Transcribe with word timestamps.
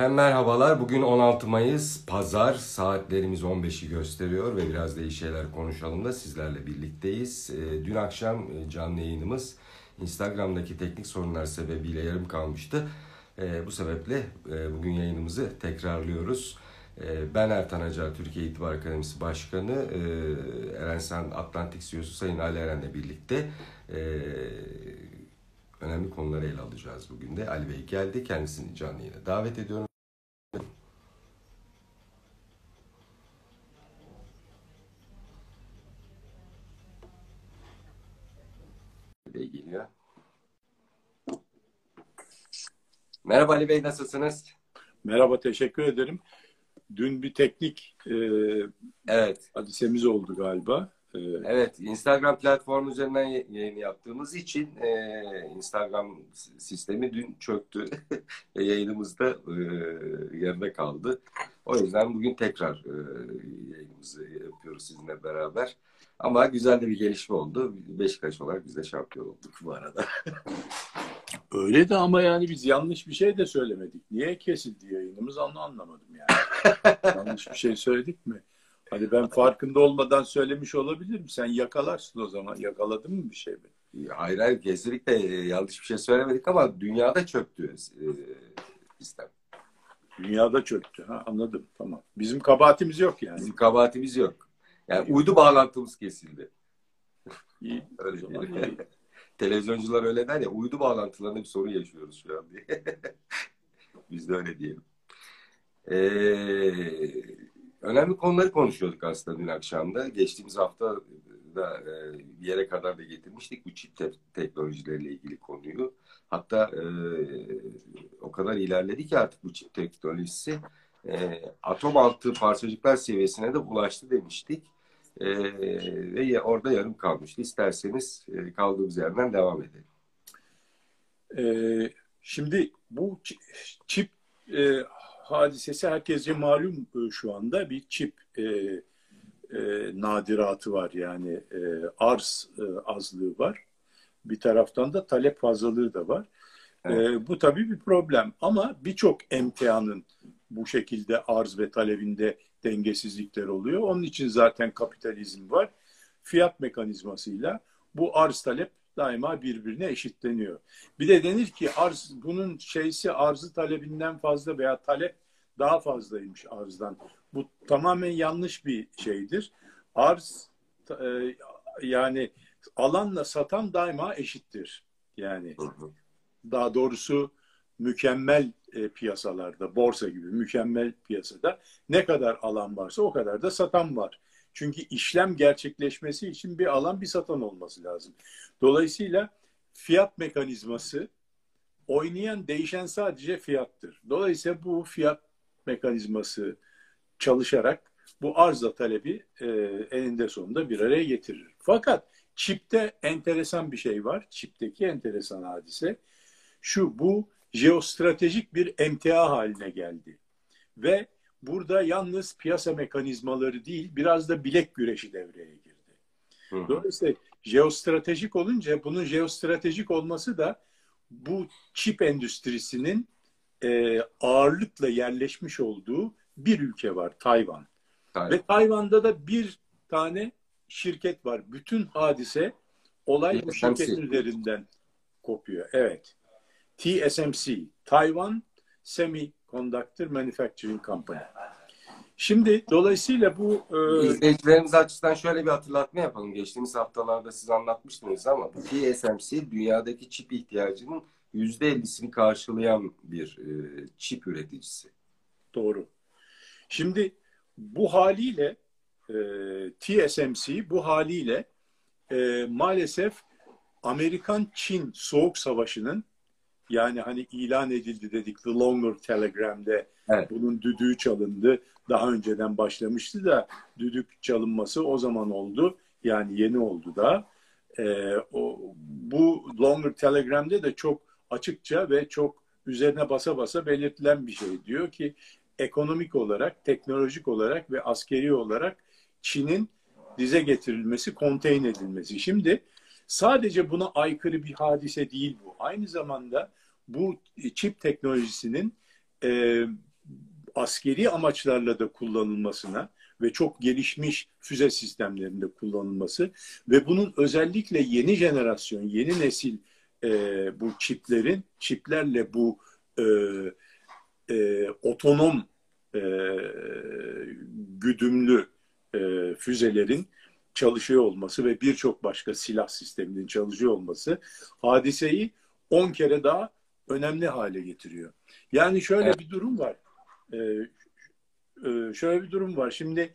Efendim 0.00 0.16
merhabalar. 0.16 0.80
Bugün 0.80 1.02
16 1.02 1.46
Mayıs 1.46 2.06
Pazar. 2.06 2.54
Saatlerimiz 2.54 3.42
15'i 3.42 3.88
gösteriyor 3.88 4.56
ve 4.56 4.68
biraz 4.68 4.96
da 4.96 5.00
iyi 5.00 5.10
şeyler 5.10 5.52
konuşalım 5.52 6.04
da 6.04 6.12
sizlerle 6.12 6.66
birlikteyiz. 6.66 7.50
Ee, 7.50 7.84
dün 7.84 7.94
akşam 7.94 8.46
e, 8.52 8.70
canlı 8.70 9.00
yayınımız 9.00 9.56
Instagram'daki 10.00 10.78
teknik 10.78 11.06
sorunlar 11.06 11.46
sebebiyle 11.46 12.00
yarım 12.00 12.28
kalmıştı. 12.28 12.88
Ee, 13.38 13.66
bu 13.66 13.70
sebeple 13.70 14.22
e, 14.50 14.78
bugün 14.78 14.90
yayınımızı 14.90 15.58
tekrarlıyoruz. 15.58 16.58
Ee, 17.00 17.34
ben 17.34 17.50
Ertan 17.50 17.80
Acar, 17.80 18.14
Türkiye 18.14 18.46
İtibar 18.46 18.72
Akademisi 18.72 19.20
Başkanı, 19.20 19.72
e, 19.72 19.98
Erensen 20.76 21.24
Atlantik 21.30 21.82
CEO'su 21.82 22.12
Sayın 22.12 22.38
Ali 22.38 22.58
Eren'le 22.58 22.94
birlikte 22.94 23.50
önemli 25.80 26.10
konuları 26.10 26.46
ele 26.46 26.60
alacağız 26.60 27.10
bugün 27.10 27.36
de. 27.36 27.50
Ali 27.50 27.68
Bey 27.68 27.86
geldi. 27.86 28.24
Kendisini 28.24 28.74
canlı 28.74 29.00
yayına 29.00 29.26
davet 29.26 29.58
ediyorum. 29.58 29.86
Bey 39.34 39.50
geliyor. 39.50 39.86
Merhaba 43.30 43.52
Ali 43.52 43.68
Bey 43.68 43.82
nasılsınız? 43.82 44.44
Merhaba 45.04 45.40
teşekkür 45.40 45.82
ederim. 45.82 46.20
Dün 46.96 47.22
bir 47.22 47.34
teknik 47.34 47.96
e, 48.06 48.14
evet. 49.08 49.50
hadisemiz 49.54 50.06
oldu 50.06 50.34
galiba. 50.34 50.92
Evet, 51.44 51.80
Instagram 51.80 52.38
platformu 52.38 52.90
üzerinden 52.90 53.24
yayın 53.50 53.76
yaptığımız 53.76 54.34
için 54.34 54.70
e, 54.80 55.22
Instagram 55.56 56.18
sistemi 56.58 57.12
dün 57.12 57.36
çöktü 57.40 57.84
ve 58.56 58.64
yayınımız 58.64 59.18
da 59.18 59.30
e, 59.30 59.54
yarıda 60.36 60.72
kaldı. 60.72 61.20
O 61.64 61.76
yüzden 61.76 62.14
bugün 62.14 62.34
tekrar 62.34 62.74
e, 62.74 62.94
yayınımızı 63.72 64.22
yapıyoruz 64.22 64.86
sizinle 64.86 65.22
beraber. 65.22 65.76
Ama 66.18 66.46
güzel 66.46 66.80
de 66.80 66.86
bir 66.86 66.98
gelişme 66.98 67.36
oldu. 67.36 67.74
Beşiktaş 67.86 68.40
olarak 68.40 68.64
biz 68.64 68.76
de 68.76 68.82
şampiyon 68.82 69.26
olduk 69.26 69.54
bu 69.62 69.72
arada. 69.72 70.04
Öyle 71.54 71.88
de 71.88 71.96
ama 71.96 72.22
yani 72.22 72.48
biz 72.48 72.64
yanlış 72.64 73.08
bir 73.08 73.12
şey 73.12 73.36
de 73.36 73.46
söylemedik. 73.46 74.02
Niye 74.10 74.38
kesildi 74.38 74.94
yayınımız 74.94 75.38
onu 75.38 75.60
anlamadım 75.60 76.08
yani. 76.14 76.96
yanlış 77.16 77.50
bir 77.50 77.56
şey 77.56 77.76
söyledik 77.76 78.26
mi? 78.26 78.42
Hani 78.90 79.10
ben 79.12 79.26
farkında 79.26 79.80
olmadan 79.80 80.22
söylemiş 80.22 80.74
olabilirim. 80.74 81.28
Sen 81.28 81.46
yakalarsın 81.46 82.20
o 82.20 82.26
zaman. 82.26 82.56
Yakaladın 82.56 83.14
mı 83.14 83.30
bir 83.30 83.36
şey 83.36 83.54
mi? 83.54 84.08
Hayır 84.08 84.38
hayır 84.38 84.62
kesinlikle 84.62 85.14
e, 85.14 85.46
yanlış 85.46 85.80
bir 85.80 85.86
şey 85.86 85.98
söylemedik 85.98 86.48
ama 86.48 86.80
dünyada 86.80 87.26
çöktü 87.26 87.74
e, 87.74 87.76
sistem. 88.98 89.28
Dünyada 90.18 90.64
çöktü. 90.64 91.04
Ha, 91.04 91.22
anladım. 91.26 91.66
Tamam. 91.78 92.02
Bizim 92.16 92.40
kabahatimiz 92.40 93.00
yok 93.00 93.22
yani. 93.22 93.36
Bizim 93.36 93.54
kabahatimiz 93.54 94.16
yok. 94.16 94.48
Yani 94.88 95.12
uydu 95.12 95.36
bağlantımız 95.36 95.96
kesildi. 95.96 96.50
İyi. 97.60 97.82
öyle 97.98 98.20
iyi. 98.46 98.76
Televizyoncular 99.40 100.02
öyle 100.02 100.28
der 100.28 100.40
ya 100.40 100.48
uydu 100.48 100.80
bağlantılarında 100.80 101.40
bir 101.40 101.44
sorun 101.44 101.70
yaşıyoruz 101.70 102.22
şu 102.26 102.38
an 102.38 102.46
diye. 102.50 102.84
Biz 104.10 104.28
de 104.28 104.34
öyle 104.34 104.58
diyelim. 104.58 104.84
Eee 105.90 107.50
önemli 107.80 108.16
konuları 108.16 108.52
konuşuyorduk 108.52 109.04
aslında 109.04 109.38
dün 109.38 109.46
akşamda. 109.46 110.08
Geçtiğimiz 110.08 110.56
hafta 110.58 110.96
da 111.54 111.80
e, 111.80 112.18
bir 112.18 112.46
yere 112.46 112.68
kadar 112.68 112.98
da 112.98 113.02
getirmiştik 113.02 113.66
bu 113.66 113.74
çip 113.74 113.96
te- 113.96 114.12
teknolojileriyle 114.34 115.10
ilgili 115.10 115.36
konuyu. 115.36 115.94
Hatta 116.28 116.70
e, 116.70 116.82
o 118.20 118.32
kadar 118.32 118.56
ilerledi 118.56 119.06
ki 119.06 119.18
artık 119.18 119.44
bu 119.44 119.52
çip 119.52 119.74
teknolojisi 119.74 120.58
e, 121.08 121.42
atom 121.62 121.96
altı 121.96 122.32
parçacıklar 122.32 122.96
seviyesine 122.96 123.54
de 123.54 123.58
ulaştı 123.58 124.10
demiştik. 124.10 124.66
E, 125.20 125.26
ve 126.14 126.40
orada 126.40 126.72
yarım 126.72 126.96
kalmıştı. 126.96 127.42
İsterseniz 127.42 128.26
e, 128.34 128.52
kaldığımız 128.52 128.96
yerden 128.96 129.32
devam 129.32 129.62
edelim. 129.62 129.84
E, 131.38 131.44
şimdi 132.20 132.70
bu 132.90 133.20
çip 133.86 134.10
e, 134.56 134.82
hadisesi 135.22 135.88
herkese 135.88 136.32
malum 136.32 136.86
e, 136.94 137.10
şu 137.10 137.34
anda 137.34 137.70
bir 137.70 137.84
çip 137.88 138.14
e, 138.38 138.42
e, 138.42 138.80
nadiratı 139.94 140.72
var 140.72 140.90
yani 140.94 141.32
e, 141.32 141.60
arz 141.98 142.50
e, 142.58 142.62
azlığı 142.84 143.38
var. 143.38 143.64
Bir 144.24 144.40
taraftan 144.40 144.92
da 144.92 145.06
talep 145.06 145.38
fazlalığı 145.38 145.94
da 145.94 146.08
var. 146.08 146.28
E, 146.84 146.92
evet. 146.92 147.10
E, 147.10 147.26
bu 147.26 147.38
tabii 147.38 147.70
bir 147.70 147.78
problem 147.78 148.32
ama 148.40 148.76
birçok 148.80 149.20
emtianın 149.30 150.04
bu 150.50 150.66
şekilde 150.66 151.22
arz 151.22 151.58
ve 151.58 151.70
talebinde 151.70 152.38
dengesizlikler 152.64 153.46
oluyor. 153.46 153.80
Onun 153.80 154.02
için 154.02 154.28
zaten 154.28 154.74
kapitalizm 154.74 155.50
var. 155.50 155.70
Fiyat 156.22 156.60
mekanizmasıyla 156.60 157.60
bu 157.94 158.18
arz 158.18 158.42
talep 158.42 158.70
daima 158.96 159.42
birbirine 159.42 159.86
eşitleniyor. 159.86 160.60
Bir 160.98 161.08
de 161.08 161.22
denir 161.22 161.46
ki 161.46 161.70
arz 161.72 162.12
bunun 162.22 162.58
şeysi 162.58 163.12
arzı 163.12 163.52
talebinden 163.52 164.18
fazla 164.18 164.58
veya 164.58 164.80
talep 164.80 165.16
daha 165.58 165.80
fazlaymış 165.80 166.46
arzdan. 166.50 166.96
Bu 167.34 167.48
tamamen 167.68 168.10
yanlış 168.10 168.66
bir 168.66 168.88
şeydir. 168.96 169.52
Arz 169.94 170.50
e, 170.90 171.36
yani 171.82 172.30
alanla 172.76 173.24
satan 173.24 173.72
daima 173.72 174.14
eşittir. 174.14 174.84
Yani 175.16 175.56
daha 176.50 176.74
doğrusu 176.74 177.30
mükemmel 177.78 178.52
e, 178.74 178.88
piyasalarda, 178.88 179.76
borsa 179.76 180.08
gibi 180.08 180.26
mükemmel 180.26 180.92
piyasada 181.08 181.58
ne 181.88 182.04
kadar 182.04 182.38
alan 182.42 182.76
varsa 182.76 183.02
o 183.02 183.12
kadar 183.12 183.42
da 183.42 183.50
satan 183.50 183.96
var. 183.96 184.20
Çünkü 184.52 184.82
işlem 184.82 185.36
gerçekleşmesi 185.36 186.28
için 186.28 186.58
bir 186.58 186.66
alan 186.66 187.00
bir 187.00 187.06
satan 187.06 187.42
olması 187.42 187.84
lazım. 187.84 188.14
Dolayısıyla 188.60 189.30
fiyat 189.72 190.18
mekanizması 190.18 191.08
oynayan 191.86 192.48
değişen 192.48 192.86
sadece 192.86 193.38
fiyattır. 193.38 194.00
Dolayısıyla 194.08 194.64
bu 194.64 194.84
fiyat 194.84 195.22
mekanizması 195.66 196.56
çalışarak 197.18 197.92
bu 198.22 198.38
arzla 198.38 198.74
talebi 198.74 199.24
e, 199.40 199.46
eninde 199.90 200.28
sonunda 200.28 200.70
bir 200.70 200.80
araya 200.80 201.04
getirir. 201.04 201.46
Fakat 201.58 202.06
çipte 202.34 202.92
enteresan 203.02 203.72
bir 203.72 203.76
şey 203.76 204.04
var. 204.04 204.26
Çipteki 204.30 204.86
enteresan 204.86 205.42
hadise 205.42 205.96
şu 206.60 206.98
bu 206.98 207.28
jeostratejik 207.52 208.54
bir 208.54 208.74
emtia 208.78 209.30
haline 209.30 209.70
geldi. 209.70 210.18
Ve 210.76 211.06
burada 211.42 211.82
yalnız 211.82 212.36
piyasa 212.36 212.72
mekanizmaları 212.72 213.64
değil 213.64 213.96
biraz 213.96 214.28
da 214.28 214.44
bilek 214.44 214.74
güreşi 214.74 215.12
devreye 215.12 215.54
girdi. 215.54 215.96
Hı 216.50 216.56
hı. 216.56 216.68
Dolayısıyla 216.68 217.14
jeostratejik 217.42 218.36
olunca 218.36 218.84
bunun 218.84 219.04
jeostratejik 219.04 219.90
olması 219.90 220.38
da 220.38 220.60
bu 221.10 221.46
çip 221.74 222.02
endüstrisinin 222.02 223.08
e, 223.64 224.00
ağırlıkla 224.20 224.88
yerleşmiş 224.88 225.60
olduğu 225.60 226.14
bir 226.36 226.60
ülke 226.60 226.94
var 226.94 227.12
Tayvan. 227.18 227.66
Tayvan. 228.12 228.30
Ve 228.30 228.42
Tayvan'da 228.42 229.04
da 229.04 229.26
bir 229.26 229.58
tane 229.88 230.32
şirket 230.68 231.26
var. 231.26 231.52
Bütün 231.52 231.86
hadise 231.86 232.52
olay 233.06 233.42
bu 233.46 233.52
şirketin 233.52 234.02
üzerinden 234.02 234.66
kopuyor. 235.22 235.68
Evet. 235.72 236.16
TSMC, 236.80 237.64
Taiwan 237.84 238.42
Semiconductor 238.82 240.06
Manufacturing 240.06 240.84
Company. 240.86 241.18
Şimdi 242.16 242.64
dolayısıyla 242.70 243.36
bu... 243.36 243.66
E... 243.70 244.06
İzleyicilerimiz 244.06 244.74
açısından 244.74 245.14
şöyle 245.14 245.44
bir 245.44 245.50
hatırlatma 245.50 246.00
yapalım. 246.00 246.34
Geçtiğimiz 246.34 246.74
haftalarda 246.74 247.32
siz 247.32 247.50
anlatmıştınız 247.50 248.26
ama 248.26 248.50
TSMC 248.50 249.50
dünyadaki 249.50 250.10
çip 250.10 250.32
ihtiyacının 250.32 251.02
%50'sini 251.34 252.10
karşılayan 252.10 252.94
bir 253.02 253.38
e, 253.38 253.86
çip 253.98 254.26
üreticisi. 254.26 254.88
Doğru. 255.54 255.86
Şimdi 256.68 257.14
bu 257.58 257.94
haliyle 257.94 258.56
e, 259.08 259.14
TSMC 259.80 260.70
bu 260.70 260.86
haliyle 260.86 261.44
e, 262.12 262.46
maalesef 262.48 263.14
Amerikan-Çin 263.82 264.90
Soğuk 264.94 265.38
Savaşı'nın 265.38 266.04
yani 266.70 267.00
hani 267.00 267.26
ilan 267.32 267.70
edildi 267.70 268.12
dedik 268.12 268.42
The 268.42 268.50
Longer 268.50 268.94
Telegram'de 268.94 269.86
evet. 270.08 270.30
bunun 270.30 270.62
düdüğü 270.62 270.96
çalındı. 270.96 271.62
Daha 271.88 272.12
önceden 272.12 272.58
başlamıştı 272.58 273.24
da 273.24 273.48
düdük 273.78 274.22
çalınması 274.22 274.86
o 274.86 274.98
zaman 274.98 275.30
oldu. 275.30 275.78
Yani 276.04 276.40
yeni 276.40 276.58
oldu 276.58 276.96
da. 276.96 277.26
E, 277.78 278.14
o, 278.32 278.60
bu 278.86 279.52
Longer 279.60 279.92
Telegram'de 279.92 280.62
de 280.62 280.72
çok 280.72 281.02
açıkça 281.30 281.90
ve 281.90 282.08
çok 282.08 282.42
üzerine 282.66 283.10
basa 283.10 283.36
basa 283.36 283.66
belirtilen 283.66 284.26
bir 284.26 284.32
şey. 284.32 284.64
Diyor 284.66 284.90
ki 284.90 285.14
ekonomik 285.58 286.14
olarak, 286.14 286.64
teknolojik 286.64 287.28
olarak 287.28 287.70
ve 287.70 287.82
askeri 287.82 288.34
olarak 288.34 288.76
Çin'in 289.22 289.68
dize 290.18 290.40
getirilmesi, 290.40 291.14
konteyn 291.14 291.64
edilmesi. 291.64 292.18
Şimdi 292.18 292.62
sadece 293.06 293.70
buna 293.70 293.90
aykırı 293.90 294.44
bir 294.44 294.52
hadise 294.52 295.10
değil 295.10 295.38
bu. 295.44 295.56
Aynı 295.58 295.88
zamanda 295.88 296.50
bu 296.94 297.22
çip 297.54 297.80
teknolojisinin 297.80 298.74
e, 299.24 299.62
askeri 300.54 301.10
amaçlarla 301.10 301.78
da 301.78 301.88
kullanılmasına 301.92 302.90
ve 303.22 303.32
çok 303.32 303.60
gelişmiş 303.60 304.28
füze 304.40 304.70
sistemlerinde 304.70 305.46
kullanılması 305.50 306.30
ve 306.68 306.86
bunun 306.86 307.14
özellikle 307.16 307.80
yeni 307.80 308.16
jenerasyon, 308.16 308.82
yeni 308.82 309.20
nesil 309.20 309.58
e, 310.04 310.10
bu 310.60 310.72
çiplerin, 310.78 311.44
çiplerle 311.58 312.34
bu 312.34 312.58
e, 312.98 313.04
e, 314.34 314.68
otonom 314.82 315.44
e, 315.94 316.00
güdümlü 317.80 318.48
e, 318.94 318.98
füzelerin 319.34 320.06
çalışıyor 320.54 321.02
olması 321.02 321.44
ve 321.44 321.60
birçok 321.60 322.04
başka 322.04 322.34
silah 322.34 322.68
sisteminin 322.68 323.26
çalışıyor 323.26 323.72
olması 323.72 324.18
hadiseyi 324.62 325.30
10 325.70 325.92
kere 325.92 326.24
daha 326.24 326.50
önemli 326.90 327.28
hale 327.28 327.60
getiriyor. 327.60 328.12
Yani 328.52 328.82
şöyle 328.82 329.06
evet. 329.06 329.18
bir 329.18 329.30
durum 329.30 329.58
var. 329.58 329.76
Ee, 330.32 330.38
e, 331.68 331.94
şöyle 331.94 332.22
bir 332.22 332.30
durum 332.30 332.56
var. 332.56 332.70
Şimdi 332.70 333.14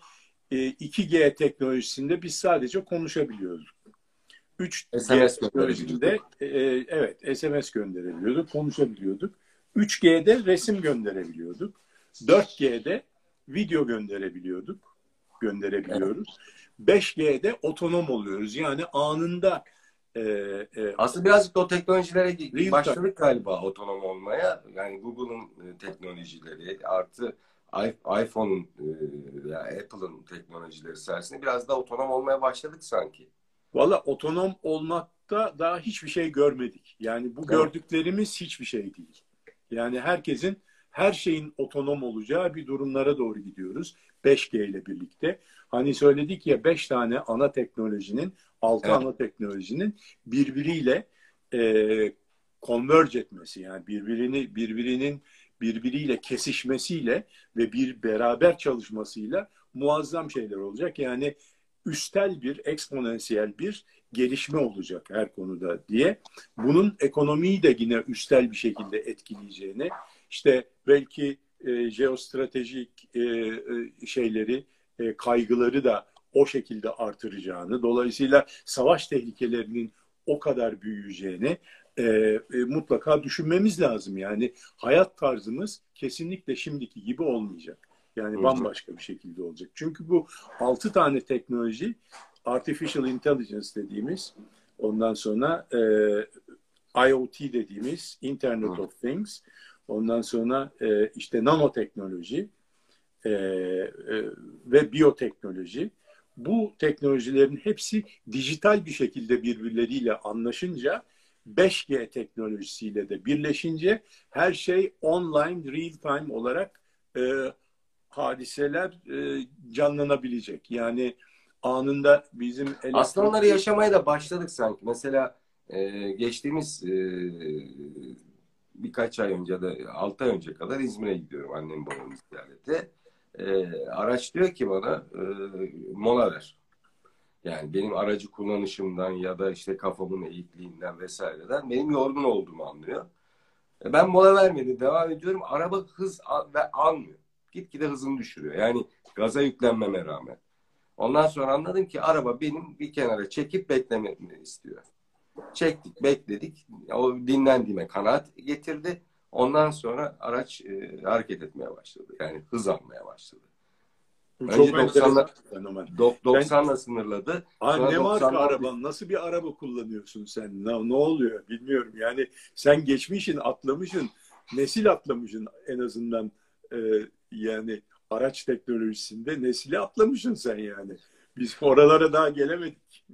e, 0.51 0.55
2G 0.55 1.35
teknolojisinde 1.35 2.21
biz 2.21 2.35
sadece 2.35 2.83
konuşabiliyoruz. 2.83 3.71
3G 4.59 5.39
teknolojisinde 5.39 6.19
e, 6.39 6.47
evet 6.87 7.37
SMS 7.37 7.71
gönderebiliyorduk, 7.71 8.51
konuşabiliyorduk. 8.51 9.35
3G'de 9.75 10.45
resim 10.45 10.81
gönderebiliyorduk. 10.81 11.81
4G'de 12.13 13.03
video 13.49 13.87
gönderebiliyorduk, 13.87 14.97
gönderebiliyoruz. 15.41 16.27
Evet. 16.79 17.03
5G'de 17.03 17.59
otonom 17.61 18.09
oluyoruz. 18.09 18.55
Yani 18.55 18.85
anında 18.85 19.63
e, 20.15 20.21
e, 20.75 20.95
aslında 20.97 21.25
birazcık 21.25 21.55
da 21.55 21.59
o 21.59 21.67
teknolojilere 21.67 22.71
başladık 22.71 23.17
galiba 23.17 23.61
otonom 23.61 24.03
olmaya. 24.03 24.63
Yani 24.75 24.99
Google'ın 24.99 25.67
e, 25.67 25.77
teknolojileri 25.77 26.79
artı 26.83 27.37
iPhone'un 28.23 28.67
e, 28.79 29.49
ya 29.49 29.59
Apple'ın 29.59 30.23
teknolojileri 30.23 30.95
sayesinde 30.95 31.41
biraz 31.41 31.67
da 31.67 31.79
otonom 31.79 32.11
olmaya 32.11 32.41
başladık 32.41 32.83
sanki. 32.83 33.29
Valla 33.73 33.99
otonom 33.99 34.55
olmakta 34.63 35.55
daha 35.59 35.79
hiçbir 35.79 36.09
şey 36.09 36.31
görmedik. 36.31 36.95
Yani 36.99 37.35
bu 37.35 37.39
evet. 37.39 37.49
gördüklerimiz 37.49 38.41
hiçbir 38.41 38.65
şey 38.65 38.95
değil. 38.95 39.21
Yani 39.71 39.99
herkesin 39.99 40.61
her 40.91 41.13
şeyin 41.13 41.53
otonom 41.57 42.03
olacağı 42.03 42.55
bir 42.55 42.67
durumlara 42.67 43.17
doğru 43.17 43.39
gidiyoruz. 43.39 43.95
5G 44.25 44.69
ile 44.69 44.85
birlikte. 44.85 45.39
Hani 45.67 45.93
söyledik 45.93 46.47
ya 46.47 46.63
5 46.63 46.87
tane 46.87 47.19
ana 47.19 47.51
teknolojinin, 47.51 48.33
6 48.61 48.87
evet. 48.87 48.97
ana 48.97 49.15
teknolojinin 49.15 49.95
birbiriyle 50.25 51.07
e, 51.53 52.13
converge 52.63 53.19
etmesi 53.19 53.61
yani 53.61 53.87
birbirini 53.87 54.55
birbirinin 54.55 55.21
birbiriyle 55.61 56.21
kesişmesiyle 56.21 57.27
ve 57.57 57.71
bir 57.71 58.03
beraber 58.03 58.57
çalışmasıyla 58.57 59.49
muazzam 59.73 60.31
şeyler 60.31 60.57
olacak. 60.57 60.99
Yani 60.99 61.35
üstel 61.85 62.41
bir, 62.41 62.61
eksponansiyel 62.65 63.57
bir 63.57 63.85
gelişme 64.13 64.59
olacak 64.59 65.07
her 65.11 65.35
konuda 65.35 65.87
diye. 65.87 66.21
Bunun 66.57 66.95
ekonomiyi 66.99 67.63
de 67.63 67.75
yine 67.79 68.03
üstel 68.07 68.51
bir 68.51 68.55
şekilde 68.55 68.97
etkileyeceğini, 68.97 69.89
işte 70.29 70.69
belki 70.87 71.37
e, 71.65 71.89
jeostratejik 71.89 73.09
e, 73.13 73.19
e, 73.21 74.05
şeyleri, 74.05 74.65
e, 74.99 75.17
kaygıları 75.17 75.83
da 75.83 76.05
o 76.33 76.45
şekilde 76.45 76.89
artıracağını, 76.89 77.81
dolayısıyla 77.81 78.45
savaş 78.65 79.07
tehlikelerinin 79.07 79.93
o 80.25 80.39
kadar 80.39 80.81
büyüyeceğini 80.81 81.57
e, 81.97 82.03
e, 82.03 82.57
mutlaka 82.67 83.23
düşünmemiz 83.23 83.81
lazım. 83.81 84.17
Yani 84.17 84.53
hayat 84.77 85.17
tarzımız 85.17 85.81
kesinlikle 85.95 86.55
şimdiki 86.55 87.03
gibi 87.03 87.23
olmayacak. 87.23 87.89
Yani 88.15 88.43
bambaşka 88.43 88.97
bir 88.97 89.01
şekilde 89.01 89.43
olacak. 89.43 89.69
Çünkü 89.73 90.09
bu 90.09 90.27
altı 90.59 90.91
tane 90.91 91.21
teknoloji 91.21 91.95
Artificial 92.45 93.07
Intelligence 93.07 93.67
dediğimiz 93.75 94.35
ondan 94.77 95.13
sonra 95.13 95.67
e, 95.73 95.79
IoT 97.09 97.39
dediğimiz 97.39 98.17
Internet 98.21 98.79
of 98.79 99.01
Things 99.01 99.41
ondan 99.87 100.21
sonra 100.21 100.71
e, 100.81 101.09
işte 101.15 101.43
nanoteknoloji 101.43 102.49
e, 103.25 103.29
e, 103.29 103.89
ve 104.65 104.91
biyoteknoloji 104.91 105.91
bu 106.37 106.73
teknolojilerin 106.79 107.57
hepsi 107.57 108.03
dijital 108.31 108.85
bir 108.85 108.91
şekilde 108.91 109.43
birbirleriyle 109.43 110.17
anlaşınca 110.17 111.03
5G 111.53 112.09
teknolojisiyle 112.09 113.09
de 113.09 113.25
birleşince 113.25 114.03
her 114.29 114.53
şey 114.53 114.93
online, 115.01 115.71
real 115.71 115.93
time 115.93 116.33
olarak 116.33 116.79
e, 117.17 117.21
hadiseler 118.09 119.11
e, 119.11 119.47
canlanabilecek. 119.71 120.71
Yani 120.71 121.15
anında 121.61 122.25
bizim... 122.33 122.67
Elektrik... 122.67 122.95
Aslında 122.95 123.27
onları 123.29 123.45
yaşamaya 123.45 123.91
da 123.91 124.05
başladık 124.05 124.51
sanki. 124.51 124.79
Mesela 124.85 125.37
e, 125.69 126.11
geçtiğimiz 126.11 126.83
e, 126.83 126.93
birkaç 128.77 129.19
ay 129.19 129.33
önce 129.33 129.61
de 129.61 129.87
altı 129.93 130.23
ay 130.23 130.29
önce 130.29 130.53
kadar 130.53 130.79
İzmir'e 130.79 131.17
gidiyorum 131.17 131.53
annem 131.53 131.85
babamın 131.85 132.15
ziyarete. 132.29 132.91
E, 133.39 133.77
araç 133.87 134.33
diyor 134.33 134.53
ki 134.53 134.69
bana 134.69 135.05
e, 135.13 135.21
mola 135.93 136.31
ver. 136.31 136.57
Yani 137.43 137.73
benim 137.73 137.97
aracı 137.97 138.31
kullanışımdan 138.31 139.11
ya 139.11 139.39
da 139.39 139.51
işte 139.51 139.77
kafamın 139.77 140.23
eğikliğinden 140.23 140.99
vesaireden 140.99 141.69
benim 141.69 141.91
yorgun 141.91 142.23
olduğumu 142.23 142.63
anlıyor. 142.63 143.05
E, 143.85 143.93
ben 143.93 144.09
mola 144.09 144.35
vermedi 144.35 144.79
devam 144.79 145.11
ediyorum. 145.11 145.41
Araba 145.43 145.77
hız 145.77 146.21
al, 146.25 146.53
ve 146.53 146.71
almıyor. 146.71 147.19
Gitgide 147.51 147.87
hızını 147.87 148.17
düşürüyor. 148.17 148.55
Yani 148.55 148.85
gaza 149.15 149.41
yüklenmeme 149.41 150.05
rağmen. 150.05 150.37
Ondan 150.97 151.27
sonra 151.27 151.53
anladım 151.53 151.87
ki 151.87 152.01
araba 152.01 152.41
benim 152.41 152.79
bir 152.79 152.93
kenara 152.93 153.29
çekip 153.29 153.69
beklememi 153.69 154.39
istiyor. 154.41 154.83
Çektik, 155.53 156.03
bekledik. 156.03 156.67
O 156.93 157.15
dinlendiğime 157.15 157.87
kanaat 157.87 158.37
getirdi. 158.37 159.01
Ondan 159.31 159.71
sonra 159.71 160.17
araç 160.19 160.61
e, 160.61 161.01
hareket 161.03 161.43
etmeye 161.43 161.75
başladı. 161.77 162.15
Yani 162.19 162.41
hız 162.51 162.67
almaya 162.67 163.05
başladı. 163.05 163.41
Önce 164.39 164.71
90'la 164.71 165.29
90'la 166.25 166.69
ben... 166.69 166.75
sınırladı. 166.75 167.43
Aa, 167.59 167.89
ne 167.89 167.97
marka 167.97 168.37
araban? 168.37 168.83
Nasıl 168.83 169.09
bir 169.09 169.27
araba 169.27 169.55
kullanıyorsun 169.55 170.25
sen? 170.25 170.65
Ne, 170.65 170.89
ne 170.89 170.93
oluyor? 170.93 171.47
Bilmiyorum. 171.47 171.93
Yani 171.95 172.27
sen 172.55 172.85
geçmişin, 172.85 173.37
atlamışın, 173.37 174.09
nesil 174.55 174.91
atlamışın 174.91 175.47
en 175.67 175.79
azından 175.79 176.31
e, 176.73 176.77
yani 177.31 177.81
araç 178.09 178.43
teknolojisinde 178.43 179.41
nesili 179.41 179.79
atlamışsın 179.79 180.33
sen 180.33 180.57
yani. 180.57 180.97
Biz 181.37 181.57
oralara 181.61 182.13
daha 182.13 182.29
gelemedik. 182.29 183.05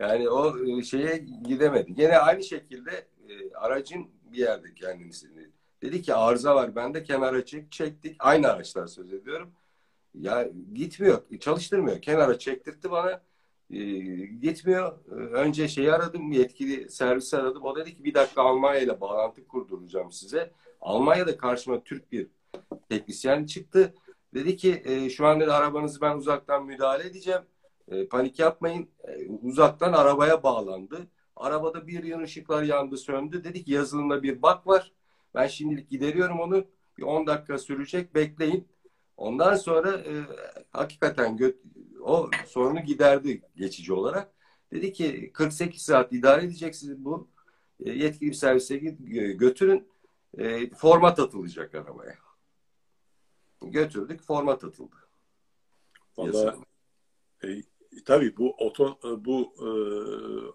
Yani 0.00 0.28
o 0.28 0.66
e, 0.66 0.82
şeye 0.82 1.16
gidemedi. 1.48 1.94
Gene 1.94 2.18
aynı 2.18 2.42
şekilde 2.42 3.06
e, 3.28 3.54
aracın 3.54 4.10
bir 4.32 4.38
yerde 4.38 4.74
kendini 4.74 5.12
dedi 5.82 6.02
ki 6.02 6.14
arıza 6.14 6.54
var. 6.54 6.76
Ben 6.76 6.94
de 6.94 7.02
kenara 7.02 7.44
çek, 7.44 7.72
çektik. 7.72 8.16
Aynı 8.18 8.48
araçlar 8.48 8.86
söz 8.86 9.12
ediyorum. 9.12 9.52
Ya 10.14 10.48
gitmiyor, 10.74 11.22
çalıştırmıyor. 11.40 12.02
Kenara 12.02 12.38
çektirtti 12.38 12.90
bana. 12.90 13.22
E, 13.70 13.78
gitmiyor. 14.26 14.98
E, 15.10 15.14
önce 15.14 15.68
şeyi 15.68 15.92
aradım, 15.92 16.32
yetkili 16.32 16.90
servisi 16.90 17.36
aradım. 17.36 17.64
O 17.64 17.76
dedi 17.76 17.94
ki 17.94 18.04
bir 18.04 18.14
dakika 18.14 18.42
Almanya 18.42 18.80
ile 18.80 19.00
bağlantı 19.00 19.46
kurduracağım 19.48 20.12
size. 20.12 20.50
Almanya'da 20.80 21.36
karşıma 21.36 21.82
Türk 21.82 22.12
bir 22.12 22.26
teknisyen 22.88 23.46
çıktı. 23.46 23.94
Dedi 24.34 24.56
ki 24.56 24.82
e, 24.84 25.10
şu 25.10 25.26
an 25.26 25.40
dedi 25.40 25.52
arabanızı 25.52 26.00
ben 26.00 26.16
uzaktan 26.16 26.66
müdahale 26.66 27.06
edeceğim. 27.06 27.42
E, 27.88 28.08
panik 28.08 28.38
yapmayın. 28.38 28.88
E, 29.04 29.28
uzaktan 29.28 29.92
arabaya 29.92 30.42
bağlandı. 30.42 31.06
Arabada 31.36 31.86
bir 31.86 32.04
yan 32.04 32.20
ışıklar 32.20 32.62
yandı 32.62 32.96
söndü. 32.96 33.44
Dedik 33.44 33.68
yazılımda 33.68 34.22
bir 34.22 34.42
bak 34.42 34.66
var. 34.66 34.92
Ben 35.34 35.46
şimdilik 35.46 35.90
gideriyorum 35.90 36.40
onu. 36.40 36.64
Bir 36.98 37.02
10 37.02 37.26
dakika 37.26 37.58
sürecek 37.58 38.14
bekleyin. 38.14 38.68
Ondan 39.16 39.56
sonra 39.56 39.92
e, 39.92 40.12
hakikaten 40.70 41.36
gö- 41.36 41.56
o 42.00 42.30
sorunu 42.46 42.80
giderdi 42.80 43.42
geçici 43.56 43.92
olarak. 43.92 44.32
Dedi 44.72 44.92
ki 44.92 45.30
48 45.32 45.82
saat 45.82 46.12
idare 46.12 46.44
edeceksiniz 46.44 47.04
bu. 47.04 47.28
E, 47.84 47.90
yetkili 47.90 48.30
bir 48.30 48.34
servise 48.34 48.76
götürün. 48.76 49.88
E, 50.38 50.70
format 50.70 51.18
atılacak 51.18 51.74
arabaya. 51.74 52.14
Götürdük 53.62 54.22
format 54.22 54.64
atıldı. 54.64 54.96
Valla 56.16 56.56
e, 57.44 57.48
tabii 58.04 58.36
bu 58.36 58.54
oto, 58.58 58.98
bu 59.24 59.52
e, 59.58 59.68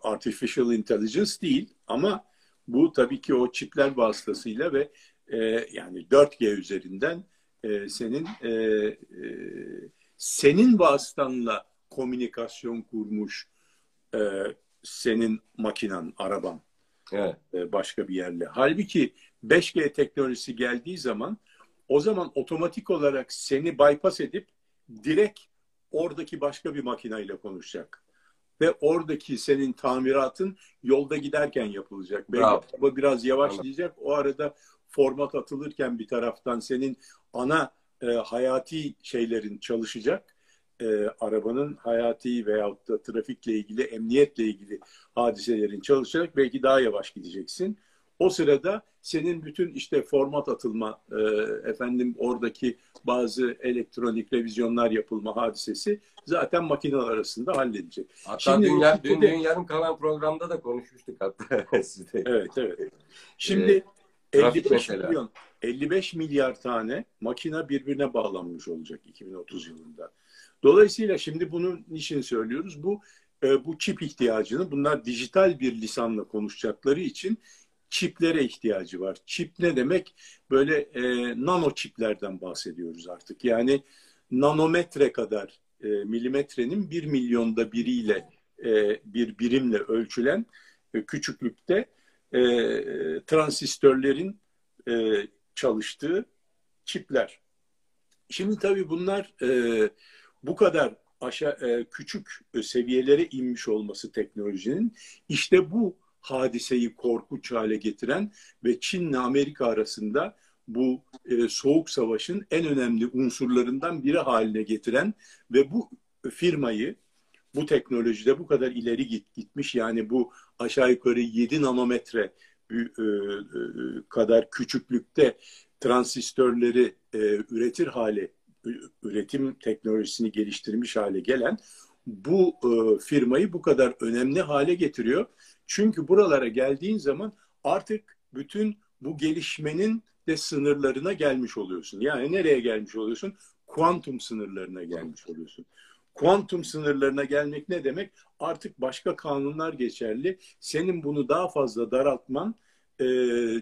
artificial 0.08 0.74
intelligence 0.74 1.32
değil 1.42 1.74
ama 1.88 2.26
bu 2.68 2.94
tabii 2.94 3.22
ki 3.22 3.36
o 3.36 3.52
çipler 3.52 3.98
vasıtasıyla 3.98 4.74
ve 4.74 4.92
e, 5.28 5.38
yani 5.72 6.08
4G 6.08 6.46
üzerinden 6.46 7.24
e, 7.64 7.90
senin 7.90 8.28
e, 8.42 8.50
e, 8.50 8.98
senin 10.18 10.80
vasıtanla 10.80 11.66
komünikasyon 11.90 12.82
kurmuş 12.82 13.48
e, 14.16 14.20
senin 14.84 15.40
makinan, 15.58 16.14
araban. 16.18 16.62
Evet. 17.12 17.36
E, 17.54 17.72
başka 17.72 18.08
bir 18.08 18.16
yerle. 18.16 18.46
Halbuki 18.46 19.14
5G 19.46 19.94
teknolojisi 19.94 20.56
geldiği 20.56 20.98
zaman 20.98 21.38
o 21.88 22.00
zaman 22.00 22.32
otomatik 22.36 22.90
olarak 22.90 23.34
seni 23.34 23.80
bypass 23.80 24.20
edip 24.20 24.48
direkt 25.04 25.40
oradaki 25.92 26.42
başka 26.42 26.76
bir 26.76 26.84
makineyle 26.84 27.38
konuşacak. 27.38 28.04
Ve 28.62 28.72
oradaki 28.72 29.38
senin 29.38 29.74
tamiratın 29.74 30.58
yolda 30.84 31.18
giderken 31.18 31.66
yapılacak. 31.66 32.32
Belki 32.32 32.68
bu 32.82 32.96
biraz 32.96 33.26
yavaşlayacak. 33.26 33.96
O 34.02 34.14
arada 34.14 34.56
format 34.88 35.36
atılırken 35.36 36.00
bir 36.00 36.08
taraftan 36.08 36.60
senin 36.60 36.98
ana 37.34 37.72
e, 38.02 38.06
hayati 38.06 38.94
şeylerin 39.02 39.58
çalışacak. 39.58 40.36
E, 40.82 40.86
arabanın 41.20 41.76
hayati 41.76 42.46
veyahut 42.46 42.88
da 42.88 43.02
trafikle 43.02 43.54
ilgili, 43.54 43.84
emniyetle 43.84 44.44
ilgili 44.44 44.80
hadiselerin 45.16 45.82
çalışacak. 45.82 46.38
Belki 46.38 46.64
daha 46.64 46.80
yavaş 46.80 47.12
gideceksin. 47.12 47.78
O 48.22 48.30
sırada 48.30 48.82
senin 49.02 49.44
bütün 49.44 49.74
işte 49.74 50.02
format 50.02 50.50
atılma, 50.50 51.02
e, 51.12 51.22
efendim 51.70 52.16
oradaki 52.18 52.78
bazı 53.04 53.58
elektronik 53.60 54.34
revizyonlar 54.34 54.92
yapılma 54.92 55.36
hadisesi 55.36 56.02
zaten 56.26 56.64
makineler 56.64 57.04
arasında 57.04 57.58
halledecek. 57.58 58.06
Hatta 58.26 58.40
Şimdi, 58.40 58.68
dünya, 58.68 59.04
dün, 59.04 59.22
dün 59.22 59.34
yarım 59.34 59.66
kalan 59.66 59.98
programda 59.98 60.50
da 60.50 60.62
konuşmuştuk 60.62 61.16
hatta 61.20 61.66
sizde. 61.84 62.24
Evet, 62.26 62.52
evet. 62.58 62.80
Şimdi 63.38 63.84
ee, 64.34 64.40
55 64.40 64.72
mesela. 64.72 65.08
milyon, 65.08 65.30
55 65.62 66.14
milyar 66.14 66.62
tane 66.62 67.06
makine 67.22 67.70
birbirine 67.70 68.14
bağlanmış 68.14 68.68
olacak 68.68 69.00
2030 69.06 69.68
yılında. 69.68 70.12
Dolayısıyla 70.64 71.18
şimdi 71.18 71.52
bunun 71.52 71.86
niçin 71.90 72.22
söylüyoruz? 72.22 72.84
Bu 72.84 73.02
e, 73.44 73.66
bu 73.66 73.78
çip 73.78 74.02
ihtiyacını 74.02 74.72
bunlar 74.72 75.06
dijital 75.06 75.60
bir 75.60 75.82
lisanla 75.82 76.24
konuşacakları 76.24 77.00
için 77.00 77.38
çiplere 77.92 78.44
ihtiyacı 78.44 79.00
var. 79.00 79.18
Çip 79.26 79.60
ne 79.60 79.76
demek? 79.76 80.16
Böyle 80.50 80.80
e, 80.82 81.02
nano 81.46 81.76
çiplerden 81.76 82.42
bahsediyoruz 82.42 83.10
artık. 83.10 83.46
Yani 83.46 83.84
nanometre 84.32 85.12
kadar 85.12 85.60
e, 85.84 85.88
milimetrenin 85.88 86.92
bir 86.92 87.06
milyonda 87.06 87.72
biriyle 87.72 88.30
e, 88.66 89.02
bir 89.06 89.40
birimle 89.40 89.78
ölçülen 89.78 90.46
e, 90.94 91.06
küçüklükte 91.06 91.90
e, 92.34 92.40
transistörlerin 93.28 94.42
e, 94.88 95.28
çalıştığı 95.56 96.26
çipler. 96.86 97.40
Şimdi 98.30 98.60
tabii 98.60 98.90
bunlar 98.90 99.34
e, 99.42 99.50
bu 100.44 100.56
kadar 100.56 100.96
aşağı 101.22 101.52
e, 101.52 101.86
küçük 101.92 102.40
seviyelere 102.64 103.26
inmiş 103.26 103.68
olması 103.68 104.12
teknolojinin 104.12 104.96
işte 105.30 105.72
bu 105.72 106.01
hadiseyi 106.22 106.96
korkunç 106.96 107.52
hale 107.52 107.76
getiren 107.76 108.32
ve 108.64 108.80
Çin'le 108.80 109.14
Amerika 109.14 109.66
arasında 109.66 110.36
bu 110.68 111.04
e, 111.26 111.50
soğuk 111.50 111.90
savaşın 111.90 112.46
en 112.52 112.66
önemli 112.66 113.08
unsurlarından 113.08 114.04
biri 114.04 114.18
haline 114.18 114.64
getiren 114.64 115.14
ve 115.52 115.72
bu 115.72 115.90
firmayı 116.32 116.96
bu 117.56 117.66
teknolojide 117.66 118.40
bu 118.40 118.48
kadar 118.48 118.72
ileri 118.72 119.08
git, 119.08 119.34
gitmiş 119.34 119.76
yani 119.76 120.10
bu 120.10 120.32
aşağı 120.60 120.92
yukarı 120.92 121.20
7 121.20 121.62
nanometre 121.62 122.34
e, 122.72 122.76
e, 122.76 122.86
kadar 124.10 124.50
küçüklükte 124.50 125.38
transistörleri 125.80 126.96
e, 127.14 127.18
üretir 127.50 127.88
hale 127.88 128.32
üretim 129.04 129.54
teknolojisini 129.54 130.32
geliştirmiş 130.32 130.96
hale 130.96 131.20
gelen 131.20 131.58
bu 132.08 132.56
e, 132.64 133.00
firmayı 133.00 133.54
bu 133.54 133.62
kadar 133.62 133.96
önemli 134.00 134.42
hale 134.42 134.76
getiriyor 134.76 135.26
çünkü 135.74 136.08
buralara 136.08 136.48
geldiğin 136.48 136.98
zaman 136.98 137.34
artık 137.64 138.18
bütün 138.34 138.78
bu 139.02 139.18
gelişmenin 139.18 140.04
de 140.28 140.38
sınırlarına 140.38 141.14
gelmiş 141.14 141.58
oluyorsun. 141.58 142.00
Yani 142.00 142.32
nereye 142.32 142.60
gelmiş 142.60 142.96
oluyorsun? 142.96 143.34
Kuantum 143.68 144.20
sınırlarına 144.20 144.84
gelmiş 144.84 145.28
oluyorsun. 145.28 145.66
Kuantum 146.16 146.64
sınırlarına 146.64 147.24
gelmek 147.24 147.70
ne 147.70 147.84
demek? 147.84 148.12
Artık 148.40 148.82
başka 148.82 149.16
kanunlar 149.16 149.74
geçerli. 149.74 150.40
Senin 150.60 151.04
bunu 151.04 151.30
daha 151.30 151.50
fazla 151.50 151.92
daraltman 151.92 152.56
e, 153.02 153.06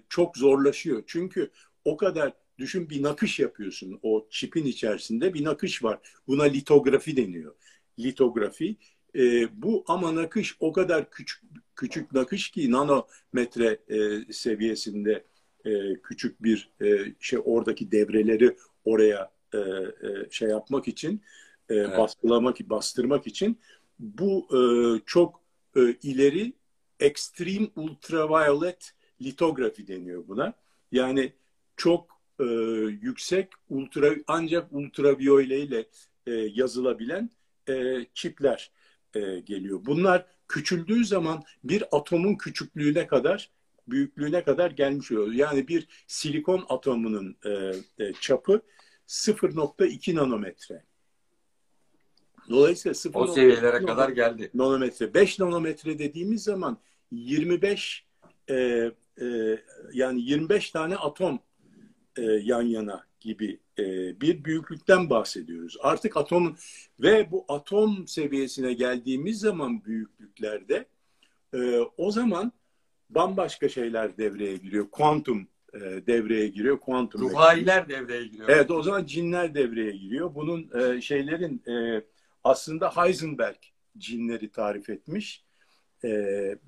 çok 0.09 0.37
zorlaşıyor. 0.37 1.03
Çünkü 1.07 1.51
o 1.85 1.97
kadar 1.97 2.33
düşün 2.57 2.89
bir 2.89 3.03
nakış 3.03 3.39
yapıyorsun. 3.39 3.99
O 4.03 4.27
çipin 4.29 4.65
içerisinde 4.65 5.33
bir 5.33 5.43
nakış 5.43 5.83
var. 5.83 5.99
Buna 6.27 6.43
litografi 6.43 7.17
deniyor. 7.17 7.55
Litografi 7.99 8.75
e, 9.15 9.47
bu 9.61 9.83
ama 9.87 10.15
nakış 10.15 10.57
o 10.59 10.71
kadar 10.71 11.09
küçük 11.09 11.43
küçük 11.79 12.13
nakış 12.13 12.49
ki 12.51 12.71
nanometre 12.71 13.79
e, 13.87 14.33
seviyesinde 14.33 15.23
e, 15.65 15.93
küçük 15.93 16.43
bir 16.43 16.69
e, 16.81 17.13
şey 17.19 17.39
oradaki 17.45 17.91
devreleri 17.91 18.57
oraya 18.85 19.31
e, 19.53 19.57
e, 19.57 20.29
şey 20.31 20.49
yapmak 20.49 20.87
için 20.87 21.21
e, 21.69 21.75
evet. 21.75 21.97
baskılamak 21.97 22.59
bastırmak 22.59 23.27
için 23.27 23.59
bu 23.99 24.47
e, 24.57 24.59
çok 25.05 25.41
e, 25.75 25.81
ileri 26.03 26.53
extreme 26.99 27.67
ultraviolet 27.75 28.93
litografi 29.21 29.87
deniyor 29.87 30.27
buna. 30.27 30.53
Yani 30.91 31.33
çok 31.77 32.21
e, 32.39 32.43
yüksek 33.01 33.49
ultra 33.69 34.15
ancak 34.27 34.73
ultraviyole 34.73 35.59
ile 35.59 35.85
e, 36.27 36.31
yazılabilen 36.31 37.29
e, 37.69 38.05
çipler 38.13 38.71
e, 39.13 39.39
geliyor. 39.39 39.79
Bunlar 39.85 40.25
küçüldüğü 40.49 41.05
zaman 41.05 41.43
bir 41.63 41.83
atomun 41.91 42.35
küçüklüğüne 42.35 43.07
kadar 43.07 43.51
büyüklüğüne 43.87 44.43
kadar 44.43 44.71
gelmiş 44.71 45.11
oluyor. 45.11 45.31
Yani 45.31 45.67
bir 45.67 45.87
silikon 46.07 46.65
atomunun 46.69 47.37
e, 47.45 47.49
e, 48.05 48.13
çapı 48.13 48.61
0.2 49.07 50.15
nanometre. 50.15 50.83
Dolayısıyla 52.49 52.93
0. 52.93 53.19
O 53.19 53.27
seviyelere 53.27 53.85
kadar 53.85 54.09
geldi. 54.09 54.51
Nanometre. 54.53 55.13
5 55.13 55.39
nanometre 55.39 55.99
dediğimiz 55.99 56.43
zaman 56.43 56.77
25 57.11 58.05
e, 58.49 58.55
e, 59.21 59.57
yani 59.93 60.21
25 60.21 60.71
tane 60.71 60.95
atom 60.95 61.39
e, 62.17 62.21
yan 62.21 62.61
yana 62.61 63.08
gibi 63.19 63.59
e, 63.79 63.83
bir 64.21 64.43
büyüklükten 64.43 65.09
bahsediyoruz. 65.09 65.77
Artık 65.81 66.17
atom 66.17 66.55
ve 66.99 67.31
bu 67.31 67.45
atom 67.47 68.07
seviyesine 68.07 68.73
geldiğimiz 68.73 69.39
zaman 69.39 69.85
büyüklüklerde 69.85 70.85
e, 71.53 71.79
o 71.97 72.11
zaman 72.11 72.51
bambaşka 73.09 73.69
şeyler 73.69 74.17
devreye 74.17 74.57
giriyor. 74.57 74.89
Kuantum 74.91 75.47
e, 75.73 75.79
devreye 75.79 76.47
giriyor. 76.47 76.79
Kuantum 76.79 77.21
Ruhailer 77.21 77.89
devreye 77.89 78.27
giriyor. 78.27 78.49
Evet 78.49 78.71
o 78.71 78.83
zaman 78.83 79.05
cinler 79.05 79.55
devreye 79.55 79.91
giriyor. 79.91 80.35
Bunun 80.35 80.69
e, 80.79 81.01
şeylerin 81.01 81.63
e, 81.67 82.03
aslında 82.43 82.89
Heisenberg 82.89 83.57
cinleri 83.97 84.51
tarif 84.51 84.89
etmiş. 84.89 85.43
E, 86.03 86.09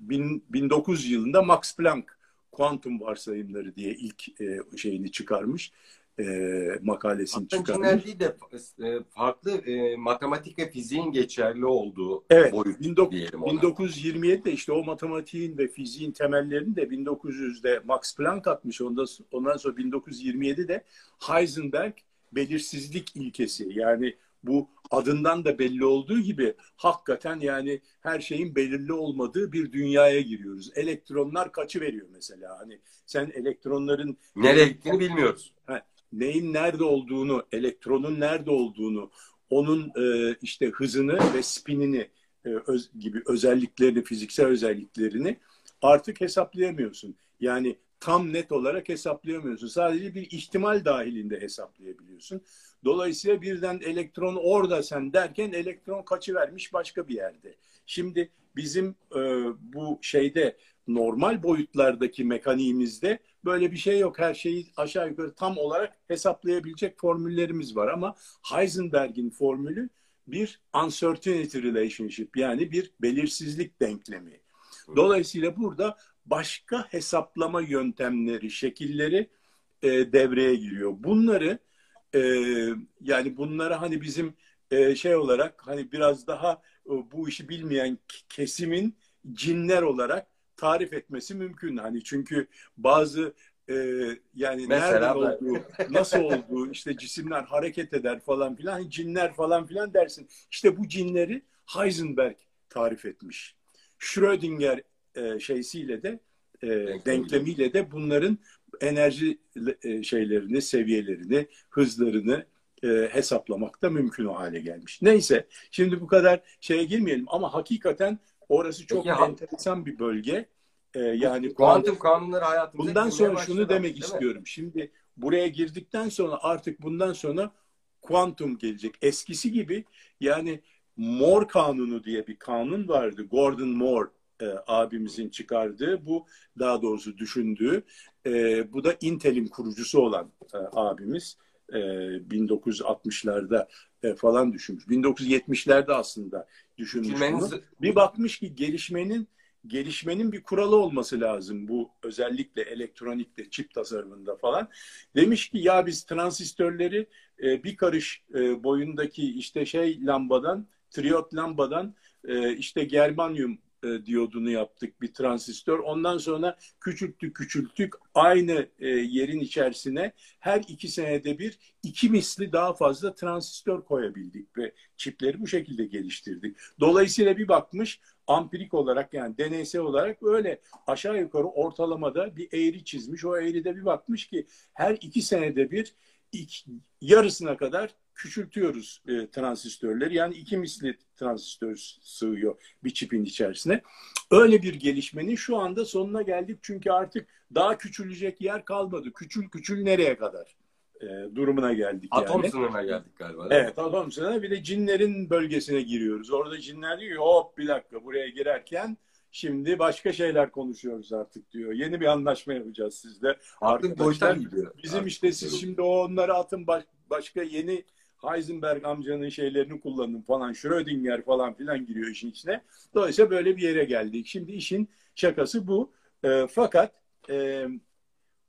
bin, 0.00 0.44
1900 0.50 1.10
yılında 1.10 1.42
Max 1.42 1.76
Planck 1.76 2.18
kuantum 2.52 3.00
varsayımları 3.00 3.76
diye 3.76 3.94
ilk 3.94 4.40
e, 4.40 4.58
şeyini 4.76 5.12
çıkarmış 5.12 5.72
e, 6.22 6.78
makalesini 6.82 7.46
Aslında 7.52 7.74
çıkarmış. 7.74 8.04
değil 8.04 8.20
de 8.20 8.36
e, 8.86 9.02
farklı 9.10 9.50
e, 9.50 9.96
matematik 9.96 10.58
ve 10.58 10.70
fiziğin 10.70 11.12
geçerli 11.12 11.66
olduğu 11.66 12.24
evet, 12.30 12.52
boyut 12.52 12.86
19, 12.86 13.10
diyelim 13.10 13.42
ona. 13.42 13.60
1927'de 13.60 14.52
işte 14.52 14.72
o 14.72 14.84
matematiğin 14.84 15.58
ve 15.58 15.68
fiziğin 15.68 16.12
temellerini 16.12 16.76
de 16.76 16.82
1900'de 16.82 17.82
Max 17.84 18.16
Planck 18.16 18.46
atmış. 18.46 18.80
Ondan, 18.80 19.06
ondan 19.32 19.56
sonra 19.56 19.74
1927'de 19.74 20.84
Heisenberg 21.20 21.94
belirsizlik 22.32 23.16
ilkesi 23.16 23.68
yani 23.74 24.14
bu 24.42 24.68
adından 24.90 25.44
da 25.44 25.58
belli 25.58 25.84
olduğu 25.84 26.18
gibi 26.18 26.54
hakikaten 26.76 27.40
yani 27.40 27.80
her 28.00 28.20
şeyin 28.20 28.54
belirli 28.54 28.92
olmadığı 28.92 29.52
bir 29.52 29.72
dünyaya 29.72 30.20
giriyoruz. 30.20 30.70
Elektronlar 30.74 31.52
kaçı 31.52 31.80
veriyor 31.80 32.06
mesela? 32.12 32.58
Hani 32.58 32.80
sen 33.06 33.32
elektronların 33.34 34.16
nereye 34.36 34.68
gittiğini 34.68 35.00
bilmiyoruz. 35.00 35.54
Ha, 35.66 35.82
neyin 36.12 36.52
nerede 36.52 36.84
olduğunu, 36.84 37.46
elektronun 37.52 38.20
nerede 38.20 38.50
olduğunu, 38.50 39.10
onun 39.50 39.92
e, 39.96 40.36
işte 40.42 40.66
hızını 40.66 41.34
ve 41.34 41.42
spinini 41.42 42.08
e, 42.44 42.48
öz, 42.66 42.90
gibi 42.98 43.22
özelliklerini, 43.26 44.04
fiziksel 44.04 44.46
özelliklerini 44.46 45.36
artık 45.82 46.20
hesaplayamıyorsun. 46.20 47.16
Yani 47.40 47.76
tam 48.00 48.32
net 48.32 48.52
olarak 48.52 48.88
hesaplayamıyorsun. 48.88 49.66
Sadece 49.66 50.14
bir 50.14 50.30
ihtimal 50.30 50.84
dahilinde 50.84 51.40
hesaplayabiliyorsun. 51.40 52.40
Dolayısıyla 52.84 53.42
birden 53.42 53.80
elektron 53.84 54.38
orada 54.42 54.82
sen 54.82 55.12
derken 55.12 55.52
elektron 55.52 56.02
kaçıvermiş 56.02 56.72
başka 56.72 57.08
bir 57.08 57.14
yerde. 57.14 57.54
Şimdi 57.86 58.30
bizim 58.56 58.94
e, 59.14 59.20
bu 59.60 59.98
şeyde 60.02 60.56
normal 60.88 61.42
boyutlardaki 61.42 62.24
mekaniğimizde 62.24 63.18
böyle 63.44 63.72
bir 63.72 63.76
şey 63.76 63.98
yok. 63.98 64.18
Her 64.18 64.34
şeyi 64.34 64.72
aşağı 64.76 65.08
yukarı 65.08 65.34
tam 65.34 65.58
olarak 65.58 65.96
hesaplayabilecek 66.08 67.00
formüllerimiz 67.00 67.76
var 67.76 67.88
ama 67.88 68.14
Heisenberg'in 68.52 69.30
formülü 69.30 69.88
bir 70.26 70.60
uncertainty 70.84 71.62
relationship 71.62 72.36
yani 72.36 72.72
bir 72.72 72.92
belirsizlik 73.02 73.80
denklemi. 73.80 74.40
Dolayısıyla 74.96 75.56
burada 75.56 75.96
başka 76.26 76.86
hesaplama 76.88 77.60
yöntemleri, 77.60 78.50
şekilleri 78.50 79.30
e, 79.82 80.12
devreye 80.12 80.54
giriyor. 80.54 80.92
Bunları 80.98 81.58
e, 82.14 82.20
yani 83.00 83.36
bunları 83.36 83.74
hani 83.74 84.00
bizim 84.00 84.34
e, 84.70 84.94
şey 84.94 85.16
olarak 85.16 85.66
hani 85.66 85.92
biraz 85.92 86.26
daha 86.26 86.62
e, 86.86 86.90
bu 86.90 87.28
işi 87.28 87.48
bilmeyen 87.48 87.98
kesimin 88.28 88.96
cinler 89.32 89.82
olarak 89.82 90.26
tarif 90.62 90.92
etmesi 90.92 91.34
mümkün. 91.34 91.76
Hani 91.76 92.04
çünkü 92.04 92.46
bazı 92.76 93.34
e, 93.68 93.74
yani 94.34 94.66
Mesela 94.66 94.90
nereden 94.90 95.14
olduğu, 95.14 95.62
nasıl 95.90 96.20
olduğu, 96.20 96.70
işte 96.70 96.96
cisimler 96.96 97.42
hareket 97.42 97.92
eder 97.92 98.20
falan 98.20 98.56
filan, 98.56 98.72
hani 98.72 98.90
cinler 98.90 99.34
falan 99.34 99.66
filan 99.66 99.94
dersin. 99.94 100.28
İşte 100.50 100.76
bu 100.76 100.88
cinleri 100.88 101.42
Heisenberg 101.66 102.36
tarif 102.68 103.04
etmiş. 103.04 103.56
Schrödinger 103.98 104.82
e, 105.14 105.38
şeysiyle 105.38 106.02
de 106.02 106.20
e, 106.62 106.68
denklemiyle 107.06 107.72
de 107.72 107.92
bunların 107.92 108.38
enerji 108.80 109.38
e, 109.82 110.02
şeylerini, 110.02 110.62
seviyelerini, 110.62 111.46
hızlarını 111.70 112.46
e, 112.84 113.08
hesaplamak 113.12 113.82
da 113.82 113.90
mümkün 113.90 114.24
o 114.24 114.34
hale 114.34 114.60
gelmiş. 114.60 115.02
Neyse, 115.02 115.46
şimdi 115.70 116.00
bu 116.00 116.06
kadar 116.06 116.40
şeye 116.60 116.84
girmeyelim 116.84 117.26
ama 117.28 117.54
hakikaten 117.54 118.18
orası 118.48 118.86
çok 118.86 119.04
Peki, 119.04 119.22
enteresan 119.22 119.86
bir 119.86 119.98
bölge. 119.98 120.48
E, 120.94 121.00
yani 121.00 121.54
kuantum 121.54 121.98
kanunları 121.98 122.44
hayatımıza 122.44 122.90
Bundan 122.90 123.10
sonra 123.10 123.36
şunu 123.36 123.68
demek 123.68 123.98
istiyorum. 123.98 124.40
Mi? 124.40 124.48
Şimdi 124.48 124.92
buraya 125.16 125.48
girdikten 125.48 126.08
sonra 126.08 126.38
artık 126.42 126.82
bundan 126.82 127.12
sonra 127.12 127.52
kuantum 128.00 128.58
gelecek. 128.58 128.94
Eskisi 129.02 129.52
gibi 129.52 129.84
yani 130.20 130.60
Moore 130.96 131.46
kanunu 131.46 132.04
diye 132.04 132.26
bir 132.26 132.36
kanun 132.36 132.88
vardı. 132.88 133.22
Gordon 133.30 133.68
Moore 133.68 134.08
e, 134.40 134.46
abimizin 134.66 135.28
çıkardığı 135.28 136.06
bu 136.06 136.26
daha 136.58 136.82
doğrusu 136.82 137.18
düşündüğü 137.18 137.82
e, 138.26 138.72
bu 138.72 138.84
da 138.84 138.96
Intel'in 139.00 139.46
kurucusu 139.46 140.00
olan 140.00 140.32
e, 140.54 140.58
abimiz 140.72 141.36
e, 141.72 141.78
1960'larda 141.78 143.68
e, 144.02 144.14
falan 144.14 144.52
düşünmüş. 144.52 144.84
1970'lerde 144.84 145.92
aslında 145.92 146.48
düşünmüş 146.78 147.20
bunu. 147.32 147.50
Bir 147.80 147.94
bakmış 147.94 148.38
ki 148.38 148.54
gelişmenin 148.54 149.28
gelişmenin 149.66 150.32
bir 150.32 150.42
kuralı 150.42 150.76
olması 150.76 151.20
lazım 151.20 151.68
bu 151.68 151.90
özellikle 152.02 152.62
elektronikte, 152.62 153.50
çip 153.50 153.74
tasarımında 153.74 154.36
falan. 154.36 154.68
Demiş 155.16 155.48
ki 155.48 155.58
ya 155.58 155.86
biz 155.86 156.04
transistörleri 156.04 157.08
e, 157.42 157.64
bir 157.64 157.76
karış 157.76 158.22
e, 158.34 158.64
boyundaki 158.64 159.38
işte 159.38 159.66
şey 159.66 160.06
lambadan, 160.06 160.66
triyot 160.90 161.34
lambadan 161.34 161.94
e, 162.24 162.56
işte 162.56 162.84
germanyum 162.84 163.58
e, 163.84 164.06
diyodunu 164.06 164.50
yaptık 164.50 165.00
bir 165.00 165.14
transistör. 165.14 165.78
Ondan 165.78 166.18
sonra 166.18 166.58
küçülttük 166.80 167.36
küçülttük 167.36 167.94
aynı 168.14 168.68
e, 168.78 168.88
yerin 168.88 169.40
içerisine 169.40 170.12
her 170.38 170.64
iki 170.68 170.88
senede 170.88 171.38
bir 171.38 171.58
iki 171.82 172.10
misli 172.10 172.52
daha 172.52 172.74
fazla 172.74 173.14
transistör 173.14 173.84
koyabildik 173.84 174.58
ve 174.58 174.72
çipleri 174.96 175.40
bu 175.40 175.46
şekilde 175.46 175.84
geliştirdik. 175.84 176.56
Dolayısıyla 176.80 177.36
bir 177.36 177.48
bakmış 177.48 178.00
ampirik 178.26 178.74
olarak 178.74 179.14
yani 179.14 179.38
deneysel 179.38 179.80
olarak 179.80 180.22
öyle 180.22 180.60
aşağı 180.86 181.20
yukarı 181.20 181.46
ortalamada 181.46 182.36
bir 182.36 182.48
eğri 182.52 182.84
çizmiş. 182.84 183.24
O 183.24 183.36
eğride 183.36 183.76
bir 183.76 183.84
bakmış 183.84 184.26
ki 184.26 184.46
her 184.74 184.98
iki 185.00 185.22
senede 185.22 185.70
bir 185.70 185.94
iki, 186.32 186.70
yarısına 187.00 187.56
kadar 187.56 187.94
küçültüyoruz 188.14 189.02
e, 189.08 189.30
transistörleri. 189.30 190.14
Yani 190.14 190.34
iki 190.34 190.56
misli 190.56 190.98
transistör 191.16 191.76
sığıyor 192.02 192.62
bir 192.84 192.90
çipin 192.90 193.24
içerisine. 193.24 193.82
Öyle 194.30 194.62
bir 194.62 194.74
gelişmenin 194.74 195.36
şu 195.36 195.56
anda 195.56 195.84
sonuna 195.84 196.22
geldik. 196.22 196.58
Çünkü 196.62 196.90
artık 196.90 197.28
daha 197.54 197.78
küçülecek 197.78 198.40
yer 198.40 198.64
kalmadı. 198.64 199.12
Küçül 199.12 199.48
küçül 199.48 199.82
nereye 199.82 200.16
kadar? 200.16 200.56
E, 201.02 201.36
durumuna 201.36 201.72
geldik 201.72 202.08
atom 202.10 202.42
yani. 202.42 202.50
sınırına 202.50 202.82
geldik 202.82 203.16
galiba. 203.16 203.46
Evet 203.50 203.78
atom 203.78 204.12
sınırına 204.12 204.42
bir 204.42 204.50
de 204.50 204.62
cinlerin 204.62 205.30
bölgesine 205.30 205.82
giriyoruz. 205.82 206.30
Orada 206.30 206.60
cinler 206.60 207.00
diyor 207.00 207.18
hop 207.18 207.58
bir 207.58 207.68
dakika 207.68 208.04
buraya 208.04 208.28
girerken 208.28 208.96
Şimdi 209.34 209.78
başka 209.78 210.12
şeyler 210.12 210.50
konuşuyoruz 210.50 211.12
artık 211.12 211.52
diyor. 211.52 211.72
Yeni 211.72 212.00
bir 212.00 212.06
anlaşma 212.06 212.52
yapacağız 212.52 212.94
sizle. 212.94 213.36
Artık 213.60 213.98
boştan 213.98 214.40
gidiyor. 214.40 214.72
Bizim 214.82 214.98
artık 214.98 215.10
işte 215.10 215.32
siz 215.32 215.60
şimdi 215.60 215.82
o 215.82 216.04
onları 216.04 216.34
atın 216.34 216.66
baş, 216.66 216.84
başka 217.10 217.42
yeni 217.42 217.84
Heisenberg 218.16 218.84
amcanın 218.84 219.28
şeylerini 219.28 219.80
kullanın 219.80 220.22
falan. 220.22 220.52
Schrödinger 220.52 221.24
falan 221.24 221.54
filan 221.54 221.86
giriyor 221.86 222.08
işin 222.08 222.30
içine. 222.30 222.62
Dolayısıyla 222.94 223.30
böyle 223.30 223.56
bir 223.56 223.62
yere 223.62 223.84
geldik. 223.84 224.26
Şimdi 224.26 224.52
işin 224.52 224.88
şakası 225.14 225.66
bu. 225.66 225.92
E, 226.24 226.46
fakat 226.50 226.92
e, 227.30 227.66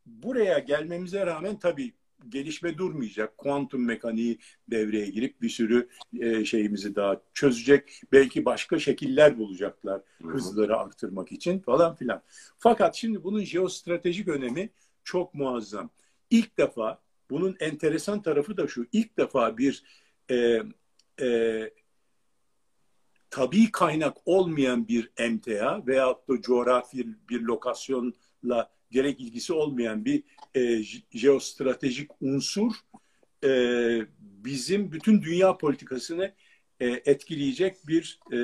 buraya 0.05 0.59
gelmemize 0.59 1.25
rağmen 1.25 1.59
tabii 1.59 1.93
gelişme 2.29 2.77
durmayacak. 2.77 3.37
Kuantum 3.37 3.85
mekaniği 3.85 4.39
devreye 4.67 5.07
girip 5.07 5.41
bir 5.41 5.49
sürü 5.49 5.89
e, 6.19 6.45
şeyimizi 6.45 6.95
daha 6.95 7.21
çözecek. 7.33 8.01
Belki 8.11 8.45
başka 8.45 8.79
şekiller 8.79 9.37
bulacaklar 9.37 10.01
hızları 10.23 10.77
arttırmak 10.77 11.31
için 11.31 11.59
falan 11.59 11.95
filan. 11.95 12.21
Fakat 12.57 12.95
şimdi 12.95 13.23
bunun 13.23 13.43
jeostratejik 13.43 14.27
önemi 14.27 14.69
çok 15.03 15.33
muazzam. 15.33 15.89
İlk 16.29 16.57
defa 16.57 17.01
bunun 17.29 17.55
enteresan 17.59 18.21
tarafı 18.21 18.57
da 18.57 18.67
şu. 18.67 18.85
İlk 18.91 19.17
defa 19.17 19.57
bir 19.57 19.83
e, 20.31 20.63
e, 21.21 21.69
tabii 23.29 23.71
kaynak 23.71 24.17
olmayan 24.25 24.87
bir 24.87 25.11
emtia 25.17 25.87
veyahut 25.87 26.29
da 26.29 26.41
coğrafi 26.41 27.07
bir 27.29 27.41
lokasyonla 27.41 28.71
gerek 28.93 29.19
ilgisi 29.19 29.53
olmayan 29.53 30.05
bir 30.05 30.23
e, 30.55 30.83
jeostratejik 31.11 32.11
unsur 32.21 32.71
e, 33.43 33.51
bizim 34.19 34.91
bütün 34.91 35.21
dünya 35.21 35.57
politikasını 35.57 36.33
e, 36.79 36.87
etkileyecek 36.87 37.87
bir 37.87 38.19
e, 38.33 38.39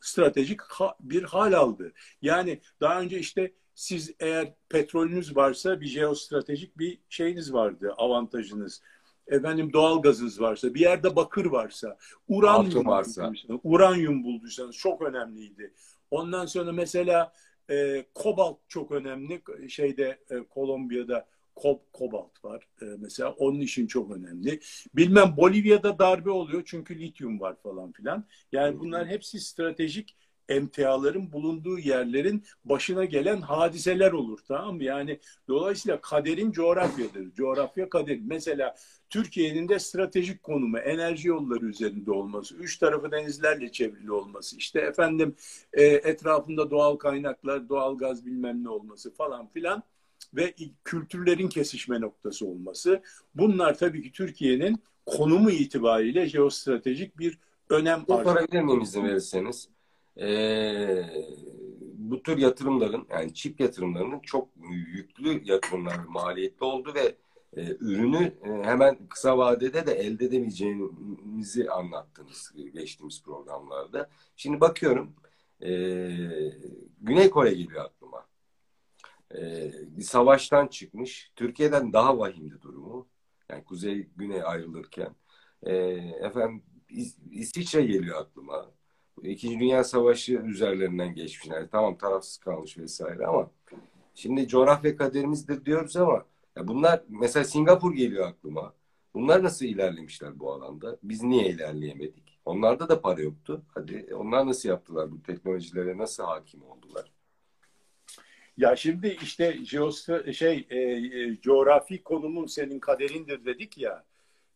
stratejik 0.00 0.62
ha, 0.62 0.96
bir 1.00 1.22
hal 1.22 1.52
aldı. 1.52 1.92
Yani 2.22 2.60
daha 2.80 3.00
önce 3.00 3.18
işte 3.18 3.52
siz 3.74 4.14
eğer 4.20 4.54
petrolünüz 4.68 5.36
varsa 5.36 5.80
bir 5.80 5.86
jeostratejik 5.86 6.78
bir 6.78 6.98
şeyiniz 7.08 7.52
vardı, 7.52 7.94
avantajınız. 7.96 8.82
Efendim 9.26 9.72
doğal 9.72 10.02
gazınız 10.02 10.40
varsa, 10.40 10.74
bir 10.74 10.80
yerde 10.80 11.16
bakır 11.16 11.46
varsa, 11.46 11.98
uranyum 12.28 12.86
varsa, 12.86 13.32
uranyum 13.62 14.24
bulduysanız 14.24 14.76
çok 14.76 15.02
önemliydi. 15.02 15.74
Ondan 16.10 16.46
sonra 16.46 16.72
mesela 16.72 17.32
e, 17.70 18.04
kobalt 18.14 18.58
çok 18.68 18.92
önemli. 18.92 19.42
Şeyde 19.68 20.18
e, 20.30 20.38
Kolombiya'da 20.38 21.26
kob, 21.54 21.78
kobalt 21.92 22.44
var 22.44 22.68
e, 22.82 22.84
mesela. 22.98 23.30
Onun 23.30 23.60
için 23.60 23.86
çok 23.86 24.16
önemli. 24.16 24.60
Bilmem 24.96 25.34
Bolivya'da 25.36 25.98
darbe 25.98 26.30
oluyor 26.30 26.62
çünkü 26.66 27.00
lityum 27.00 27.40
var 27.40 27.56
falan 27.62 27.92
filan. 27.92 28.24
Yani 28.52 28.78
bunlar 28.80 29.06
hepsi 29.06 29.40
stratejik 29.40 30.16
emtiaların 30.48 31.32
bulunduğu 31.32 31.78
yerlerin 31.78 32.44
başına 32.64 33.04
gelen 33.04 33.40
hadiseler 33.40 34.12
olur 34.12 34.38
tamam 34.48 34.76
mı? 34.76 34.84
Yani 34.84 35.18
dolayısıyla 35.48 36.00
kaderin 36.00 36.52
coğrafyadır. 36.52 37.34
Coğrafya 37.34 37.88
kader. 37.88 38.18
Mesela 38.22 38.74
Türkiye'nin 39.10 39.68
de 39.68 39.78
stratejik 39.78 40.42
konumu 40.42 40.78
enerji 40.78 41.28
yolları 41.28 41.66
üzerinde 41.66 42.10
olması, 42.10 42.54
üç 42.54 42.78
tarafı 42.78 43.12
denizlerle 43.12 43.72
çevrili 43.72 44.12
olması, 44.12 44.56
işte 44.56 44.80
efendim 44.80 45.34
e, 45.72 45.84
etrafında 45.84 46.70
doğal 46.70 46.96
kaynaklar, 46.96 47.68
doğal 47.68 47.98
gaz 47.98 48.26
bilmem 48.26 48.64
ne 48.64 48.68
olması 48.68 49.14
falan 49.14 49.48
filan 49.48 49.82
ve 50.34 50.54
kültürlerin 50.84 51.48
kesişme 51.48 52.00
noktası 52.00 52.46
olması. 52.46 53.02
Bunlar 53.34 53.78
tabii 53.78 54.02
ki 54.02 54.12
Türkiye'nin 54.12 54.82
konumu 55.06 55.50
itibariyle 55.50 56.28
jeostratejik 56.28 57.18
bir 57.18 57.38
önem 57.70 58.04
arz 58.08 58.44
ediyor. 58.44 58.64
Miyim 58.64 58.80
izin 58.80 59.04
verirseniz? 59.04 59.68
Ee, 60.20 61.04
bu 61.94 62.22
tür 62.22 62.38
yatırımların 62.38 63.06
yani 63.10 63.34
çip 63.34 63.60
yatırımlarının 63.60 64.20
çok 64.20 64.48
yüklü 64.70 65.40
yatırımlar 65.44 65.98
maliyetli 65.98 66.64
oldu 66.64 66.94
ve 66.94 67.16
e, 67.56 67.76
ürünü 67.80 68.34
e, 68.44 68.48
hemen 68.64 69.08
kısa 69.08 69.38
vadede 69.38 69.86
de 69.86 69.92
elde 69.92 70.24
edemeyeceğimizi 70.24 71.70
anlattınız 71.70 72.52
geçtiğimiz 72.72 73.22
programlarda. 73.22 74.10
Şimdi 74.36 74.60
bakıyorum 74.60 75.14
e, 75.62 75.70
Güney 77.00 77.30
Kore 77.30 77.54
geliyor 77.54 77.84
aklıma. 77.84 78.26
E, 79.34 79.72
bir 79.96 80.02
savaştan 80.02 80.66
çıkmış. 80.66 81.32
Türkiye'den 81.36 81.92
daha 81.92 82.18
vahimdi 82.18 82.62
durumu. 82.62 83.08
Yani 83.50 83.64
Kuzey 83.64 84.08
Güney 84.16 84.42
ayrılırken. 84.44 85.14
E, 85.62 85.74
efendim 86.22 86.62
İs 86.88 87.16
İsviçre 87.30 87.82
geliyor 87.86 88.20
aklıma. 88.20 88.77
İkinci 89.22 89.60
Dünya 89.60 89.84
Savaşı 89.84 90.32
üzerlerinden 90.32 91.14
geçmişler. 91.14 91.68
Tamam 91.72 91.98
tarafsız 91.98 92.36
kalmış 92.36 92.78
vesaire 92.78 93.26
ama 93.26 93.50
şimdi 94.14 94.48
coğrafya 94.48 94.96
kaderimiz 94.96 95.48
de 95.48 95.64
diyoruz 95.64 95.96
ama 95.96 96.24
ya 96.56 96.68
bunlar 96.68 97.02
mesela 97.08 97.44
Singapur 97.44 97.94
geliyor 97.94 98.28
aklıma. 98.28 98.74
Bunlar 99.14 99.42
nasıl 99.42 99.66
ilerlemişler 99.66 100.40
bu 100.40 100.52
alanda? 100.52 100.98
Biz 101.02 101.22
niye 101.22 101.48
ilerleyemedik? 101.48 102.38
Onlarda 102.44 102.88
da 102.88 103.00
para 103.00 103.20
yoktu. 103.20 103.62
Hadi 103.74 104.08
onlar 104.14 104.46
nasıl 104.46 104.68
yaptılar 104.68 105.10
bu 105.12 105.22
teknolojilere 105.22 105.98
nasıl 105.98 106.24
hakim 106.24 106.62
oldular? 106.62 107.12
Ya 108.56 108.76
şimdi 108.76 109.18
işte 109.22 109.64
jeostra 109.64 110.32
şey 110.32 110.66
e, 110.70 110.78
e, 110.78 111.40
coğrafi 111.40 112.02
konumun 112.02 112.46
senin 112.46 112.78
kaderindir 112.78 113.44
dedik 113.44 113.78
ya. 113.78 114.04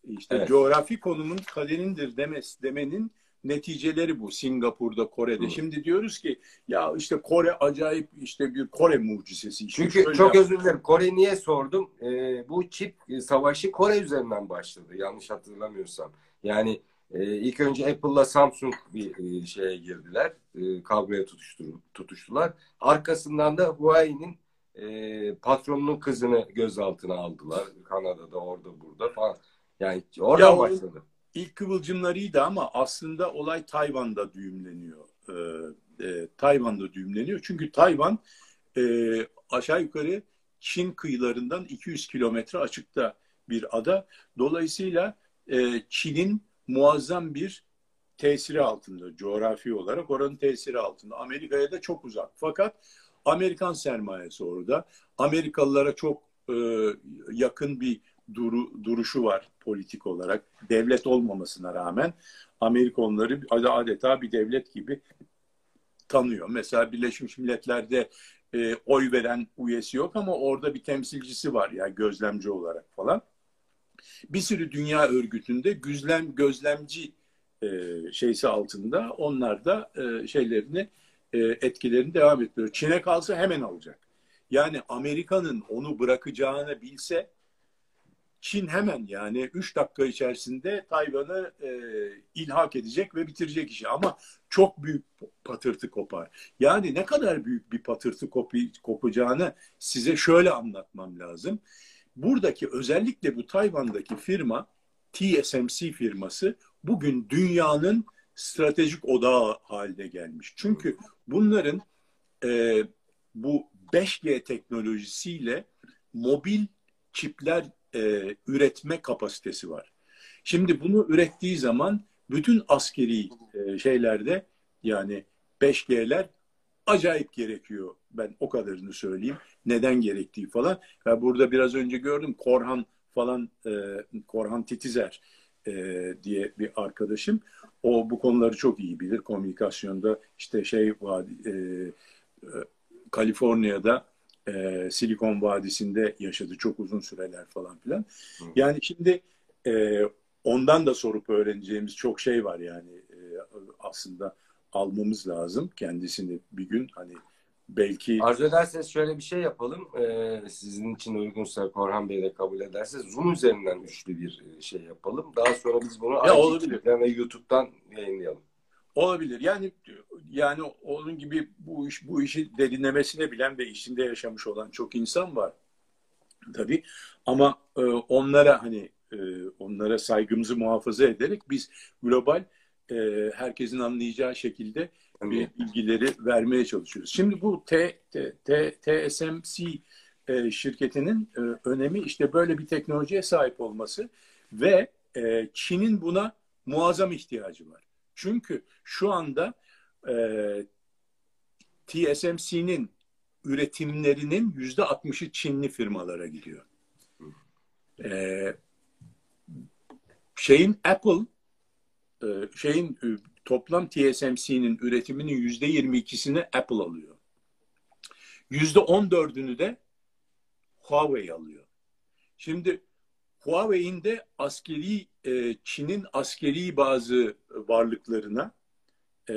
İşte 0.05 0.37
evet. 0.37 0.49
coğrafi 0.49 1.01
konumun 1.01 1.39
kaderindir 1.55 2.17
demes 2.17 2.63
demenin 2.63 3.13
neticeleri 3.45 4.21
bu 4.21 4.31
Singapur'da, 4.31 5.07
Kore'de. 5.07 5.45
Hı. 5.45 5.51
Şimdi 5.51 5.85
diyoruz 5.85 6.19
ki 6.19 6.41
ya 6.69 6.93
işte 6.97 7.21
Kore 7.21 7.53
acayip 7.53 8.09
işte 8.21 8.55
bir 8.55 8.69
Kore 8.69 8.99
mucizesi. 8.99 9.67
İşte 9.67 9.83
Çünkü 9.83 10.15
çok 10.15 10.37
özür 10.37 10.61
dilerim. 10.61 10.83
Kore 10.83 11.15
niye 11.15 11.37
sordum? 11.37 11.91
Ee, 12.03 12.49
bu 12.49 12.71
çip 12.71 12.95
savaşı 13.21 13.73
Kore 13.73 13.99
üzerinden 13.99 14.49
başladı. 14.49 14.97
Yanlış 14.97 15.31
hatırlamıyorsam. 15.31 16.13
Yani 16.43 16.81
e, 17.11 17.25
ilk 17.25 17.61
önce 17.61 17.91
Apple'la 17.91 18.25
Samsung 18.25 18.75
bir 18.95 19.43
e, 19.43 19.47
şeye 19.47 19.77
girdiler. 19.77 20.33
E, 20.55 20.83
kavgaya 20.83 21.25
tutuştur, 21.25 21.75
tutuştular. 21.95 22.53
Arkasından 22.81 23.59
da 23.59 23.67
Huawei'nin 23.67 24.37
e, 24.75 25.35
patronunun 25.35 25.97
kızını 25.97 26.49
gözaltına 26.55 27.15
aldılar. 27.15 27.65
Kanada'da, 27.85 28.39
orada, 28.39 28.81
burada 28.81 29.09
falan. 29.09 29.37
Yani 29.81 30.03
oradan 30.21 30.53
ya 30.53 30.59
başladı. 30.59 31.03
İlk 31.35 31.57
kıvılcımlarıydı 31.57 32.43
ama 32.43 32.71
aslında 32.75 33.33
olay 33.33 33.67
Tayvan'da 33.67 34.35
düğümleniyor. 34.35 35.09
Ee, 35.29 36.07
e, 36.07 36.29
Tayvan'da 36.37 36.93
düğümleniyor. 36.93 37.41
Çünkü 37.43 37.73
Tayvan 37.73 38.19
e, 38.77 38.83
aşağı 39.51 39.83
yukarı 39.83 40.23
Çin 40.61 40.93
kıyılarından 40.93 41.65
200 41.65 42.07
kilometre 42.07 42.59
açıkta 42.59 43.15
bir 43.49 43.79
ada. 43.79 44.07
Dolayısıyla 44.39 45.17
e, 45.53 45.83
Çin'in 45.89 46.43
muazzam 46.67 47.35
bir 47.35 47.65
tesiri 48.19 48.63
altında 48.63 49.17
coğrafi 49.17 49.75
olarak 49.75 50.11
oranın 50.11 50.37
tesiri 50.37 50.79
altında. 50.79 51.17
Amerika'ya 51.17 51.71
da 51.71 51.81
çok 51.81 52.05
uzak. 52.05 52.31
Fakat 52.37 52.77
Amerikan 53.25 53.73
sermayesi 53.73 54.45
orada. 54.45 54.85
Amerikalılara 55.19 55.95
çok 55.95 56.23
e, 56.49 56.55
yakın 57.33 57.81
bir 57.81 58.01
duru, 58.35 58.85
duruşu 58.85 59.25
var 59.25 59.49
politik 59.61 60.07
olarak. 60.07 60.45
Devlet 60.69 61.07
olmamasına 61.07 61.75
rağmen 61.75 62.15
Amerika 62.61 63.03
onları 63.03 63.41
adeta 63.51 64.23
bir 64.23 64.33
devlet 64.33 64.75
gibi 64.75 65.01
tanıyor. 66.09 66.49
Mesela 66.49 66.93
Birleşmiş 66.93 67.39
Milletler'de 67.39 68.11
e, 68.55 68.75
oy 68.87 69.13
veren 69.13 69.47
üyesi 69.59 69.97
yok 69.97 70.17
ama 70.17 70.35
orada 70.35 70.75
bir 70.75 70.85
temsilcisi 70.85 71.55
var 71.55 71.71
ya 71.71 71.87
yani 71.87 71.95
gözlemci 71.95 72.51
olarak 72.51 72.85
falan. 72.97 73.23
Bir 74.29 74.41
sürü 74.41 74.73
dünya 74.73 75.09
örgütünde 75.09 75.73
gözlem 75.73 76.35
gözlemci 76.35 77.13
e, 77.63 77.69
şeysi 78.13 78.49
altında 78.49 79.11
onlar 79.19 79.65
da 79.65 79.93
e, 79.97 80.27
şeylerini 80.27 80.89
e, 81.33 81.39
etkilerini 81.39 82.15
devam 82.15 82.43
ettiriyor. 82.43 82.73
Çin'e 82.73 83.03
kalsa 83.03 83.37
hemen 83.37 83.61
alacak. 83.61 83.99
Yani 84.51 84.83
Amerika'nın 84.89 85.65
onu 85.69 85.99
bırakacağını 85.99 86.81
bilse 86.81 87.31
Çin 88.43 88.67
hemen 88.67 89.05
yani 89.09 89.51
3 89.55 89.77
dakika 89.77 90.05
içerisinde 90.05 90.87
Tayvan'ı 90.91 91.53
e, 91.63 91.71
ilhak 92.35 92.77
edecek 92.77 93.15
ve 93.15 93.27
bitirecek 93.27 93.71
işi. 93.71 93.89
Ama 93.89 94.19
çok 94.49 94.83
büyük 94.83 95.05
patırtı 95.45 95.91
kopar. 95.91 96.53
Yani 96.61 96.95
ne 96.95 97.05
kadar 97.05 97.45
büyük 97.45 97.73
bir 97.73 97.83
patırtı 97.83 98.31
kopu, 98.31 98.59
kopacağını 98.83 99.55
size 99.79 100.17
şöyle 100.17 100.51
anlatmam 100.51 101.19
lazım. 101.19 101.59
Buradaki 102.17 102.69
özellikle 102.69 103.37
bu 103.37 103.47
Tayvan'daki 103.47 104.17
firma 104.17 104.67
TSMC 105.13 105.93
firması 105.93 106.57
bugün 106.85 107.27
dünyanın 107.29 108.05
stratejik 108.35 109.05
odağı 109.05 109.59
haline 109.63 110.07
gelmiş. 110.07 110.55
Çünkü 110.57 110.97
bunların 111.27 111.81
e, 112.45 112.83
bu 113.35 113.71
5G 113.93 114.45
teknolojisiyle 114.45 115.65
mobil 116.13 116.67
çipler 117.13 117.65
e, 117.95 118.35
üretme 118.47 119.03
kapasitesi 119.03 119.71
var. 119.71 119.93
Şimdi 120.45 120.81
bunu 120.81 121.07
ürettiği 121.09 121.59
zaman 121.59 122.01
bütün 122.31 122.63
askeri 122.69 123.29
e, 123.55 123.79
şeylerde 123.79 124.47
yani 124.83 125.25
5G'ler 125.61 126.29
acayip 126.87 127.33
gerekiyor. 127.33 127.95
Ben 128.11 128.37
o 128.41 128.49
kadarını 128.49 128.93
söyleyeyim. 128.93 129.37
Neden 129.67 130.01
gerektiği 130.01 130.49
falan. 130.49 130.81
Ve 131.07 131.21
burada 131.23 131.51
biraz 131.51 131.75
önce 131.75 131.99
gördüm 131.99 132.35
Korhan 132.39 132.87
falan 133.15 133.51
e, 133.67 133.71
Korhan 134.27 134.63
Titizer 134.63 135.21
e, 135.67 135.73
diye 136.23 136.53
bir 136.59 136.71
arkadaşım. 136.77 137.41
O 137.83 138.11
bu 138.11 138.19
konuları 138.19 138.57
çok 138.57 138.81
iyi 138.81 139.01
bilir. 139.01 139.19
Komünikasyonda 139.19 140.21
işte 140.39 140.65
şey 140.65 140.89
e, 140.89 140.93
e, 140.93 141.53
Kaliforniya'da 143.11 144.12
e, 144.49 144.89
Silikon 144.91 145.43
Vadisi'nde 145.43 146.17
yaşadı 146.19 146.57
çok 146.59 146.81
uzun 146.81 147.01
süreler 147.01 147.45
falan 147.47 147.79
filan. 147.79 148.05
Hı. 148.39 148.45
Yani 148.57 148.79
şimdi 148.83 149.21
e, 149.67 150.03
ondan 150.45 150.87
da 150.87 150.95
sorup 150.95 151.31
öğreneceğimiz 151.31 151.97
çok 151.97 152.21
şey 152.21 152.45
var 152.45 152.59
yani 152.59 152.91
e, 152.91 153.19
aslında 153.81 154.37
almamız 154.73 155.29
lazım 155.29 155.71
kendisini 155.77 156.39
bir 156.53 156.69
gün 156.69 156.89
hani 156.95 157.13
belki... 157.69 158.19
Arzu 158.23 158.45
ederseniz 158.45 158.89
şöyle 158.89 159.17
bir 159.17 159.23
şey 159.23 159.41
yapalım. 159.41 159.89
Ee, 160.01 160.43
sizin 160.49 160.95
için 160.95 161.15
uygunsa 161.15 161.71
Korhan 161.71 162.09
Bey 162.09 162.23
de 162.23 162.33
kabul 162.33 162.61
ederse 162.61 162.99
Zoom 162.99 163.33
üzerinden 163.33 163.81
üçlü 163.81 164.21
bir 164.21 164.43
e, 164.59 164.61
şey 164.61 164.81
yapalım. 164.81 165.33
Daha 165.37 165.55
sonra 165.55 165.81
biz 165.81 166.01
bunu 166.01 166.27
ya 166.27 166.37
olabilir. 166.37 166.81
ve 166.87 167.07
YouTube'dan 167.07 167.69
yayınlayalım. 167.97 168.43
Olabilir. 168.95 169.41
Yani 169.41 169.73
yani 170.31 170.63
onun 170.63 171.19
gibi 171.19 171.49
bu 171.59 171.89
iş 171.89 172.09
bu 172.09 172.23
işi 172.23 172.59
derinlemesine 172.59 173.33
bilen 173.33 173.59
ve 173.59 173.69
içinde 173.69 174.03
yaşamış 174.03 174.47
olan 174.47 174.71
çok 174.71 174.95
insan 174.95 175.37
var. 175.37 175.53
Tabii. 176.55 176.83
Ama 177.27 177.59
e, 177.77 177.81
onlara 177.83 178.63
hani 178.63 178.89
e, 179.13 179.19
onlara 179.59 179.99
saygımızı 179.99 180.57
muhafaza 180.57 181.05
ederek 181.05 181.43
biz 181.51 181.71
global 182.03 182.45
e, 182.91 183.31
herkesin 183.35 183.79
anlayacağı 183.79 184.37
şekilde 184.37 184.89
bir 185.23 185.49
bilgileri 185.59 186.07
vermeye 186.19 186.65
çalışıyoruz. 186.65 187.13
Şimdi 187.13 187.41
bu 187.41 187.65
T, 187.67 187.99
T, 188.11 188.37
T, 188.45 188.75
TSMC 188.81 189.65
e, 190.29 190.51
şirketinin 190.51 191.31
e, 191.37 191.69
önemi 191.69 192.01
işte 192.01 192.33
böyle 192.33 192.59
bir 192.59 192.67
teknolojiye 192.67 193.23
sahip 193.23 193.61
olması 193.61 194.09
ve 194.53 194.91
e, 195.17 195.49
Çin'in 195.55 196.01
buna 196.01 196.33
muazzam 196.67 197.13
ihtiyacı 197.13 197.71
var. 197.71 197.83
Çünkü 198.15 198.65
şu 198.85 199.13
anda 199.13 199.55
e, 200.09 200.15
TSMC'nin 201.87 202.91
üretimlerinin 203.45 204.55
yüzde 204.57 204.85
altmışı 204.85 205.33
Çinli 205.33 205.69
firmalara 205.69 206.27
gidiyor. 206.27 206.67
E, 208.05 208.57
şeyin 210.37 210.81
Apple 210.85 211.27
e, 212.23 212.29
şeyin 212.57 212.99
e, 213.03 213.07
toplam 213.45 213.89
TSMC'nin 213.89 214.79
üretiminin 214.83 215.37
yüzde 215.37 215.67
yirmi 215.67 215.99
ikisini 215.99 216.41
Apple 216.53 216.77
alıyor. 216.77 217.17
Yüzde 218.51 218.79
on 218.79 219.11
dördünü 219.11 219.59
de 219.59 219.77
Huawei 220.79 221.33
alıyor. 221.33 221.65
Şimdi 222.39 222.85
Huawei'in 223.43 224.03
de 224.03 224.25
askeri 224.39 225.07
e, 225.25 225.57
Çin'in 225.65 226.05
askeri 226.13 226.77
bazı 226.77 227.37
varlıklarına 227.51 228.55
e, 229.31 229.37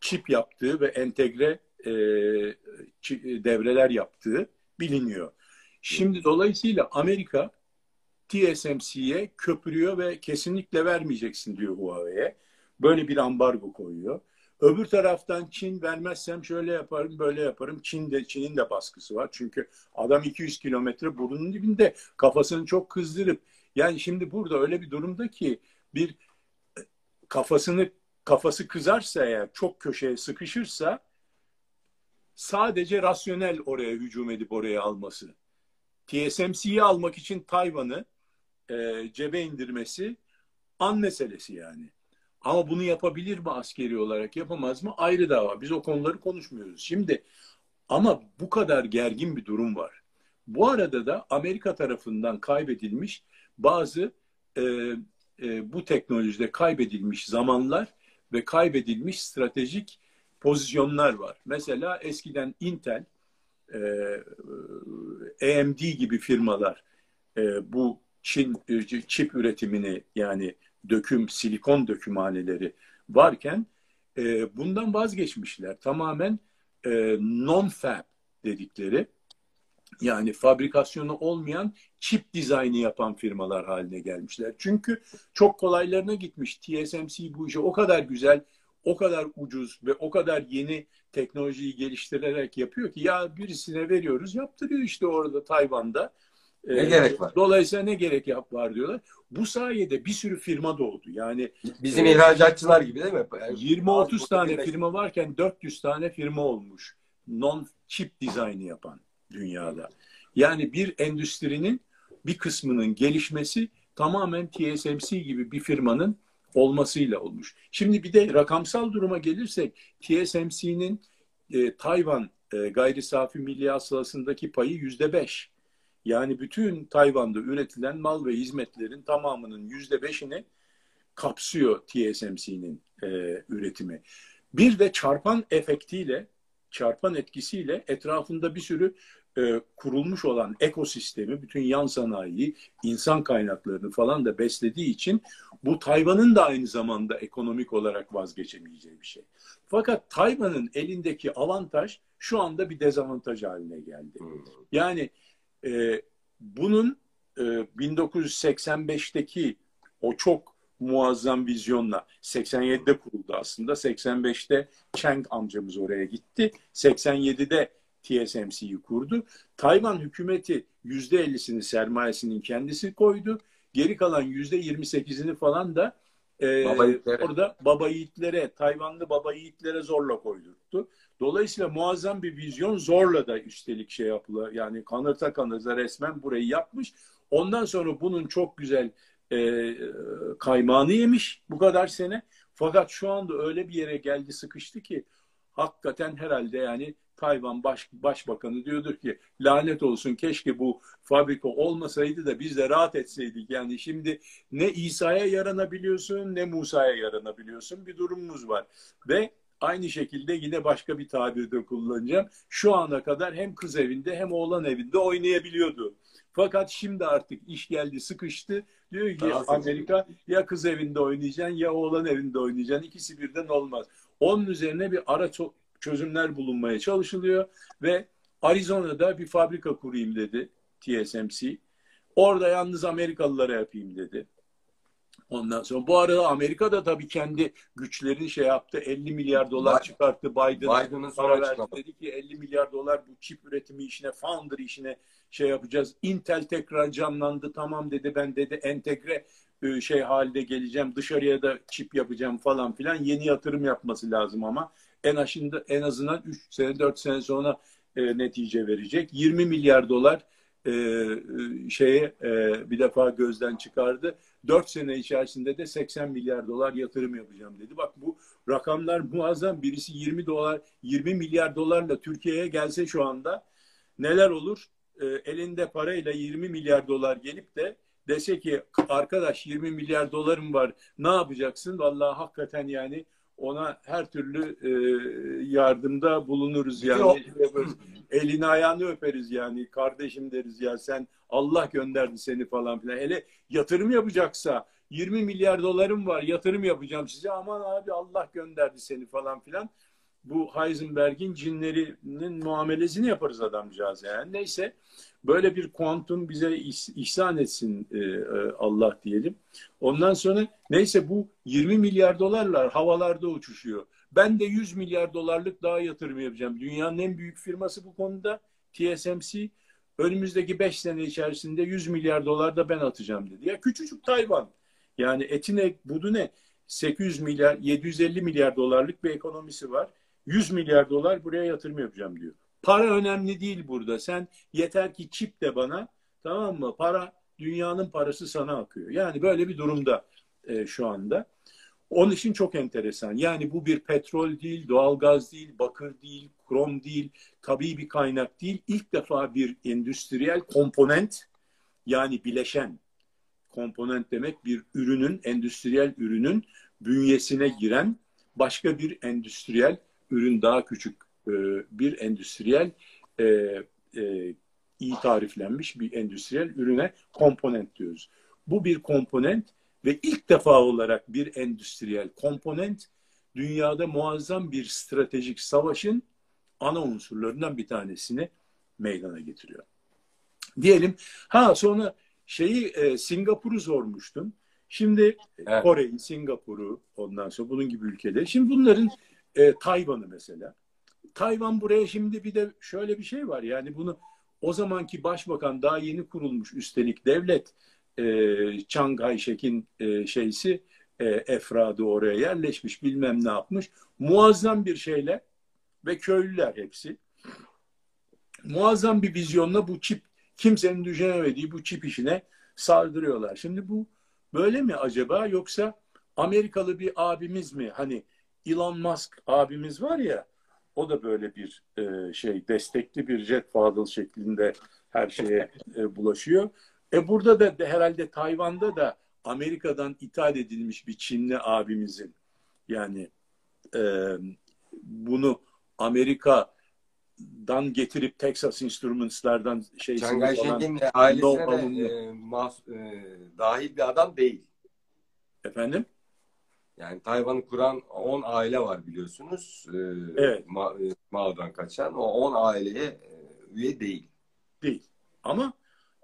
çip 0.00 0.30
yaptığı 0.30 0.80
ve 0.80 0.86
entegre 0.86 1.58
e, 1.80 1.90
devreler 3.44 3.90
yaptığı 3.90 4.50
biliniyor. 4.80 5.32
Şimdi 5.82 6.24
dolayısıyla 6.24 6.88
Amerika 6.92 7.50
TSMC'ye 8.28 9.30
köpürüyor 9.36 9.98
ve 9.98 10.20
kesinlikle 10.20 10.84
vermeyeceksin 10.84 11.56
diyor 11.56 11.76
Huawei'ye. 11.76 12.36
Böyle 12.80 13.08
bir 13.08 13.16
ambargo 13.16 13.72
koyuyor. 13.72 14.20
Öbür 14.64 14.86
taraftan 14.86 15.46
Çin 15.50 15.82
vermezsem 15.82 16.44
şöyle 16.44 16.72
yaparım, 16.72 17.18
böyle 17.18 17.42
yaparım. 17.42 17.80
Çin 17.82 18.10
de 18.10 18.24
Çin'in 18.24 18.56
de 18.56 18.70
baskısı 18.70 19.14
var. 19.14 19.28
Çünkü 19.32 19.68
adam 19.94 20.22
200 20.22 20.58
kilometre 20.58 21.18
burnunun 21.18 21.52
dibinde 21.52 21.94
kafasını 22.16 22.66
çok 22.66 22.90
kızdırıp 22.90 23.42
yani 23.76 24.00
şimdi 24.00 24.30
burada 24.30 24.58
öyle 24.58 24.82
bir 24.82 24.90
durumda 24.90 25.28
ki 25.28 25.60
bir 25.94 26.14
kafasını 27.28 27.90
kafası 28.24 28.68
kızarsa 28.68 29.26
eğer 29.26 29.48
çok 29.52 29.80
köşeye 29.80 30.16
sıkışırsa 30.16 31.00
sadece 32.34 33.02
rasyonel 33.02 33.58
oraya 33.66 33.92
hücum 33.92 34.30
edip 34.30 34.52
oraya 34.52 34.82
alması. 34.82 35.34
TSMC'yi 36.06 36.82
almak 36.82 37.18
için 37.18 37.40
Tayvan'ı 37.40 38.04
e, 38.70 39.08
cebe 39.12 39.40
indirmesi 39.40 40.16
an 40.78 40.98
meselesi 40.98 41.54
yani. 41.54 41.93
Ama 42.44 42.70
bunu 42.70 42.82
yapabilir 42.82 43.38
mi 43.38 43.50
askeri 43.50 43.98
olarak 43.98 44.36
yapamaz 44.36 44.82
mı 44.82 44.94
ayrı 44.96 45.28
dava. 45.28 45.60
Biz 45.60 45.72
o 45.72 45.82
konuları 45.82 46.20
konuşmuyoruz. 46.20 46.80
Şimdi 46.80 47.24
ama 47.88 48.22
bu 48.40 48.50
kadar 48.50 48.84
gergin 48.84 49.36
bir 49.36 49.44
durum 49.44 49.76
var. 49.76 50.02
Bu 50.46 50.68
arada 50.68 51.06
da 51.06 51.26
Amerika 51.30 51.74
tarafından 51.74 52.40
kaybedilmiş 52.40 53.24
bazı 53.58 54.12
e, 54.56 54.62
e, 55.42 55.72
bu 55.72 55.84
teknolojide 55.84 56.52
kaybedilmiş 56.52 57.26
zamanlar 57.26 57.94
ve 58.32 58.44
kaybedilmiş 58.44 59.22
stratejik 59.22 60.00
pozisyonlar 60.40 61.14
var. 61.14 61.40
Mesela 61.44 61.98
eskiden 61.98 62.54
Intel, 62.60 63.04
e, 63.74 63.80
AMD 65.60 65.78
gibi 65.78 66.18
firmalar 66.18 66.84
e, 67.36 67.72
bu 67.72 68.04
Çin 68.22 68.56
e, 68.68 68.82
çip 69.06 69.34
üretimini 69.34 70.04
yani 70.14 70.54
döküm, 70.88 71.28
silikon 71.28 71.86
dökümhaneleri 71.86 72.74
varken 73.08 73.66
e, 74.18 74.56
bundan 74.56 74.94
vazgeçmişler. 74.94 75.80
Tamamen 75.80 76.38
e, 76.84 76.90
non-fab 77.20 78.02
dedikleri 78.44 79.06
yani 80.00 80.32
fabrikasyonu 80.32 81.16
olmayan 81.16 81.74
çip 82.00 82.34
dizaynı 82.34 82.76
yapan 82.76 83.14
firmalar 83.14 83.66
haline 83.66 84.00
gelmişler. 84.00 84.54
Çünkü 84.58 85.02
çok 85.34 85.58
kolaylarına 85.58 86.14
gitmiş. 86.14 86.56
TSMC 86.56 87.34
bu 87.34 87.48
işi 87.48 87.58
o 87.58 87.72
kadar 87.72 87.98
güzel, 87.98 88.44
o 88.84 88.96
kadar 88.96 89.26
ucuz 89.36 89.80
ve 89.82 89.92
o 89.92 90.10
kadar 90.10 90.44
yeni 90.48 90.86
teknolojiyi 91.12 91.76
geliştirerek 91.76 92.58
yapıyor 92.58 92.92
ki 92.92 93.00
ya 93.00 93.36
birisine 93.36 93.88
veriyoruz 93.88 94.34
yaptırıyor 94.34 94.80
işte 94.80 95.06
orada 95.06 95.44
Tayvan'da. 95.44 96.12
Ne 96.66 96.80
ee, 96.80 96.84
gerek 96.84 97.20
var? 97.20 97.32
Dolayısıyla 97.34 97.84
ne 97.84 97.94
gerek 97.94 98.26
yap 98.26 98.52
var 98.52 98.74
diyorlar. 98.74 99.00
Bu 99.30 99.46
sayede 99.46 100.04
bir 100.04 100.10
sürü 100.10 100.36
firma 100.36 100.78
doğdu. 100.78 101.10
Yani 101.10 101.52
bizim 101.82 102.06
e, 102.06 102.12
ihracatçılar 102.12 102.80
gibi 102.80 103.02
değil 103.02 103.14
mi? 103.14 103.26
Yani 103.40 103.58
20-30 103.58 104.28
tane 104.28 104.64
firma 104.64 104.92
varken 104.92 105.36
400 105.36 105.80
tane 105.80 106.10
firma 106.10 106.42
olmuş. 106.42 106.96
Non 107.28 107.66
chip 107.88 108.20
dizaynı 108.20 108.62
yapan 108.62 109.00
dünyada. 109.32 109.88
Yani 110.36 110.72
bir 110.72 110.94
endüstrinin 110.98 111.80
bir 112.26 112.38
kısmının 112.38 112.94
gelişmesi 112.94 113.68
tamamen 113.96 114.50
TSMC 114.50 115.18
gibi 115.18 115.52
bir 115.52 115.60
firmanın 115.60 116.18
olmasıyla 116.54 117.20
olmuş. 117.20 117.54
Şimdi 117.70 118.02
bir 118.02 118.12
de 118.12 118.34
rakamsal 118.34 118.92
duruma 118.92 119.18
gelirsek 119.18 119.76
TSMC'nin 120.00 121.02
e, 121.50 121.76
Tayvan 121.76 122.30
e, 122.52 122.68
gayri 122.68 123.02
safi 123.02 123.38
milli 123.38 123.70
hasılasındaki 123.70 124.52
payı 124.52 124.72
yüzde 124.72 125.12
beş. 125.12 125.50
Yani 126.04 126.38
bütün 126.38 126.84
Tayvan'da 126.84 127.38
üretilen 127.38 127.98
mal 127.98 128.24
ve 128.24 128.32
hizmetlerin 128.32 129.02
tamamının 129.02 129.68
yüzde 129.68 130.02
beşini 130.02 130.44
kapsıyor 131.14 131.80
TSMC'nin 131.86 132.82
e, 133.02 133.06
üretimi. 133.48 134.02
Bir 134.54 134.78
de 134.78 134.92
çarpan 134.92 135.44
efektiyle, 135.50 136.26
çarpan 136.70 137.14
etkisiyle 137.14 137.84
etrafında 137.88 138.54
bir 138.54 138.60
sürü 138.60 138.94
e, 139.38 139.60
kurulmuş 139.76 140.24
olan 140.24 140.56
ekosistemi, 140.60 141.42
bütün 141.42 141.60
yan 141.60 141.86
sanayiyi, 141.86 142.56
insan 142.82 143.22
kaynaklarını 143.22 143.90
falan 143.90 144.24
da 144.24 144.38
beslediği 144.38 144.90
için 144.90 145.22
bu 145.64 145.78
Tayvan'ın 145.78 146.34
da 146.34 146.46
aynı 146.46 146.66
zamanda 146.66 147.18
ekonomik 147.18 147.72
olarak 147.72 148.14
vazgeçemeyeceği 148.14 149.00
bir 149.00 149.06
şey. 149.06 149.24
Fakat 149.68 150.10
Tayvan'ın 150.10 150.70
elindeki 150.74 151.32
avantaj 151.32 151.98
şu 152.18 152.40
anda 152.40 152.70
bir 152.70 152.80
dezavantaj 152.80 153.42
haline 153.42 153.80
geldi. 153.80 154.18
Hmm. 154.18 154.28
Yani 154.72 155.10
e, 155.64 156.02
bunun 156.40 156.98
e, 157.38 157.42
1985'teki 157.42 159.56
o 160.00 160.16
çok 160.16 160.54
muazzam 160.80 161.46
vizyonla 161.46 162.06
87'de 162.22 162.98
kuruldu 162.98 163.34
aslında. 163.34 163.72
85'te 163.72 164.68
Cheng 164.92 165.26
amcamız 165.30 165.76
oraya 165.76 166.04
gitti. 166.04 166.50
87'de 166.74 167.70
TSMC'yi 168.02 168.82
kurdu. 168.82 169.24
Tayvan 169.56 169.98
hükümeti 169.98 170.66
%50'sini 170.84 171.62
sermayesinin 171.62 172.40
kendisi 172.40 172.94
koydu. 172.94 173.40
Geri 173.72 173.96
kalan 173.96 174.24
%28'ini 174.24 175.34
falan 175.34 175.76
da 175.76 175.96
e, 176.40 176.64
baba 176.64 176.86
orada 177.24 177.56
baba 177.60 177.88
yiğitlere, 177.88 178.48
Tayvanlı 178.48 179.08
baba 179.08 179.32
yiğitlere 179.32 179.82
zorla 179.82 180.20
koydurttu. 180.20 180.88
Dolayısıyla 181.20 181.68
muazzam 181.68 182.22
bir 182.22 182.36
vizyon 182.36 182.78
zorla 182.78 183.26
da 183.26 183.40
üstelik 183.40 183.90
şey 183.90 184.06
yapılıyor. 184.06 184.52
Yani 184.52 184.84
kanırta 184.84 185.32
kanırta 185.32 185.76
resmen 185.76 186.22
burayı 186.22 186.46
yapmış. 186.46 186.94
Ondan 187.30 187.64
sonra 187.64 188.00
bunun 188.00 188.26
çok 188.26 188.56
güzel 188.56 188.90
e, 189.32 189.74
kaymağını 190.38 190.92
yemiş 190.92 191.42
bu 191.50 191.58
kadar 191.58 191.86
sene. 191.86 192.22
Fakat 192.54 192.90
şu 192.90 193.10
anda 193.10 193.34
öyle 193.34 193.68
bir 193.68 193.74
yere 193.74 193.96
geldi 193.96 194.32
sıkıştı 194.32 194.80
ki 194.80 195.04
hakikaten 195.52 196.16
herhalde 196.16 196.58
yani 196.58 196.94
Tayvan 197.16 197.64
baş, 197.64 197.88
Başbakanı 197.92 198.64
diyordur 198.64 198.96
ki 198.96 199.18
lanet 199.40 199.82
olsun 199.82 200.14
keşke 200.14 200.58
bu 200.58 200.80
fabrika 201.02 201.48
olmasaydı 201.48 202.26
da 202.26 202.40
biz 202.40 202.56
de 202.56 202.68
rahat 202.68 202.94
etseydik. 202.94 203.50
Yani 203.50 203.78
şimdi 203.78 204.20
ne 204.52 204.72
İsa'ya 204.72 205.26
yaranabiliyorsun 205.26 206.34
ne 206.34 206.44
Musa'ya 206.44 206.94
yaranabiliyorsun 206.94 207.86
bir 207.86 207.96
durumumuz 207.96 208.48
var. 208.48 208.66
Ve 209.08 209.30
aynı 209.60 209.88
şekilde 209.88 210.32
yine 210.32 210.64
başka 210.64 210.98
bir 210.98 211.08
tabirde 211.08 211.64
kullanacağım. 211.64 212.28
Şu 212.48 212.74
ana 212.74 213.02
kadar 213.02 213.34
hem 213.34 213.54
kız 213.54 213.76
evinde 213.76 214.16
hem 214.16 214.32
oğlan 214.32 214.64
evinde 214.64 214.98
oynayabiliyordu. 214.98 215.94
Fakat 216.32 216.70
şimdi 216.70 217.06
artık 217.06 217.48
iş 217.48 217.68
geldi 217.68 218.00
sıkıştı. 218.00 218.64
Diyor 218.92 219.18
ki 219.18 219.20
Daha 219.20 219.44
Amerika 219.48 220.06
ya 220.26 220.46
kız 220.46 220.66
evinde 220.66 221.00
oynayacaksın 221.00 221.56
ya 221.56 221.72
oğlan 221.72 222.06
evinde 222.06 222.38
oynayacaksın. 222.38 222.86
İkisi 222.86 223.20
birden 223.20 223.48
olmaz. 223.48 223.86
Onun 224.20 224.46
üzerine 224.46 224.92
bir 224.92 225.00
ara 225.06 225.30
çözümler 225.84 226.36
bulunmaya 226.36 226.78
çalışılıyor 226.78 227.48
ve 227.82 228.08
Arizona'da 228.42 229.18
bir 229.18 229.26
fabrika 229.26 229.76
kurayım 229.76 230.16
dedi 230.16 230.48
TSMC. 230.80 231.58
Orada 232.16 232.48
yalnız 232.48 232.84
Amerikalılara 232.84 233.52
yapayım 233.52 233.96
dedi. 233.96 234.26
Ondan 235.30 235.62
sonra 235.62 235.86
bu 235.86 235.98
arada 235.98 236.26
Amerika 236.26 236.72
da 236.72 236.82
tabii 236.82 237.08
kendi 237.08 237.52
güçlerini 237.76 238.30
şey 238.30 238.46
yaptı. 238.46 238.78
50 238.78 239.12
milyar 239.14 239.50
dolar 239.50 239.82
çıkarttı 239.82 240.30
Biden. 240.30 240.56
Biden'ın 240.60 241.10
para 241.10 241.40
verdi. 241.40 241.62
Dedi 241.76 241.92
ki 241.92 242.10
50 242.10 242.36
milyar 242.36 242.72
dolar 242.72 243.02
bu 243.08 243.16
çip 243.20 243.44
üretimi 243.44 243.84
işine, 243.84 244.12
founder 244.12 244.58
işine 244.58 244.96
şey 245.30 245.48
yapacağız. 245.48 245.94
Intel 246.02 246.42
tekrar 246.42 246.90
canlandı. 246.90 247.52
Tamam 247.52 247.90
dedi 247.90 248.12
ben 248.14 248.36
dedi 248.36 248.54
entegre 248.54 249.26
e, 249.62 249.80
şey 249.80 250.00
halde 250.00 250.42
geleceğim. 250.42 250.92
Dışarıya 250.96 251.42
da 251.42 251.58
çip 251.70 251.94
yapacağım 251.94 252.38
falan 252.38 252.74
filan. 252.74 252.94
Yeni 252.94 253.26
yatırım 253.26 253.64
yapması 253.64 254.10
lazım 254.10 254.44
ama 254.44 254.72
en 255.04 255.16
aşında 255.16 255.64
en 255.68 255.82
azından 255.82 256.22
3 256.26 256.46
sene 256.50 256.78
4 256.78 256.98
sene 256.98 257.20
sonra 257.20 257.60
e, 257.96 258.18
netice 258.18 258.66
verecek. 258.66 259.10
20 259.12 259.46
milyar 259.46 259.88
dolar 259.88 260.26
e, 260.66 260.72
şeye 261.70 262.14
e, 262.22 262.70
bir 262.70 262.78
defa 262.78 263.10
gözden 263.10 263.56
çıkardı. 263.56 264.18
4 264.46 264.70
sene 264.70 264.96
içerisinde 264.96 265.58
de 265.58 265.66
80 265.66 266.10
milyar 266.10 266.48
dolar 266.48 266.72
yatırım 266.72 267.14
yapacağım 267.14 267.58
dedi. 267.58 267.76
Bak 267.76 267.92
bu 267.96 268.18
rakamlar 268.48 269.00
muazzam. 269.00 269.62
Birisi 269.62 269.92
20 269.92 270.26
dolar 270.26 270.60
20 270.82 271.14
milyar 271.14 271.56
dolarla 271.56 272.00
Türkiye'ye 272.00 272.46
gelse 272.46 272.86
şu 272.86 273.04
anda 273.04 273.44
neler 273.98 274.30
olur? 274.30 274.64
E, 275.00 275.06
elinde 275.06 275.66
parayla 275.66 276.12
20 276.12 276.48
milyar 276.48 276.88
dolar 276.88 277.16
gelip 277.16 277.56
de 277.56 277.76
dese 278.08 278.40
ki 278.40 278.62
arkadaş 278.88 279.46
20 279.46 279.70
milyar 279.70 280.12
dolarım 280.12 280.54
var 280.54 280.72
ne 280.98 281.08
yapacaksın? 281.08 281.78
Vallahi 281.78 282.16
hakikaten 282.16 282.68
yani 282.68 283.04
ona 283.36 283.80
her 283.84 284.10
türlü 284.10 284.56
e, 284.62 284.70
yardımda 285.44 286.28
bulunuruz 286.28 286.84
yani. 286.84 287.24
Elini 288.10 288.46
ayağını 288.46 288.84
öperiz 288.84 289.30
yani. 289.30 289.70
Kardeşim 289.70 290.30
deriz 290.30 290.60
ya 290.60 290.78
sen 290.78 291.08
Allah 291.28 291.68
gönderdi 291.72 292.18
seni 292.18 292.46
falan 292.46 292.78
filan. 292.78 292.96
Hele 292.96 293.26
yatırım 293.50 293.90
yapacaksa 293.90 294.66
20 294.90 295.22
milyar 295.22 295.62
dolarım 295.62 296.06
var 296.06 296.22
yatırım 296.22 296.64
yapacağım 296.64 297.08
size 297.08 297.30
aman 297.30 297.60
abi 297.60 297.92
Allah 297.92 298.28
gönderdi 298.32 298.80
seni 298.80 299.06
falan 299.06 299.40
filan. 299.40 299.70
Bu 300.24 300.50
Heisenberg'in 300.54 301.34
cinlerinin 301.34 302.44
muamelesini 302.44 303.06
yaparız 303.06 303.40
adamcağız 303.40 304.02
yani. 304.02 304.32
Neyse 304.32 304.74
Böyle 305.24 305.56
bir 305.56 305.72
kuantum 305.72 306.28
bize 306.28 306.56
ihsan 306.96 307.38
etsin 307.38 307.88
e, 307.92 307.98
e, 307.98 308.52
Allah 308.58 309.00
diyelim. 309.04 309.36
Ondan 309.80 310.14
sonra 310.14 310.46
neyse 310.70 311.08
bu 311.08 311.28
20 311.44 311.78
milyar 311.78 312.18
dolarlar 312.18 312.72
havalarda 312.72 313.28
uçuşuyor. 313.28 313.86
Ben 314.12 314.40
de 314.40 314.44
100 314.44 314.76
milyar 314.76 315.14
dolarlık 315.14 315.62
daha 315.62 315.80
yatırım 315.80 316.20
yapacağım. 316.20 316.60
Dünyanın 316.60 316.98
en 316.98 317.18
büyük 317.18 317.38
firması 317.38 317.84
bu 317.84 317.96
konuda 317.96 318.40
TSMC. 318.72 319.50
Önümüzdeki 319.98 320.58
5 320.58 320.80
sene 320.80 321.02
içerisinde 321.02 321.62
100 321.62 321.88
milyar 321.88 322.26
dolar 322.26 322.56
da 322.56 322.68
ben 322.68 322.78
atacağım 322.78 323.30
dedi. 323.30 323.48
Ya 323.48 323.60
küçücük 323.60 324.04
Tayvan. 324.04 324.50
Yani 324.98 325.24
etine 325.24 325.74
budu 325.84 326.12
ne? 326.12 326.30
800 326.66 327.20
milyar, 327.20 327.58
750 327.58 328.22
milyar 328.22 328.56
dolarlık 328.56 329.04
bir 329.04 329.10
ekonomisi 329.10 329.70
var. 329.70 329.88
100 330.26 330.50
milyar 330.50 330.90
dolar 330.90 331.24
buraya 331.24 331.44
yatırım 331.44 331.78
yapacağım 331.78 332.20
diyor. 332.20 332.34
Para 332.64 332.96
önemli 332.96 333.40
değil 333.40 333.68
burada. 333.68 333.98
Sen 333.98 334.28
yeter 334.52 334.94
ki 334.94 335.10
çip 335.10 335.40
de 335.40 335.56
bana 335.56 335.88
tamam 336.22 336.60
mı? 336.60 336.76
Para 336.76 337.12
dünyanın 337.38 337.90
parası 337.90 338.28
sana 338.28 338.56
akıyor. 338.56 338.90
Yani 338.90 339.22
böyle 339.22 339.48
bir 339.48 339.58
durumda 339.58 340.04
e, 340.44 340.66
şu 340.66 340.86
anda. 340.86 341.26
Onun 341.90 342.12
için 342.12 342.32
çok 342.32 342.54
enteresan. 342.54 343.16
Yani 343.16 343.52
bu 343.52 343.66
bir 343.66 343.80
petrol 343.80 344.40
değil, 344.40 344.68
doğalgaz 344.68 345.32
değil, 345.32 345.58
bakır 345.58 346.00
değil, 346.02 346.30
krom 346.48 346.84
değil, 346.84 347.10
tabii 347.42 347.78
bir 347.78 347.88
kaynak 347.88 348.40
değil. 348.40 348.62
İlk 348.68 348.92
defa 348.92 349.34
bir 349.34 349.56
endüstriyel 349.64 350.40
komponent 350.40 351.28
yani 351.86 352.24
bileşen 352.24 352.78
komponent 353.50 354.10
demek 354.10 354.44
bir 354.44 354.62
ürünün, 354.74 355.20
endüstriyel 355.24 355.94
ürünün 355.98 356.44
bünyesine 356.80 357.48
giren 357.48 357.96
başka 358.36 358.78
bir 358.78 358.98
endüstriyel 359.02 359.76
ürün 360.10 360.42
daha 360.42 360.64
küçük 360.64 360.96
e, 361.28 361.32
bir 361.70 362.00
endüstriyel 362.00 362.70
e, 363.20 363.24
e, 363.96 364.34
iyi 364.78 364.94
tariflenmiş 365.02 365.80
bir 365.80 365.92
endüstriyel 365.92 366.48
ürüne 366.48 366.92
komponent 367.12 367.76
diyoruz. 367.76 368.10
Bu 368.46 368.64
bir 368.64 368.82
komponent 368.82 369.48
ve 369.84 369.98
ilk 370.02 370.28
defa 370.28 370.62
olarak 370.62 371.12
bir 371.12 371.36
endüstriyel 371.36 372.08
komponent 372.08 372.86
dünyada 373.34 373.86
muazzam 373.86 374.52
bir 374.52 374.64
stratejik 374.64 375.40
savaşın 375.40 376.02
ana 376.60 376.82
unsurlarından 376.82 377.56
bir 377.56 377.66
tanesini 377.66 378.28
meydana 378.78 379.20
getiriyor. 379.20 379.64
Diyelim 380.60 380.94
ha 381.28 381.54
sonra 381.54 381.94
şeyi 382.26 382.66
e, 382.66 382.98
Singapur'u 382.98 383.60
sormuştum. 383.60 384.32
Şimdi 384.68 385.16
evet. 385.38 385.62
Kore'yi, 385.62 385.98
Singapur'u 385.98 386.82
ondan 386.96 387.28
sonra 387.28 387.48
bunun 387.48 387.68
gibi 387.68 387.86
ülkeleri. 387.86 388.26
Şimdi 388.26 388.50
bunların 388.50 388.88
e, 389.34 389.54
Tayvan'ı 389.60 390.08
mesela. 390.08 390.54
Tayvan 391.14 391.60
buraya 391.60 391.86
şimdi 391.86 392.24
bir 392.24 392.34
de 392.34 392.52
şöyle 392.60 392.98
bir 392.98 393.04
şey 393.04 393.28
var. 393.28 393.42
Yani 393.42 393.76
bunu 393.76 393.98
o 394.40 394.52
zamanki 394.52 395.04
başbakan 395.04 395.62
daha 395.62 395.78
yeni 395.78 396.08
kurulmuş 396.08 396.54
üstelik 396.54 397.06
devlet 397.06 397.54
e, 397.98 398.04
Chiang 398.68 399.00
Kai-shek'in 399.00 399.68
e, 399.80 400.06
şeysi 400.06 400.62
e, 401.00 401.04
efradı 401.06 401.82
oraya 401.82 402.14
yerleşmiş 402.14 402.82
bilmem 402.82 403.24
ne 403.24 403.28
yapmış. 403.28 403.70
Muazzam 403.98 404.64
bir 404.64 404.76
şeyle 404.76 405.24
ve 405.86 405.98
köylüler 405.98 406.52
hepsi. 406.56 406.96
Muazzam 408.44 409.02
bir 409.02 409.14
vizyonla 409.14 409.68
bu 409.68 409.80
çip 409.80 410.02
kimsenin 410.36 410.84
düşünemediği 410.84 411.52
bu 411.52 411.64
çip 411.64 411.84
işine 411.84 412.22
saldırıyorlar. 412.56 413.36
Şimdi 413.36 413.68
bu 413.68 413.86
böyle 414.34 414.62
mi 414.62 414.76
acaba 414.76 415.26
yoksa 415.26 415.80
Amerikalı 416.16 416.78
bir 416.78 416.92
abimiz 416.96 417.52
mi? 417.52 417.70
Hani 417.74 418.04
Elon 418.46 418.80
Musk 418.80 419.22
abimiz 419.26 419.82
var 419.82 419.98
ya 419.98 420.26
o 420.76 420.90
da 420.90 421.02
böyle 421.02 421.34
bir 421.34 421.62
e, 421.78 422.12
şey 422.12 422.48
destekli 422.48 423.08
bir 423.08 423.18
jet 423.18 423.52
fadıl 423.52 423.86
şeklinde 423.86 424.52
her 424.90 425.08
şeye 425.08 425.50
e, 425.76 425.96
bulaşıyor. 425.96 426.50
E 426.92 427.08
burada 427.08 427.40
da 427.40 427.58
de, 427.58 427.66
herhalde 427.66 428.10
Tayvan'da 428.10 428.76
da 428.76 428.96
Amerika'dan 429.24 429.96
ithal 430.00 430.36
edilmiş 430.36 430.86
bir 430.86 430.96
Çinli 430.96 431.38
abimizin 431.40 432.14
yani 432.68 433.10
e, 433.74 433.80
bunu 434.82 435.40
Amerika'dan 435.78 437.72
getirip 437.72 438.18
Texas 438.18 438.62
Instruments'lardan 438.62 439.64
şey 439.78 439.98
Şangay 439.98 440.36
Şenk'in 440.36 440.80
ailesine 440.94 441.76
de 441.76 441.86
e, 441.86 442.12
mas, 442.12 442.68
e, 442.68 443.04
dahil 443.38 443.76
bir 443.76 443.88
adam 443.88 444.16
değil. 444.16 444.44
Efendim? 445.44 445.86
Yani 446.76 447.00
Tayvan'ı 447.00 447.46
kuran 447.46 447.80
10 447.80 448.22
aile 448.24 448.58
var 448.58 448.86
biliyorsunuz. 448.86 449.66
E, 449.74 449.76
evet. 450.16 450.44
Ma, 450.46 450.74
e, 450.80 450.84
Mao'dan 451.10 451.52
kaçan. 451.52 451.94
O 451.94 452.02
10 452.02 452.34
aileye 452.36 452.84
e, 452.84 453.10
üye 453.52 453.80
değil. 453.80 454.08
Değil. 454.62 454.82
Ama 455.22 455.52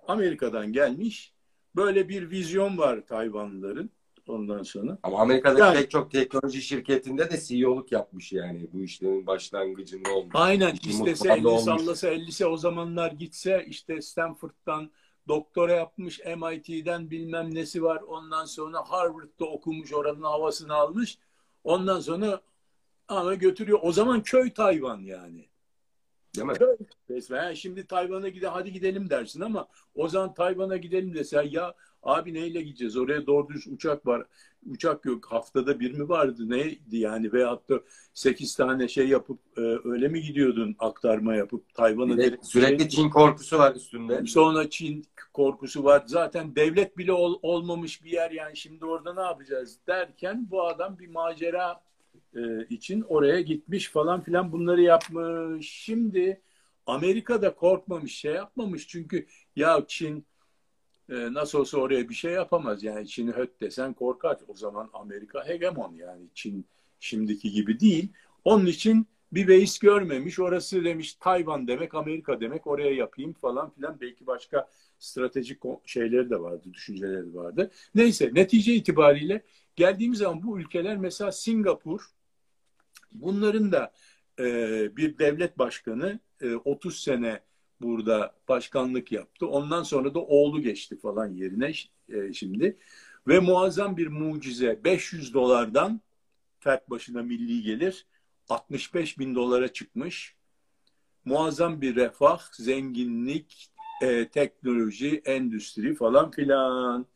Amerika'dan 0.09 0.73
gelmiş 0.73 1.35
böyle 1.77 2.09
bir 2.09 2.31
vizyon 2.31 2.79
var 2.79 3.07
Tayvanlıların 3.07 3.91
ondan 4.27 4.63
sonra. 4.63 4.99
Ama 5.03 5.19
Amerika'daki 5.19 5.61
yani, 5.61 5.77
pek 5.77 5.91
çok 5.91 6.11
teknoloji 6.11 6.63
şirketinde 6.63 7.31
de 7.31 7.41
CEO'luk 7.41 7.93
yapmış 7.93 8.33
yani 8.33 8.69
bu 8.73 8.83
işlerin 8.83 9.27
başlangıcında 9.27 10.15
olmuş. 10.15 10.31
Aynen 10.35 10.75
istese 10.87 11.33
50 11.33 11.61
sallasa 11.61 12.09
50'se 12.09 12.47
o 12.47 12.57
zamanlar 12.57 13.13
gitse 13.13 13.65
işte 13.69 14.03
Stanford'dan 14.03 14.91
doktora 15.31 15.73
yapmış 15.73 16.21
MIT'den 16.25 17.11
bilmem 17.11 17.55
nesi 17.55 17.83
var 17.83 18.03
ondan 18.03 18.45
sonra 18.45 18.79
Harvard'da 18.79 19.45
okumuş 19.45 19.93
oranın 19.93 20.23
havasını 20.23 20.75
almış 20.75 21.19
ondan 21.65 22.01
sonra 22.01 22.41
ama 23.09 23.35
götürüyor 23.35 23.79
o 23.83 23.93
zaman 23.93 24.23
köy 24.23 24.53
Tayvan 24.53 25.01
yani. 25.01 25.49
Değil 26.37 26.47
mi? 26.47 26.55
Resmen. 27.11 27.55
Şimdi 27.55 27.87
Tayvan'a 27.87 28.29
gide 28.29 28.49
hadi 28.49 28.73
gidelim 28.73 29.11
dersin 29.11 29.41
ama 29.41 29.69
o 29.95 30.09
zaman 30.09 30.35
Tayvan'a 30.35 30.77
gidelim 30.77 31.15
desen 31.15 31.43
ya 31.43 31.75
abi 32.03 32.35
neyle 32.35 32.63
gideceğiz? 32.63 32.97
Oraya 32.97 33.27
doğru 33.27 33.49
düz 33.49 33.67
uçak 33.67 34.07
var. 34.07 34.27
Uçak 34.67 35.05
yok. 35.05 35.27
Haftada 35.33 35.81
bir 35.81 35.93
mi 35.93 36.09
vardı? 36.09 36.51
Neydi 36.51 36.97
yani? 36.97 37.33
Veyahut 37.33 37.69
da 37.69 37.81
sekiz 38.15 38.57
tane 38.57 38.89
şey 38.89 39.09
yapıp 39.09 39.39
e, 39.57 39.61
öyle 39.85 40.09
mi 40.09 40.23
gidiyordun 40.23 40.77
aktarma 40.79 41.35
yapıp 41.35 41.75
Tayvan'a? 41.75 42.39
Sürekli 42.43 42.81
şey, 42.81 42.89
Çin 42.89 43.11
korkusu 43.11 43.59
var 43.59 43.75
üstünde. 43.75 44.27
Sonra 44.27 44.71
Çin 44.71 45.05
korkusu 45.33 45.85
var. 45.85 46.03
Zaten 46.07 46.57
devlet 46.57 46.99
bile 46.99 47.13
ol, 47.13 47.39
olmamış 47.43 48.05
bir 48.05 48.11
yer 48.11 48.31
yani 48.31 48.57
şimdi 48.57 48.85
orada 48.85 49.15
ne 49.15 49.21
yapacağız 49.21 49.79
derken 49.87 50.47
bu 50.51 50.67
adam 50.67 50.99
bir 50.99 51.09
macera 51.09 51.83
e, 52.37 52.67
için 52.67 53.05
oraya 53.09 53.41
gitmiş 53.41 53.89
falan 53.89 54.21
filan 54.21 54.53
bunları 54.53 54.81
yapmış. 54.81 55.71
Şimdi 55.71 56.41
Amerika 56.87 57.55
korkmamış, 57.55 58.17
şey 58.17 58.33
yapmamış 58.35 58.89
çünkü 58.89 59.27
ya 59.57 59.85
Çin 59.89 60.27
e, 61.09 61.33
nasıl 61.33 61.59
olsa 61.59 61.79
oraya 61.79 62.09
bir 62.09 62.15
şey 62.15 62.33
yapamaz. 62.33 62.83
Yani 62.83 63.09
Çin'i 63.09 63.33
höt 63.33 63.61
desen 63.61 63.93
korkar. 63.95 64.39
O 64.49 64.55
zaman 64.55 64.91
Amerika 64.93 65.49
hegemon 65.49 65.95
yani 65.95 66.23
Çin 66.35 66.67
şimdiki 67.01 67.51
gibi 67.51 67.81
değil. 67.81 68.09
Onun 68.45 68.67
için 68.67 69.07
bir 69.33 69.49
beis 69.49 69.79
görmemiş. 69.79 70.39
Orası 70.39 70.85
demiş 70.85 71.15
Tayvan 71.15 71.69
demek, 71.69 71.95
Amerika 71.95 72.41
demek. 72.41 72.67
Oraya 72.67 72.95
yapayım 72.95 73.33
falan 73.33 73.71
filan. 73.71 74.01
Belki 74.01 74.27
başka 74.27 74.69
stratejik 75.01 75.63
şeyleri 75.87 76.31
de 76.31 76.41
vardı, 76.41 76.69
düşünceleri 76.73 77.33
de 77.33 77.35
vardı. 77.35 77.71
Neyse 77.95 78.31
netice 78.35 78.75
itibariyle 78.75 79.43
geldiğimiz 79.77 80.19
zaman 80.19 80.43
bu 80.43 80.61
ülkeler 80.61 80.97
mesela 80.97 81.33
Singapur 81.33 82.01
Bunların 83.13 83.73
da 83.73 83.93
e, 84.39 84.45
bir 84.97 85.19
devlet 85.19 85.59
başkanı 85.59 86.21
e, 86.41 86.55
30 86.55 87.03
sene 87.03 87.41
burada 87.81 88.35
başkanlık 88.49 89.13
yaptı. 89.13 89.47
Ondan 89.47 89.83
sonra 89.83 90.15
da 90.15 90.21
oğlu 90.21 90.63
geçti 90.63 90.99
falan 90.99 91.27
yerine 91.27 91.73
e, 92.09 92.33
şimdi. 92.33 92.77
Ve 93.29 93.39
muazzam 93.39 93.97
bir 93.97 94.07
mucize 94.07 94.81
500 94.85 95.35
dolardan 95.35 96.01
fert 96.61 96.91
başına 96.91 97.23
milli 97.23 97.63
gelir 97.63 98.07
65 98.49 99.19
bin 99.19 99.35
dolara 99.35 99.73
çıkmış. 99.73 100.35
Muazzam 101.25 101.81
bir 101.81 101.97
refah, 101.97 102.41
zenginlik, 102.53 103.71
e, 104.01 104.29
teknoloji, 104.29 105.23
endüstri 105.25 105.95
falan 105.95 106.31
filan. 106.31 107.07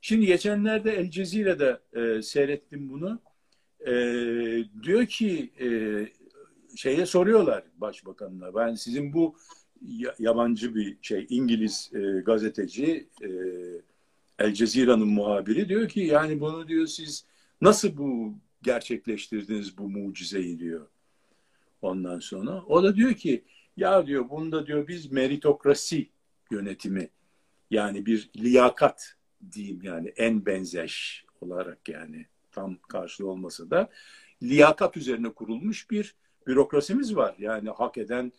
Şimdi 0.00 0.26
geçenlerde 0.26 0.92
El 0.92 1.10
Cezire'de 1.10 1.80
e, 1.92 2.22
seyrettim 2.22 2.88
bunu 2.88 3.20
e, 3.86 3.92
diyor 4.82 5.06
ki 5.06 5.52
e, 5.60 5.68
şeye 6.76 7.06
soruyorlar 7.06 7.64
başbakanına 7.76 8.54
ben 8.54 8.74
sizin 8.74 9.12
bu 9.12 9.36
yabancı 10.18 10.74
bir 10.74 10.96
şey 11.02 11.26
İngiliz 11.30 11.90
e, 11.94 12.20
gazeteci 12.20 13.08
e, 13.22 13.28
El 14.38 14.54
Cezire'nin 14.54 15.08
muhabiri 15.08 15.68
diyor 15.68 15.88
ki 15.88 16.00
yani 16.00 16.40
bunu 16.40 16.68
diyor 16.68 16.86
siz 16.86 17.24
nasıl 17.60 17.96
bu 17.96 18.34
gerçekleştirdiniz 18.62 19.78
bu 19.78 19.88
mucizeyi 19.88 20.58
diyor. 20.58 20.86
Ondan 21.82 22.18
sonra 22.18 22.62
o 22.64 22.82
da 22.82 22.96
diyor 22.96 23.14
ki 23.14 23.44
ya 23.76 24.06
diyor 24.06 24.30
bunda 24.30 24.66
diyor 24.66 24.88
biz 24.88 25.12
meritokrasi 25.12 26.08
yönetimi 26.50 27.10
yani 27.70 28.06
bir 28.06 28.30
liyakat 28.36 29.16
diyeyim 29.52 29.82
yani 29.82 30.08
en 30.08 30.46
benzeş 30.46 31.24
olarak 31.40 31.88
yani 31.88 32.26
tam 32.52 32.76
karşılığı 32.88 33.30
olmasa 33.30 33.70
da 33.70 33.90
liyakat 34.42 34.96
üzerine 34.96 35.32
kurulmuş 35.32 35.90
bir 35.90 36.14
bürokrasimiz 36.46 37.16
var. 37.16 37.34
Yani 37.38 37.70
hak 37.70 37.98
eden, 37.98 38.32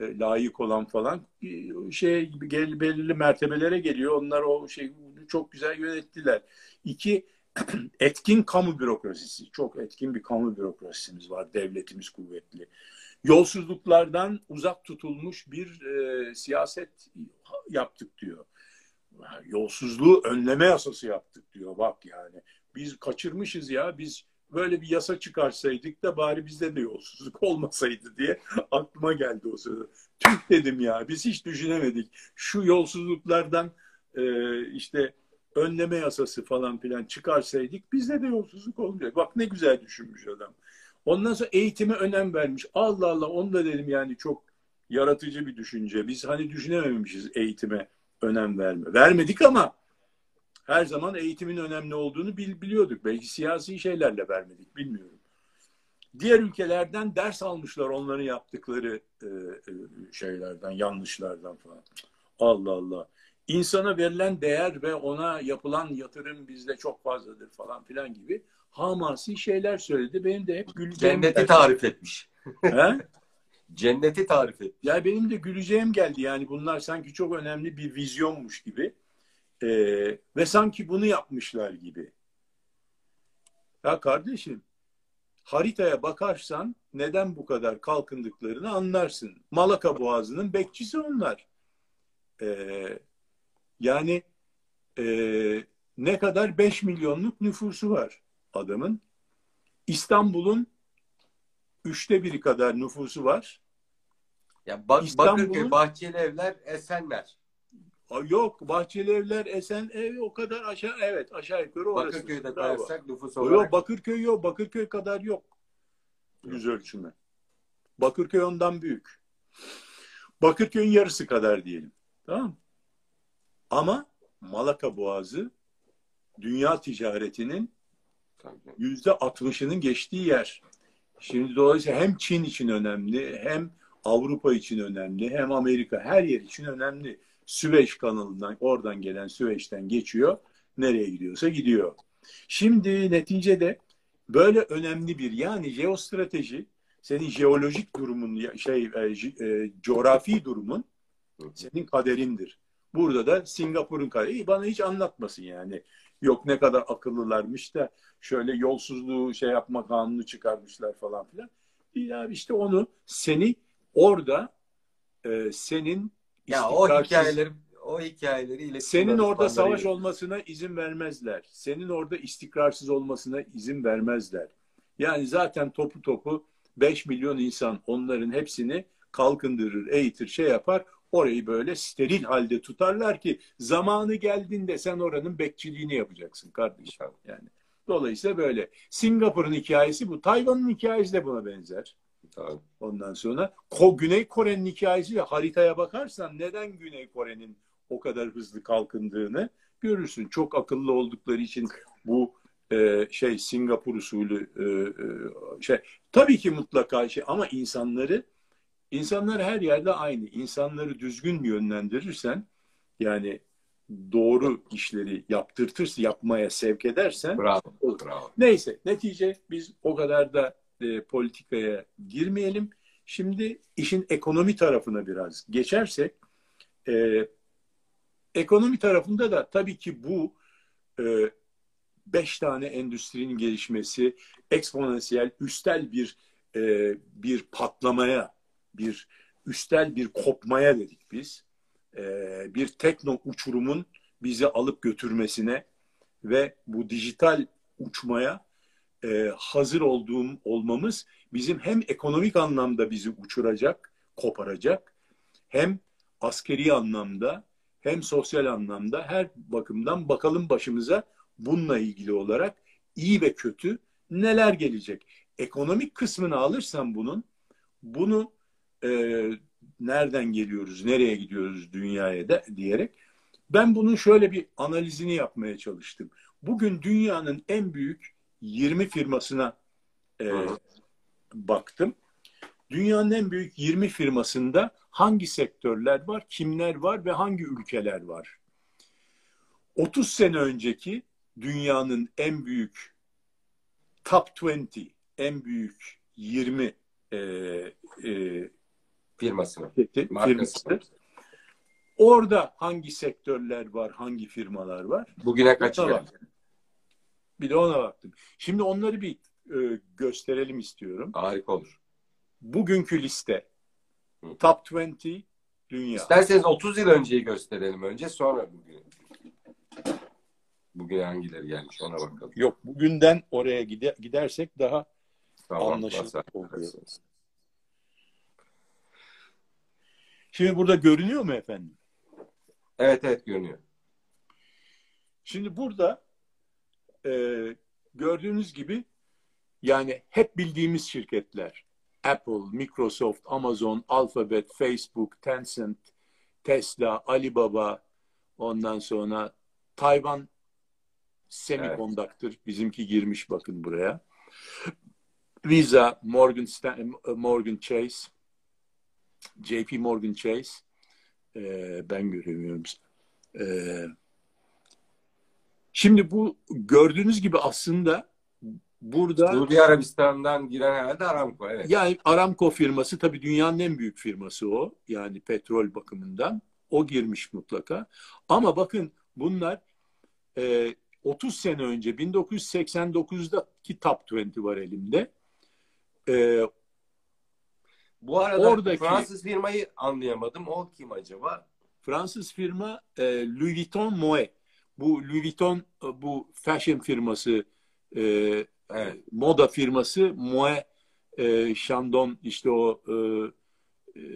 e, 0.00 0.18
layık 0.18 0.60
olan 0.60 0.84
falan 0.84 1.26
e, 1.42 1.90
şey 1.90 2.32
belirli 2.80 3.14
mertebelere 3.14 3.78
geliyor. 3.78 4.22
Onlar 4.22 4.42
o 4.42 4.68
şey 4.68 4.92
çok 5.28 5.52
güzel 5.52 5.78
yönettiler. 5.78 6.42
İki, 6.84 7.26
etkin 8.00 8.42
kamu 8.42 8.78
bürokrasisi. 8.78 9.50
Çok 9.50 9.76
etkin 9.76 10.14
bir 10.14 10.22
kamu 10.22 10.56
bürokrasimiz 10.56 11.30
var. 11.30 11.54
Devletimiz 11.54 12.10
kuvvetli. 12.10 12.68
Yolsuzluklardan 13.24 14.40
uzak 14.48 14.84
tutulmuş 14.84 15.50
bir 15.50 15.82
e, 15.82 16.34
siyaset 16.34 17.10
yaptık 17.70 18.18
diyor. 18.18 18.44
Yolsuzluğu 19.44 20.22
önleme 20.24 20.66
yasası 20.66 21.06
yaptık 21.06 21.52
diyor. 21.54 21.78
Bak 21.78 22.06
yani 22.06 22.42
biz 22.74 22.98
kaçırmışız 22.98 23.70
ya 23.70 23.98
biz 23.98 24.24
böyle 24.52 24.80
bir 24.80 24.88
yasa 24.88 25.18
çıkarsaydık 25.18 26.02
da 26.02 26.16
bari 26.16 26.46
bizde 26.46 26.76
de 26.76 26.80
yolsuzluk 26.80 27.42
olmasaydı 27.42 28.16
diye 28.18 28.40
aklıma 28.70 29.12
geldi 29.12 29.48
o 29.48 29.56
sırada. 29.56 29.86
Tüh 30.20 30.50
dedim 30.50 30.80
ya 30.80 31.08
biz 31.08 31.24
hiç 31.24 31.46
düşünemedik. 31.46 32.12
Şu 32.34 32.64
yolsuzluklardan 32.64 33.72
e, 34.14 34.22
işte 34.72 35.14
önleme 35.54 35.96
yasası 35.96 36.44
falan 36.44 36.80
filan 36.80 37.04
çıkarsaydık 37.04 37.92
bizde 37.92 38.22
de 38.22 38.26
yolsuzluk 38.26 38.78
olmayacak. 38.78 39.16
Bak 39.16 39.36
ne 39.36 39.44
güzel 39.44 39.80
düşünmüş 39.80 40.28
adam. 40.28 40.54
Ondan 41.04 41.34
sonra 41.34 41.48
eğitime 41.52 41.94
önem 41.94 42.34
vermiş. 42.34 42.66
Allah 42.74 43.06
Allah 43.06 43.26
onu 43.26 43.52
da 43.52 43.64
dedim 43.64 43.88
yani 43.88 44.16
çok 44.16 44.42
yaratıcı 44.90 45.46
bir 45.46 45.56
düşünce. 45.56 46.08
Biz 46.08 46.24
hani 46.24 46.50
düşünememişiz 46.50 47.30
eğitime 47.34 47.88
önem 48.22 48.58
verme. 48.58 48.92
Vermedik 48.92 49.42
ama 49.42 49.72
her 50.64 50.84
zaman 50.84 51.14
eğitimin 51.14 51.56
önemli 51.56 51.94
olduğunu 51.94 52.36
bil, 52.36 52.60
biliyorduk. 52.60 53.04
Belki 53.04 53.26
siyasi 53.26 53.78
şeylerle 53.78 54.28
vermedik, 54.28 54.76
bilmiyorum. 54.76 55.18
diğer 56.18 56.40
ülkelerden 56.40 57.16
ders 57.16 57.42
almışlar 57.42 57.86
onların 57.86 58.22
yaptıkları 58.22 59.00
e, 59.22 59.26
e, 59.26 59.72
şeylerden, 60.12 60.70
yanlışlardan 60.70 61.56
falan. 61.56 61.82
Allah 62.38 62.70
Allah. 62.72 63.08
İnsana 63.46 63.96
verilen 63.96 64.40
değer 64.40 64.82
ve 64.82 64.94
ona 64.94 65.40
yapılan 65.40 65.88
yatırım 65.94 66.48
bizde 66.48 66.76
çok 66.76 67.02
fazladır 67.02 67.50
falan 67.50 67.84
filan 67.84 68.14
gibi 68.14 68.42
hamasi 68.70 69.36
şeyler 69.36 69.78
söyledi. 69.78 70.24
Benim 70.24 70.46
de 70.46 70.58
hep 70.58 70.74
güleceğim. 70.74 71.22
Cenneti 71.22 71.46
tarif 71.46 71.84
etmiş. 71.84 72.30
He? 72.62 72.98
Cenneti 73.74 74.26
tarif 74.26 74.62
etmiş. 74.62 74.78
Ya 74.82 75.04
benim 75.04 75.30
de 75.30 75.36
güleceğim 75.36 75.92
geldi. 75.92 76.22
Yani 76.22 76.48
bunlar 76.48 76.80
sanki 76.80 77.12
çok 77.12 77.34
önemli 77.34 77.76
bir 77.76 77.94
vizyonmuş 77.94 78.62
gibi. 78.62 78.94
Ee, 79.62 80.18
ve 80.36 80.46
sanki 80.46 80.88
bunu 80.88 81.06
yapmışlar 81.06 81.70
gibi. 81.70 82.12
Ya 83.84 84.00
kardeşim 84.00 84.62
haritaya 85.42 86.02
bakarsan 86.02 86.76
neden 86.94 87.36
bu 87.36 87.46
kadar 87.46 87.80
kalkındıklarını 87.80 88.70
anlarsın. 88.70 89.44
Malaka 89.50 90.00
Boğazı'nın 90.00 90.52
bekçisi 90.52 90.98
onlar. 90.98 91.46
Ee, 92.42 92.98
yani 93.80 94.22
e, 94.98 95.04
ne 95.98 96.18
kadar 96.18 96.58
5 96.58 96.82
milyonluk 96.82 97.40
nüfusu 97.40 97.90
var 97.90 98.22
adamın. 98.54 99.00
İstanbul'un 99.86 100.66
üçte 101.84 102.22
biri 102.22 102.40
kadar 102.40 102.80
nüfusu 102.80 103.24
var. 103.24 103.60
Ya 104.66 104.88
bak, 104.88 105.04
Bakırköy, 105.18 105.70
Bahçeli 105.70 106.16
Evler, 106.16 106.56
Esenler. 106.64 107.38
Yok 108.24 108.60
Bahçeli 108.60 109.10
Evler, 109.10 109.46
Esen 109.46 109.90
ev 109.92 110.20
o 110.20 110.34
kadar 110.34 110.64
aşağı 110.64 110.96
evet 111.00 111.34
aşağı 111.34 111.64
yukarı 111.64 111.90
orası. 111.90 112.06
Bakırköy'de 112.06 112.54
koyarsak 112.54 113.06
nüfus 113.06 113.36
Yok 113.36 113.46
olarak 113.46 113.72
Bakırköy 113.72 114.22
yok. 114.22 114.44
Bakırköy 114.44 114.88
kadar 114.88 115.20
yok. 115.20 115.44
Yüz 116.44 116.66
ölçümü. 116.66 117.14
Bakırköy 117.98 118.42
ondan 118.42 118.82
büyük. 118.82 119.20
Bakırköy'ün 120.42 120.90
yarısı 120.90 121.26
kadar 121.26 121.64
diyelim. 121.64 121.92
Tamam 122.26 122.46
mı? 122.46 122.56
Ama 123.70 124.06
Malaka 124.40 124.96
Boğazı 124.96 125.50
dünya 126.40 126.80
ticaretinin 126.80 127.70
yüzde 128.78 129.12
altmışının 129.12 129.80
geçtiği 129.80 130.26
yer. 130.26 130.62
Şimdi 131.20 131.56
dolayısıyla 131.56 132.00
hem 132.00 132.16
Çin 132.16 132.44
için 132.44 132.68
önemli, 132.68 133.38
hem 133.38 133.70
Avrupa 134.04 134.54
için 134.54 134.78
önemli, 134.78 135.30
hem 135.30 135.52
Amerika 135.52 136.00
her 136.00 136.22
yer 136.22 136.40
için 136.40 136.64
önemli. 136.64 137.20
Süveyş 137.46 137.98
kanalından, 137.98 138.56
oradan 138.60 139.02
gelen 139.02 139.26
Süveyş'ten 139.26 139.88
geçiyor. 139.88 140.38
Nereye 140.78 141.10
gidiyorsa 141.10 141.48
gidiyor. 141.48 141.94
Şimdi 142.48 143.10
neticede 143.10 143.78
böyle 144.28 144.60
önemli 144.60 145.18
bir 145.18 145.32
yani 145.32 145.70
jeostrateji 145.70 146.66
senin 147.02 147.30
jeolojik 147.30 147.96
durumun 147.96 148.56
şey 148.56 148.90
e, 148.94 149.46
e, 149.46 149.72
coğrafi 149.82 150.44
durumun 150.44 150.84
senin 151.54 151.86
kaderindir. 151.86 152.58
Burada 152.94 153.26
da 153.26 153.46
Singapur'un. 153.46 154.26
İyi, 154.28 154.46
Bana 154.46 154.64
hiç 154.64 154.80
anlatmasın 154.80 155.42
yani. 155.42 155.82
Yok 156.22 156.46
ne 156.46 156.58
kadar 156.58 156.84
akıllılarmış 156.88 157.74
da 157.74 157.90
şöyle 158.20 158.52
yolsuzluğu 158.52 159.34
şey 159.34 159.48
yapma 159.48 159.86
kanunu 159.86 160.26
çıkarmışlar 160.26 160.92
falan 160.92 161.26
filan. 161.26 161.50
Değil 161.94 162.22
abi 162.22 162.32
işte 162.32 162.54
onu 162.54 162.86
seni 163.06 163.54
orada 163.94 164.52
e, 165.24 165.52
senin 165.52 166.12
Ya 166.48 166.70
o 166.70 167.02
hikayeleri 167.02 167.50
o 167.84 168.00
hikayeleri 168.00 168.62
ile 168.62 168.80
senin 168.80 169.18
orada 169.18 169.48
savaş 169.48 169.86
olmasına 169.86 170.38
izin 170.38 170.76
vermezler. 170.76 171.42
Senin 171.48 171.88
orada 171.88 172.16
istikrarsız 172.16 172.90
olmasına 172.90 173.40
izin 173.54 173.84
vermezler. 173.84 174.48
Yani 174.98 175.26
zaten 175.26 175.70
topu 175.70 176.02
topu 176.02 176.44
5 176.76 177.06
milyon 177.06 177.38
insan 177.38 177.80
onların 177.86 178.32
hepsini 178.32 178.84
kalkındırır, 179.12 179.86
eğitir, 179.86 180.26
şey 180.26 180.46
yapar. 180.48 180.84
Orayı 181.12 181.46
böyle 181.46 181.76
steril 181.76 182.22
halde 182.22 182.60
tutarlar 182.60 183.20
ki 183.20 183.40
zamanı 183.58 184.14
geldiğinde 184.14 184.78
sen 184.78 184.98
oranın 184.98 185.38
bekçiliğini 185.38 185.94
yapacaksın 185.94 186.50
kardeşim. 186.50 187.06
Yani 187.28 187.48
dolayısıyla 187.88 188.36
böyle. 188.36 188.70
Singapur'un 188.90 189.52
hikayesi 189.52 190.08
bu. 190.08 190.20
Tayvan'ın 190.20 190.70
hikayesi 190.70 191.12
de 191.12 191.24
buna 191.24 191.46
benzer. 191.46 191.96
Tabii. 192.34 192.60
Ondan 192.80 193.14
sonra 193.14 193.54
Ko 193.70 193.96
Güney 193.96 194.28
Kore'nin 194.28 194.66
hikayesi 194.66 195.14
de 195.14 195.20
haritaya 195.20 195.76
bakarsan 195.76 196.38
neden 196.38 196.72
Güney 196.72 197.10
Kore'nin 197.10 197.58
o 197.88 198.00
kadar 198.00 198.28
hızlı 198.28 198.62
kalkındığını 198.62 199.48
görürsün. 199.80 200.28
Çok 200.28 200.54
akıllı 200.54 200.92
oldukları 200.92 201.40
için 201.40 201.68
bu 202.04 202.34
e, 202.72 203.08
şey 203.10 203.38
Singapur 203.38 203.94
usulü 203.94 204.50
e, 204.56 204.64
e, 205.58 205.62
şey 205.62 205.78
tabii 206.12 206.38
ki 206.38 206.50
mutlaka 206.50 207.08
şey 207.08 207.22
ama 207.26 207.46
insanları 207.46 208.24
insanlar 208.90 209.42
her 209.42 209.60
yerde 209.60 209.92
aynı. 209.92 210.28
İnsanları 210.28 210.98
düzgün 210.98 211.44
yönlendirirsen 211.44 212.46
yani 213.00 213.40
doğru 214.12 214.62
işleri 214.70 215.24
yaptırtırsın, 215.28 216.02
yapmaya 216.02 216.50
sevk 216.50 216.84
edersen 216.84 217.38
Bravo. 217.38 217.60
Olur. 217.80 218.00
Bravo. 218.04 218.30
Neyse 218.38 218.78
netice 218.84 219.36
biz 219.50 219.72
o 219.82 219.94
kadar 219.94 220.32
da 220.32 220.56
e, 220.80 221.00
politikaya 221.00 221.84
girmeyelim. 222.08 222.70
Şimdi 223.06 223.60
işin 223.76 224.06
ekonomi 224.08 224.56
tarafına 224.56 225.06
biraz 225.06 225.46
geçersek 225.50 226.14
e, 226.88 227.28
ekonomi 228.34 228.78
tarafında 228.78 229.32
da 229.32 229.50
tabii 229.50 229.76
ki 229.76 230.02
bu 230.02 230.34
e, 231.00 231.30
beş 232.06 232.38
tane 232.38 232.66
endüstrinin 232.66 233.38
gelişmesi 233.38 234.16
eksponansiyel 234.50 235.30
üstel 235.40 235.92
bir 235.92 236.16
e, 236.56 236.60
bir 237.14 237.42
patlamaya 237.42 238.34
bir 238.74 239.08
üstel 239.46 239.96
bir 239.96 240.08
kopmaya 240.08 240.78
dedik 240.78 241.12
biz. 241.12 241.44
E, 241.96 242.02
bir 242.54 242.68
tekno 242.68 243.18
uçurumun 243.24 243.86
bizi 244.22 244.46
alıp 244.46 244.82
götürmesine 244.82 245.64
ve 246.24 246.54
bu 246.66 246.90
dijital 246.90 247.46
uçmaya 247.78 248.44
e, 249.04 249.32
hazır 249.36 249.80
olduğum 249.80 250.38
olmamız 250.44 251.06
bizim 251.32 251.58
hem 251.58 251.80
ekonomik 251.88 252.36
anlamda 252.36 252.90
bizi 252.90 253.10
uçuracak, 253.10 253.92
koparacak, 254.16 254.94
hem 255.48 255.78
askeri 256.20 256.72
anlamda 256.72 257.44
hem 257.80 258.02
sosyal 258.02 258.46
anlamda 258.46 259.02
her 259.02 259.30
bakımdan 259.36 260.08
bakalım 260.08 260.48
başımıza 260.48 261.02
bununla 261.38 261.78
ilgili 261.78 262.12
olarak 262.12 262.62
iyi 262.96 263.20
ve 263.20 263.34
kötü 263.34 263.78
neler 264.10 264.52
gelecek. 264.52 265.06
Ekonomik 265.38 265.94
kısmını 265.94 266.36
alırsam 266.36 266.94
bunun, 266.94 267.24
bunu 267.82 268.32
e, 268.84 268.90
nereden 269.80 270.32
geliyoruz, 270.32 270.84
nereye 270.84 271.16
gidiyoruz 271.16 271.72
dünyaya 271.72 272.28
da 272.28 272.42
diyerek 272.56 272.90
ben 273.50 273.74
bunun 273.74 273.94
şöyle 273.94 274.32
bir 274.32 274.46
analizini 274.56 275.14
yapmaya 275.14 275.58
çalıştım. 275.58 276.10
Bugün 276.42 276.82
dünyanın 276.82 277.44
en 277.48 277.74
büyük 277.74 278.14
20 278.40 278.88
firmasına 278.88 279.56
e, 280.20 280.30
baktım. 281.34 281.94
Dünyanın 282.70 283.10
en 283.10 283.30
büyük 283.30 283.58
20 283.58 283.88
firmasında 283.88 284.74
hangi 284.90 285.26
sektörler 285.26 286.06
var, 286.06 286.26
kimler 286.28 286.74
var 286.74 287.04
ve 287.04 287.12
hangi 287.12 287.44
ülkeler 287.44 288.02
var? 288.02 288.36
30 289.74 290.10
sene 290.10 290.36
önceki 290.36 291.02
dünyanın 291.40 292.08
en 292.18 292.46
büyük 292.46 292.94
top 294.04 294.28
20, 294.42 294.68
en 295.18 295.44
büyük 295.44 296.00
20 296.16 296.74
e, 297.12 297.18
e, 298.04 298.50
Firmasına. 299.20 299.66
şirketi, 299.76 300.06
Markası. 300.14 300.62
firması. 300.64 300.90
Orada 301.96 302.54
hangi 302.56 302.90
sektörler 302.90 303.68
var, 303.70 303.90
hangi 303.92 304.26
firmalar 304.26 304.84
var? 304.84 305.14
Bugüne 305.24 305.58
kaç 305.58 305.78
baktım. 305.78 306.28
Bir 307.40 307.50
de 307.50 307.56
ona 307.56 307.78
baktım. 307.78 308.12
Şimdi 308.38 308.62
onları 308.62 309.00
bir 309.00 309.18
e, 309.54 309.80
gösterelim 309.96 310.58
istiyorum. 310.58 311.10
Harika 311.14 311.52
olur. 311.52 311.80
Bugünkü 312.40 313.02
liste 313.02 313.48
Hı. 314.24 314.36
Top 314.38 314.72
20 314.72 315.22
dünya. 315.70 315.96
İsterseniz 315.96 316.44
30 316.44 316.78
yıl 316.78 316.88
önceyi 316.88 317.24
gösterelim 317.24 317.82
önce 317.82 318.08
sonra 318.08 318.48
bugün. 318.52 318.84
Bugün 320.74 321.00
hangileri 321.02 321.46
gelmiş 321.46 321.82
ona 321.82 321.92
bakalım. 321.94 322.32
Yok 322.36 322.58
bugünden 322.64 323.22
oraya 323.30 323.62
gide- 323.62 323.96
gidersek 324.00 324.58
daha 324.58 324.84
Tamam, 325.48 325.72
Anlaşıldı. 325.72 326.04
basar. 326.04 326.24
Oluyor. 326.32 326.72
Şimdi 330.40 330.56
burada 330.56 330.74
görünüyor 330.74 331.22
mu 331.22 331.32
efendim? 331.32 331.78
Evet 332.78 333.04
evet 333.04 333.26
görünüyor. 333.26 333.58
Şimdi 335.24 335.56
burada 335.56 336.02
e, 337.06 337.10
gördüğünüz 337.94 338.54
gibi 338.54 338.84
yani 339.62 340.02
hep 340.10 340.36
bildiğimiz 340.36 340.84
şirketler 340.88 341.64
Apple, 342.04 342.40
Microsoft, 342.52 343.20
Amazon, 343.24 343.84
Alphabet, 343.88 344.52
Facebook, 344.54 345.22
Tencent, 345.22 345.78
Tesla, 346.44 347.02
Alibaba 347.06 347.86
ondan 348.38 348.78
sonra 348.78 349.32
Tayvan 349.76 350.28
Semiconductor 351.28 352.32
bizimki 352.46 352.86
girmiş 352.86 353.30
bakın 353.30 353.64
buraya. 353.64 354.00
Visa, 355.46 356.00
Morgan, 356.02 356.46
Morgan 357.16 357.56
Chase, 357.56 358.08
JP 359.42 359.72
Morgan 359.72 360.12
Chase, 360.12 360.50
ee, 361.36 361.90
ben 361.90 362.10
göremiyorum. 362.10 362.62
Ee, 363.40 363.86
şimdi 365.72 366.10
bu 366.10 366.36
gördüğünüz 366.50 367.20
gibi 367.20 367.38
aslında 367.38 368.10
burada 368.82 369.32
Suudi 369.32 369.62
Arabistan'dan 369.62 370.48
giren 370.48 370.74
herhalde 370.74 371.04
Aramco. 371.04 371.50
Evet. 371.50 371.70
yani 371.70 371.98
Aramco 372.04 372.50
firması 372.50 372.98
tabii 372.98 373.22
dünyanın 373.22 373.58
en 373.58 373.78
büyük 373.78 373.98
firması 373.98 374.50
o. 374.50 374.74
Yani 374.88 375.20
petrol 375.20 375.74
bakımından. 375.74 376.42
O 376.70 376.86
girmiş 376.86 377.32
mutlaka. 377.32 377.86
Ama 378.28 378.56
bakın 378.56 378.92
bunlar 379.16 379.60
e, 380.38 380.74
30 381.04 381.36
sene 381.36 381.62
önce 381.62 381.90
1989'daki 381.90 383.78
Top 383.80 384.00
20 384.12 384.44
var 384.44 384.56
elimde. 384.56 385.10
E, 386.08 386.40
Bu 388.02 388.20
arada 388.20 388.48
Oradaki- 388.50 388.78
Fransız 388.78 389.22
firmayı 389.22 389.66
anlayamadım. 389.76 390.48
O 390.48 390.70
kim 390.76 390.92
acaba? 390.92 391.46
Fransız 391.80 392.32
firma 392.32 392.80
e, 392.98 393.02
Louis 393.28 393.56
Vuitton 393.56 393.98
Moet. 393.98 394.28
Bu 394.78 395.02
Louis 395.02 395.24
Vuitton 395.24 395.56
e, 395.58 396.02
bu 396.02 396.30
fashion 396.34 396.78
firması 396.78 397.44
e, 397.96 398.02
Evet. 398.70 398.96
moda 399.12 399.48
firması 399.48 400.12
Moet 400.14 400.58
e, 401.18 401.54
Chandon 401.54 402.18
işte 402.22 402.50
o 402.50 402.80
e, 402.88 402.92